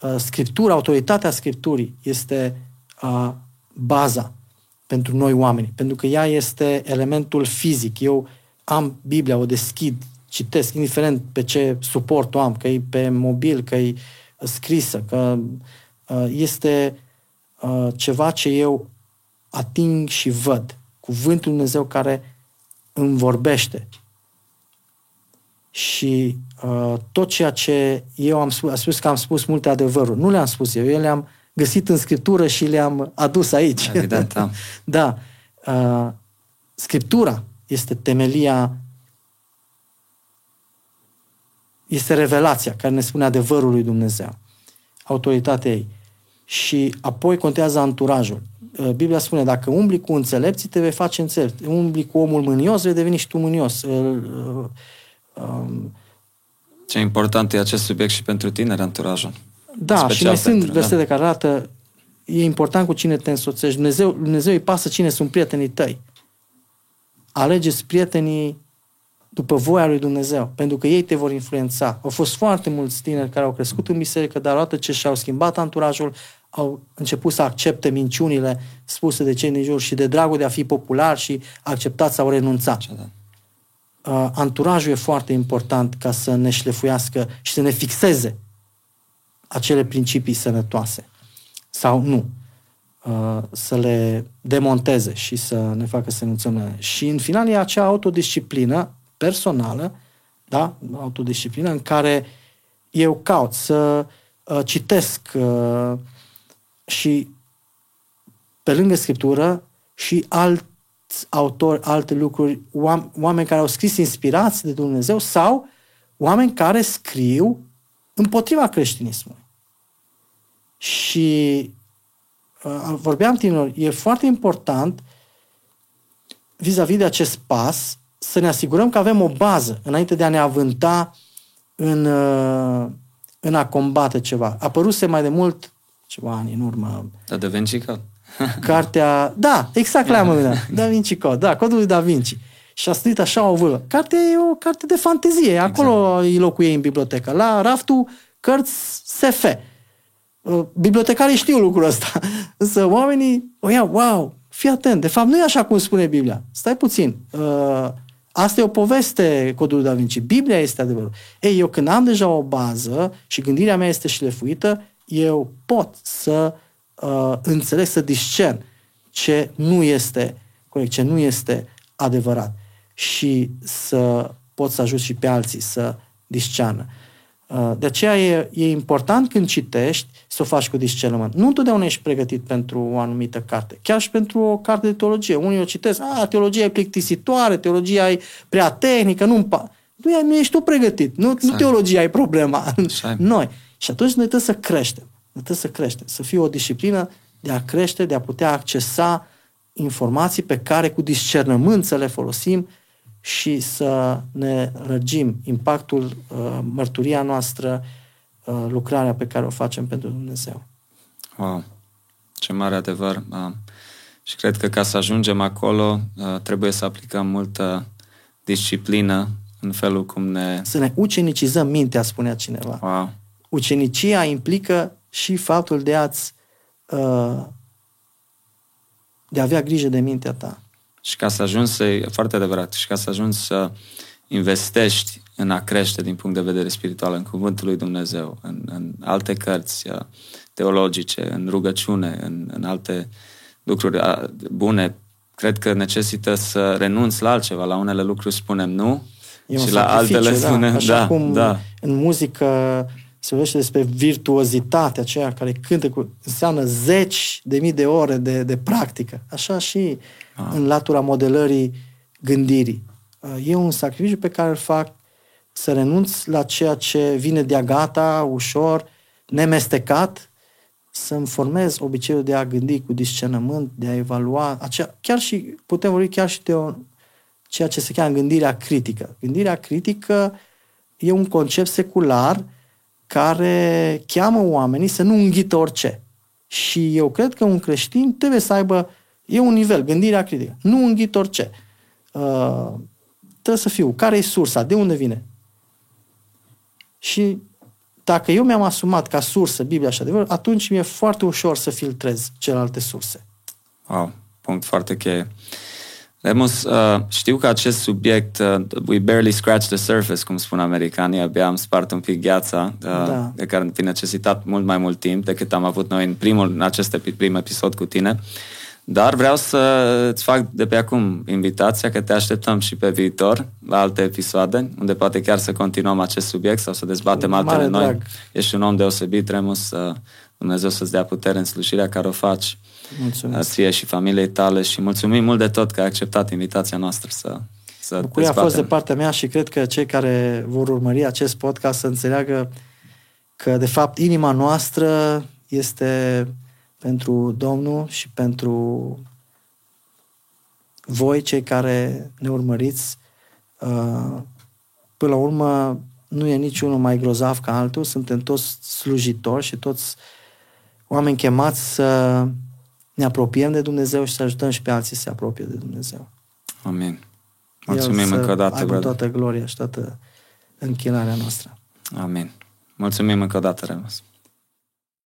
Uh, 0.00 0.14
Scriptura, 0.18 0.72
autoritatea 0.72 1.30
Scripturii 1.30 1.94
este 2.02 2.56
uh, 3.02 3.32
baza 3.74 4.32
pentru 4.88 5.16
noi 5.16 5.32
oameni, 5.32 5.72
pentru 5.74 5.96
că 5.96 6.06
ea 6.06 6.26
este 6.26 6.82
elementul 6.84 7.44
fizic. 7.44 8.00
Eu 8.00 8.28
am 8.64 9.00
Biblia, 9.06 9.36
o 9.36 9.46
deschid, 9.46 10.02
citesc, 10.28 10.74
indiferent 10.74 11.22
pe 11.32 11.42
ce 11.42 11.76
suport 11.80 12.34
o 12.34 12.40
am, 12.40 12.56
că 12.56 12.68
e 12.68 12.80
pe 12.90 13.08
mobil, 13.08 13.62
că 13.62 13.76
e 13.76 13.94
scrisă, 14.38 15.04
că 15.08 15.38
uh, 16.08 16.26
este 16.30 16.98
ceva 17.96 18.30
ce 18.30 18.48
eu 18.48 18.86
ating 19.50 20.08
și 20.08 20.30
văd. 20.30 20.78
Cuvântul 21.00 21.52
Dumnezeu 21.52 21.84
care 21.84 22.36
îmi 22.92 23.18
vorbește. 23.18 23.88
Și 25.70 26.36
uh, 26.62 26.94
tot 27.12 27.28
ceea 27.28 27.50
ce 27.50 28.04
eu 28.14 28.40
am 28.40 28.50
spus, 28.50 28.70
am 28.70 28.76
spus 28.76 28.98
că 28.98 29.08
am 29.08 29.16
spus 29.16 29.44
multe 29.44 29.68
adevăruri. 29.68 30.18
Nu 30.18 30.30
le-am 30.30 30.46
spus 30.46 30.74
eu, 30.74 30.86
eu 30.86 31.00
le-am 31.00 31.28
găsit 31.58 31.88
în 31.88 31.96
Scriptură 31.96 32.46
și 32.46 32.64
le-am 32.66 33.12
adus 33.14 33.52
aici. 33.52 33.90
Evident, 33.94 34.32
da. 34.34 34.50
da. 34.96 35.18
Uh, 35.66 36.12
Scriptura 36.74 37.42
este 37.66 37.94
temelia, 37.94 38.76
este 41.86 42.14
revelația 42.14 42.74
care 42.76 42.94
ne 42.94 43.00
spune 43.00 43.24
adevărul 43.24 43.70
lui 43.70 43.82
Dumnezeu, 43.82 44.38
autoritatea 45.04 45.70
ei. 45.70 45.86
Și 46.44 46.94
apoi 47.00 47.36
contează 47.36 47.78
anturajul. 47.78 48.42
Uh, 48.76 48.90
Biblia 48.90 49.18
spune, 49.18 49.44
dacă 49.44 49.70
umbli 49.70 50.00
cu 50.00 50.12
înțelepții, 50.12 50.68
te 50.68 50.80
vei 50.80 50.92
face 50.92 51.20
înțelept. 51.20 51.66
Umbli 51.66 52.06
cu 52.06 52.18
omul 52.18 52.42
mânios, 52.42 52.82
vei 52.82 52.92
deveni 52.92 53.16
și 53.16 53.26
tu 53.26 53.38
mânios. 53.38 53.82
Uh, 53.82 54.64
um, 55.34 55.94
Ce 56.86 56.98
important 56.98 57.52
e 57.52 57.58
acest 57.58 57.84
subiect 57.84 58.12
și 58.12 58.22
pentru 58.22 58.50
tineri, 58.50 58.80
anturajul. 58.80 59.32
Da, 59.76 60.08
și 60.08 60.24
mai 60.24 60.36
sunt 60.36 60.64
da. 60.64 60.72
versete 60.72 60.96
da. 60.96 61.04
care 61.04 61.22
arată 61.22 61.70
e 62.24 62.44
important 62.44 62.86
cu 62.86 62.92
cine 62.92 63.16
te 63.16 63.30
însoțești. 63.30 63.74
Dumnezeu, 63.74 64.12
Dumnezeu 64.12 64.52
îi 64.52 64.60
pasă 64.60 64.88
cine 64.88 65.08
sunt 65.08 65.30
prietenii 65.30 65.68
tăi. 65.68 66.00
Alegeți 67.32 67.84
prietenii 67.84 68.58
după 69.28 69.56
voia 69.56 69.86
lui 69.86 69.98
Dumnezeu, 69.98 70.52
pentru 70.54 70.76
că 70.76 70.86
ei 70.86 71.02
te 71.02 71.14
vor 71.14 71.32
influența. 71.32 71.98
Au 72.02 72.10
fost 72.10 72.36
foarte 72.36 72.70
mulți 72.70 73.02
tineri 73.02 73.30
care 73.30 73.44
au 73.44 73.52
crescut 73.52 73.88
în 73.88 73.98
biserică, 73.98 74.38
dar 74.38 74.54
odată 74.54 74.76
ce 74.76 74.92
și-au 74.92 75.14
schimbat 75.14 75.58
anturajul, 75.58 76.12
au 76.50 76.80
început 76.94 77.32
să 77.32 77.42
accepte 77.42 77.90
minciunile 77.90 78.60
spuse 78.84 79.24
de 79.24 79.32
cei 79.32 79.50
din 79.50 79.62
jur 79.62 79.80
și 79.80 79.94
de 79.94 80.06
dragul 80.06 80.38
de 80.38 80.44
a 80.44 80.48
fi 80.48 80.64
popular 80.64 81.18
și 81.18 81.40
acceptat 81.62 82.12
sau 82.12 82.30
renunțat. 82.30 82.82
Uh, 82.90 84.28
anturajul 84.34 84.92
e 84.92 84.94
foarte 84.94 85.32
important 85.32 85.94
ca 85.94 86.10
să 86.10 86.34
ne 86.34 86.50
șlefuiască 86.50 87.28
și 87.42 87.52
să 87.52 87.60
ne 87.60 87.70
fixeze 87.70 88.36
acele 89.48 89.84
principii 89.84 90.32
sănătoase. 90.32 91.08
Sau 91.70 92.00
nu. 92.00 92.24
Uh, 93.04 93.42
să 93.50 93.76
le 93.76 94.26
demonteze 94.40 95.14
și 95.14 95.36
să 95.36 95.72
ne 95.74 95.86
facă 95.86 96.10
să 96.10 96.24
nu 96.24 96.36
Și 96.78 97.08
în 97.08 97.18
final 97.18 97.48
e 97.48 97.58
acea 97.58 97.84
autodisciplină 97.84 98.90
personală, 99.16 99.94
da? 100.44 100.74
autodisciplină 100.94 101.70
în 101.70 101.82
care 101.82 102.26
eu 102.90 103.20
caut 103.22 103.52
să 103.52 104.06
uh, 104.44 104.60
citesc 104.64 105.30
uh, 105.34 105.92
și 106.84 107.28
pe 108.62 108.74
lângă 108.74 108.94
scriptură 108.94 109.62
și 109.94 110.24
alți 110.28 110.64
autori, 111.28 111.82
alte 111.82 112.14
lucruri, 112.14 112.60
oameni 113.20 113.48
care 113.48 113.60
au 113.60 113.66
scris 113.66 113.96
inspirați 113.96 114.64
de 114.64 114.72
Dumnezeu 114.72 115.18
sau 115.18 115.68
oameni 116.16 116.52
care 116.52 116.80
scriu 116.80 117.58
împotriva 118.18 118.68
creștinismului. 118.68 119.42
Și 120.78 121.70
uh, 122.62 122.94
vorbeam 122.96 123.36
tineri, 123.36 123.84
e 123.84 123.90
foarte 123.90 124.26
important 124.26 125.02
vis-a-vis 126.56 126.96
de 126.96 127.04
acest 127.04 127.38
pas 127.46 127.98
să 128.18 128.40
ne 128.40 128.48
asigurăm 128.48 128.90
că 128.90 128.98
avem 128.98 129.20
o 129.20 129.28
bază 129.28 129.80
înainte 129.82 130.14
de 130.14 130.24
a 130.24 130.28
ne 130.28 130.38
avânta 130.38 131.16
în, 131.74 132.04
uh, 132.04 132.86
în 133.40 133.54
a 133.54 133.66
combate 133.66 134.20
ceva. 134.20 134.56
Apăruse 134.60 135.06
mai 135.06 135.22
de 135.22 135.28
mult 135.28 135.72
ceva 136.06 136.32
ani 136.32 136.52
în 136.52 136.60
urmă. 136.60 137.10
Da, 137.26 137.36
Da 137.36 137.48
Vinci 137.48 137.84
Code. 137.84 138.00
Cartea, 138.60 139.34
da, 139.36 139.70
exact 139.74 140.08
la 140.08 140.18
am 140.18 140.58
Da 140.74 140.88
Vinci 140.88 141.18
Code, 141.18 141.36
da, 141.36 141.56
codul 141.56 141.76
lui 141.76 141.86
Da 141.86 142.00
Vinci. 142.00 142.36
Și 142.78 142.88
a 142.88 142.92
scris 142.92 143.18
așa 143.18 143.48
o 143.48 143.54
vârfă. 143.54 143.82
Cartea 143.86 144.18
e 144.18 144.38
o 144.50 144.54
carte 144.54 144.86
de 144.86 144.96
fantezie, 144.96 145.58
acolo 145.58 146.06
exact. 146.06 146.22
îi 146.22 146.38
locuie 146.38 146.74
în 146.74 146.80
bibliotecă, 146.80 147.32
la 147.32 147.60
raftul 147.60 148.08
cărți 148.40 149.02
SF. 149.04 149.44
Uh, 150.40 150.64
bibliotecarii 150.74 151.36
știu 151.36 151.58
lucrul 151.58 151.84
ăsta, 151.84 152.12
însă 152.56 152.86
oamenii 152.86 153.56
o 153.60 153.70
iau, 153.70 153.90
wow, 153.92 154.34
fii 154.48 154.68
atent, 154.68 155.00
de 155.00 155.08
fapt 155.08 155.28
nu 155.28 155.38
e 155.38 155.42
așa 155.42 155.64
cum 155.64 155.78
spune 155.78 156.06
Biblia. 156.06 156.42
Stai 156.52 156.76
puțin, 156.76 157.16
uh, 157.30 157.88
asta 158.32 158.60
e 158.60 158.64
o 158.64 158.68
poveste, 158.68 159.52
codul 159.56 159.82
Da 159.82 159.94
Vinci. 159.94 160.20
Biblia 160.20 160.58
este 160.58 160.82
adevărul. 160.82 161.10
Ei, 161.40 161.58
eu 161.58 161.66
când 161.66 161.88
am 161.88 162.04
deja 162.04 162.28
o 162.28 162.42
bază 162.42 163.14
și 163.26 163.40
gândirea 163.40 163.76
mea 163.76 163.88
este 163.88 164.08
șlefuită, 164.08 164.82
eu 165.06 165.52
pot 165.66 165.94
să 166.02 166.54
uh, 166.94 167.32
înțeleg, 167.42 167.86
să 167.86 168.00
discern 168.00 168.64
ce 169.10 169.50
nu 169.54 169.82
este 169.82 170.36
corect, 170.68 170.90
ce 170.90 171.02
nu 171.02 171.18
este 171.18 171.66
adevărat 171.96 172.57
și 172.98 173.50
să 173.64 174.30
pot 174.54 174.70
să 174.70 174.82
ajut 174.82 174.98
și 174.98 175.14
pe 175.14 175.26
alții 175.26 175.60
să 175.60 175.96
discearnă. 176.26 176.86
Uh, 177.46 177.72
de 177.78 177.86
aceea 177.86 178.18
e, 178.18 178.50
e 178.52 178.70
important 178.70 179.28
când 179.28 179.46
citești 179.46 180.08
să 180.28 180.42
o 180.42 180.44
faci 180.44 180.68
cu 180.68 180.76
discernământ. 180.76 181.34
Nu 181.34 181.46
întotdeauna 181.46 181.84
ești 181.84 182.02
pregătit 182.02 182.40
pentru 182.40 182.80
o 182.80 182.98
anumită 182.98 183.40
carte. 183.40 183.78
Chiar 183.82 184.00
și 184.00 184.10
pentru 184.10 184.38
o 184.38 184.58
carte 184.58 184.86
de 184.86 184.92
teologie. 184.92 185.34
Unii 185.34 185.60
o 185.60 185.64
citesc, 185.64 186.00
a, 186.00 186.26
teologia 186.26 186.64
e 186.64 186.68
plictisitoare, 186.68 187.56
teologia 187.56 188.10
e 188.10 188.20
prea 188.48 188.70
tehnică, 188.70 189.24
nu 189.24 189.48
nu, 189.94 190.10
e, 190.10 190.22
nu 190.22 190.36
ești 190.36 190.52
tu 190.52 190.60
pregătit. 190.60 191.16
Nu, 191.16 191.34
nu 191.40 191.56
teologia 191.56 192.02
e 192.02 192.08
problema. 192.08 192.74
Noi. 193.18 193.48
Și 193.76 193.90
atunci 193.90 194.12
noi 194.12 194.26
trebuie 194.28 194.54
să 194.54 194.54
creștem. 194.54 195.06
Noi 195.32 195.42
trebuie 195.44 195.56
să 195.56 195.68
creștem. 195.68 196.06
Să 196.06 196.22
fie 196.22 196.38
o 196.38 196.48
disciplină 196.48 197.10
de 197.40 197.52
a 197.52 197.64
crește, 197.64 198.04
de 198.04 198.14
a 198.14 198.20
putea 198.20 198.52
accesa 198.52 199.26
informații 199.72 200.42
pe 200.42 200.58
care 200.58 200.90
cu 200.90 201.02
discernământ 201.02 201.84
să 201.84 201.96
le 201.96 202.06
folosim 202.06 202.68
și 203.20 203.60
să 203.60 204.20
ne 204.32 204.72
răgim 204.74 205.40
impactul, 205.44 206.16
uh, 206.28 206.58
mărturia 206.62 207.22
noastră, 207.22 207.84
uh, 208.44 208.66
lucrarea 208.68 209.14
pe 209.14 209.26
care 209.26 209.46
o 209.46 209.50
facem 209.50 209.86
pentru 209.86 210.08
Dumnezeu. 210.08 210.62
Wow! 211.36 211.64
Ce 212.34 212.52
mare 212.52 212.74
adevăr! 212.74 213.22
Uh, 213.30 213.52
și 214.22 214.36
cred 214.36 214.56
că 214.56 214.68
ca 214.68 214.82
să 214.82 214.96
ajungem 214.96 215.40
acolo 215.40 216.00
uh, 216.16 216.40
trebuie 216.42 216.70
să 216.70 216.84
aplicăm 216.84 217.26
multă 217.26 217.86
disciplină 218.44 219.28
în 219.60 219.72
felul 219.72 220.06
cum 220.06 220.26
ne... 220.26 220.60
Să 220.64 220.78
ne 220.78 220.92
ucenicizăm 220.94 221.68
mintea, 221.68 222.02
spunea 222.02 222.34
cineva. 222.34 222.78
Wow. 222.82 223.12
Ucenicia 223.48 224.24
implică 224.24 224.96
și 225.08 225.36
faptul 225.36 225.82
de 225.82 225.94
a-ți 225.94 226.32
uh, 226.86 227.44
de 229.28 229.40
a 229.40 229.42
avea 229.42 229.62
grijă 229.62 229.88
de 229.88 230.00
mintea 230.00 230.32
ta. 230.32 230.62
Și 231.00 231.16
ca 231.16 231.28
să 231.28 231.42
ajungi 231.42 231.70
să, 231.70 231.84
e 231.84 232.06
foarte 232.10 232.36
adevărat, 232.36 232.72
și 232.72 232.86
ca 232.86 232.94
să 232.94 233.10
ajungi 233.10 233.38
să 233.38 233.70
investești 234.26 235.22
în 235.36 235.50
a 235.50 235.60
crește 235.60 236.02
din 236.02 236.14
punct 236.14 236.36
de 236.36 236.42
vedere 236.42 236.68
spiritual 236.68 237.12
în 237.12 237.22
Cuvântul 237.22 237.66
lui 237.66 237.76
Dumnezeu, 237.76 238.38
în, 238.42 238.62
în 238.66 238.94
alte 239.00 239.32
cărți 239.32 239.90
uh, 239.90 240.00
teologice, 240.54 241.32
în 241.32 241.46
rugăciune, 241.50 242.18
în, 242.22 242.50
în 242.52 242.64
alte 242.64 243.08
lucruri 243.62 243.96
uh, 243.96 244.28
bune, 244.50 244.94
cred 245.34 245.58
că 245.58 245.72
necesită 245.72 246.34
să 246.34 246.74
renunți 246.78 247.22
la 247.22 247.30
altceva. 247.30 247.64
La 247.64 247.76
unele 247.76 248.02
lucruri 248.02 248.34
spunem 248.34 248.70
nu 248.70 249.02
E 249.48 249.58
și 249.58 249.72
la 249.72 249.96
altele 249.96 250.30
da, 250.30 250.36
spunem 250.36 250.74
așa 250.74 250.98
da, 250.98 251.06
cum 251.06 251.32
da. 251.32 251.58
în 251.80 251.94
muzică 251.94 252.46
se 253.28 253.34
vorbește 253.34 253.58
despre 253.58 253.82
virtuozitatea 253.82 255.02
aceea 255.02 255.32
care 255.32 255.52
cântă 255.52 255.90
cu, 255.90 256.14
înseamnă 256.24 256.64
zeci 256.64 257.40
de 257.44 257.58
mii 257.58 257.72
de 257.72 257.86
ore 257.86 258.16
de, 258.16 258.42
de 258.42 258.56
practică. 258.56 259.20
Așa 259.30 259.58
și 259.58 259.98
ah. 260.36 260.44
în 260.52 260.66
latura 260.66 261.00
modelării 261.00 261.74
gândirii. 262.20 262.82
E 263.44 263.54
un 263.54 263.70
sacrificiu 263.70 264.16
pe 264.16 264.28
care 264.28 264.48
îl 264.48 264.56
fac 264.56 264.94
să 265.52 265.72
renunț 265.72 266.24
la 266.24 266.42
ceea 266.42 266.74
ce 266.74 267.14
vine 267.14 267.42
de-a 267.42 267.62
gata, 267.62 268.28
ușor, 268.30 268.84
nemestecat, 269.26 270.30
să-mi 270.90 271.26
formez 271.26 271.76
obiceiul 271.80 272.22
de 272.22 272.34
a 272.34 272.46
gândi 272.46 272.80
cu 272.80 272.92
discernământ, 272.92 273.70
de 273.74 273.86
a 273.86 273.94
evalua, 273.94 274.58
acea, 274.60 274.94
chiar 275.00 275.18
și, 275.18 275.36
putem 275.66 275.90
vorbi 275.90 276.08
chiar 276.08 276.28
și 276.28 276.42
de 276.42 276.54
o, 276.54 276.72
ceea 277.48 277.68
ce 277.68 277.80
se 277.80 277.92
cheamă 277.92 278.14
gândirea 278.14 278.56
critică. 278.56 279.16
Gândirea 279.20 279.54
critică 279.54 280.34
e 280.96 281.10
un 281.10 281.24
concept 281.24 281.68
secular 281.68 282.44
care 283.08 284.02
cheamă 284.06 284.40
oamenii 284.40 284.88
să 284.88 285.02
nu 285.02 285.14
înghită 285.14 285.56
orice. 285.56 286.02
Și 286.46 286.96
eu 286.96 287.10
cred 287.10 287.34
că 287.34 287.44
un 287.44 287.58
creștin 287.58 288.16
trebuie 288.18 288.40
să 288.40 288.52
aibă, 288.52 288.90
e 289.24 289.38
un 289.38 289.52
nivel, 289.52 289.82
gândirea 289.82 290.24
critică. 290.24 290.56
Nu 290.62 290.84
înghit 290.84 291.14
orice. 291.14 291.50
Uh, 292.12 292.72
trebuie 293.30 293.56
să 293.56 293.68
fiu, 293.68 293.92
care 293.92 294.16
e 294.16 294.20
sursa, 294.20 294.62
de 294.62 294.74
unde 294.74 294.94
vine? 294.94 295.24
Și 296.98 297.38
dacă 298.04 298.32
eu 298.32 298.44
mi-am 298.44 298.62
asumat 298.62 299.06
ca 299.06 299.20
sursă 299.20 299.62
Biblia 299.62 299.90
și 299.90 300.02
adevăr, 300.02 300.24
atunci 300.28 300.68
mi-e 300.68 300.82
foarte 300.82 301.24
ușor 301.24 301.56
să 301.56 301.70
filtrez 301.70 302.30
celelalte 302.38 302.80
surse. 302.80 303.26
Wow, 303.86 304.12
punct 304.40 304.64
foarte 304.64 304.96
cheie. 304.96 305.28
Remus, 306.20 306.62
uh, 306.62 307.00
știu 307.08 307.36
că 307.36 307.46
acest 307.46 307.78
subiect, 307.78 308.38
uh, 308.38 308.64
we 308.86 308.98
barely 308.98 309.30
scratch 309.30 309.66
the 309.66 309.76
surface, 309.76 310.24
cum 310.24 310.36
spun 310.36 310.60
americanii, 310.60 311.20
abia 311.20 311.46
am 311.46 311.56
spart 311.56 311.90
un 311.90 312.00
pic 312.00 312.20
gheața, 312.20 312.72
uh, 312.82 312.88
da. 312.88 313.32
de 313.34 313.46
care 313.46 313.70
fi 313.74 313.82
necesitat 313.82 314.44
mult 314.44 314.64
mai 314.64 314.78
mult 314.78 315.00
timp 315.00 315.24
decât 315.24 315.52
am 315.52 315.64
avut 315.64 315.90
noi 315.90 316.04
în 316.04 316.14
primul, 316.14 316.50
în 316.50 316.60
acest 316.60 316.96
prim 317.16 317.34
episod 317.34 317.74
cu 317.74 317.84
tine. 317.84 318.18
Dar 318.84 319.14
vreau 319.14 319.36
să 319.36 319.58
îți 320.12 320.22
fac 320.22 320.46
de 320.50 320.66
pe 320.66 320.76
acum 320.76 321.22
invitația 321.26 321.90
că 321.90 322.00
te 322.00 322.12
așteptăm 322.12 322.58
și 322.58 322.76
pe 322.76 322.90
viitor 322.90 323.46
la 323.68 323.80
alte 323.80 324.02
episoade, 324.02 324.70
unde 324.80 324.94
poate 324.94 325.20
chiar 325.20 325.38
să 325.38 325.52
continuăm 325.52 326.00
acest 326.00 326.26
subiect 326.26 326.58
sau 326.58 326.72
să 326.72 326.86
dezbatem 326.86 327.32
altele 327.32 327.66
noi. 327.66 327.84
Drag. 327.84 328.02
Ești 328.32 328.54
un 328.54 328.62
om 328.62 328.76
deosebit, 328.76 329.28
Remus, 329.28 329.72
Dumnezeu 330.38 330.70
să-ți 330.70 330.90
dea 330.90 331.04
putere 331.04 331.38
în 331.38 331.44
slujirea 331.44 331.88
care 331.88 332.08
o 332.08 332.10
faci. 332.12 332.58
Mulțumesc. 333.00 333.50
Ție 333.50 333.70
și 333.70 333.86
familiei 333.86 334.28
tale 334.28 334.62
și 334.62 334.80
mulțumim 334.80 335.24
mult 335.24 335.38
de 335.38 335.48
tot 335.48 335.70
că 335.70 335.80
ai 335.80 335.86
acceptat 335.86 336.30
invitația 336.30 336.76
noastră 336.76 337.10
să 337.10 337.40
să 337.88 338.00
Bucuria 338.00 338.30
a 338.30 338.32
fost 338.32 338.54
de 338.54 338.64
partea 338.64 338.94
mea 338.94 339.10
și 339.10 339.26
cred 339.26 339.48
că 339.48 339.66
cei 339.66 339.86
care 339.86 340.44
vor 340.48 340.68
urmări 340.68 341.04
acest 341.04 341.36
podcast 341.36 341.78
să 341.78 341.86
înțeleagă 341.86 342.52
că, 343.36 343.56
de 343.56 343.66
fapt, 343.66 343.98
inima 343.98 344.32
noastră 344.32 345.24
este 345.48 346.26
pentru 346.78 347.32
Domnul 347.32 347.88
și 347.88 348.08
pentru 348.08 348.98
voi, 350.84 351.22
cei 351.22 351.42
care 351.42 352.10
ne 352.18 352.28
urmăriți. 352.28 352.98
Uh, 353.58 354.16
până 354.96 355.12
la 355.12 355.16
urmă, 355.16 355.80
nu 356.08 356.26
e 356.26 356.36
niciunul 356.36 356.78
mai 356.78 356.98
grozav 356.98 357.38
ca 357.38 357.58
altul, 357.58 357.84
suntem 357.84 358.18
toți 358.18 358.58
slujitori 358.60 359.44
și 359.44 359.56
toți 359.56 359.96
oameni 360.86 361.16
chemați 361.16 361.74
să 361.74 362.26
ne 362.98 363.04
apropiem 363.04 363.52
de 363.52 363.60
Dumnezeu 363.60 364.04
și 364.04 364.14
să 364.14 364.22
ajutăm 364.22 364.50
și 364.50 364.62
pe 364.62 364.70
alții 364.70 364.96
să 364.96 365.02
se 365.02 365.10
apropie 365.10 365.44
de 365.44 365.56
Dumnezeu. 365.56 366.08
Amin. 366.62 366.98
Mulțumim 367.66 368.12
încă 368.12 368.30
o 368.30 368.34
dată, 368.34 368.64
brother. 368.64 368.82
toată 368.82 369.08
gloria 369.08 369.46
și 369.46 369.56
toată 369.56 369.98
închinarea 370.58 371.14
noastră. 371.14 371.58
Amin. 371.96 372.30
Mulțumim 372.76 373.22
încă 373.22 373.36
o 373.36 373.40
dată, 373.40 373.66
Remus. 373.66 374.02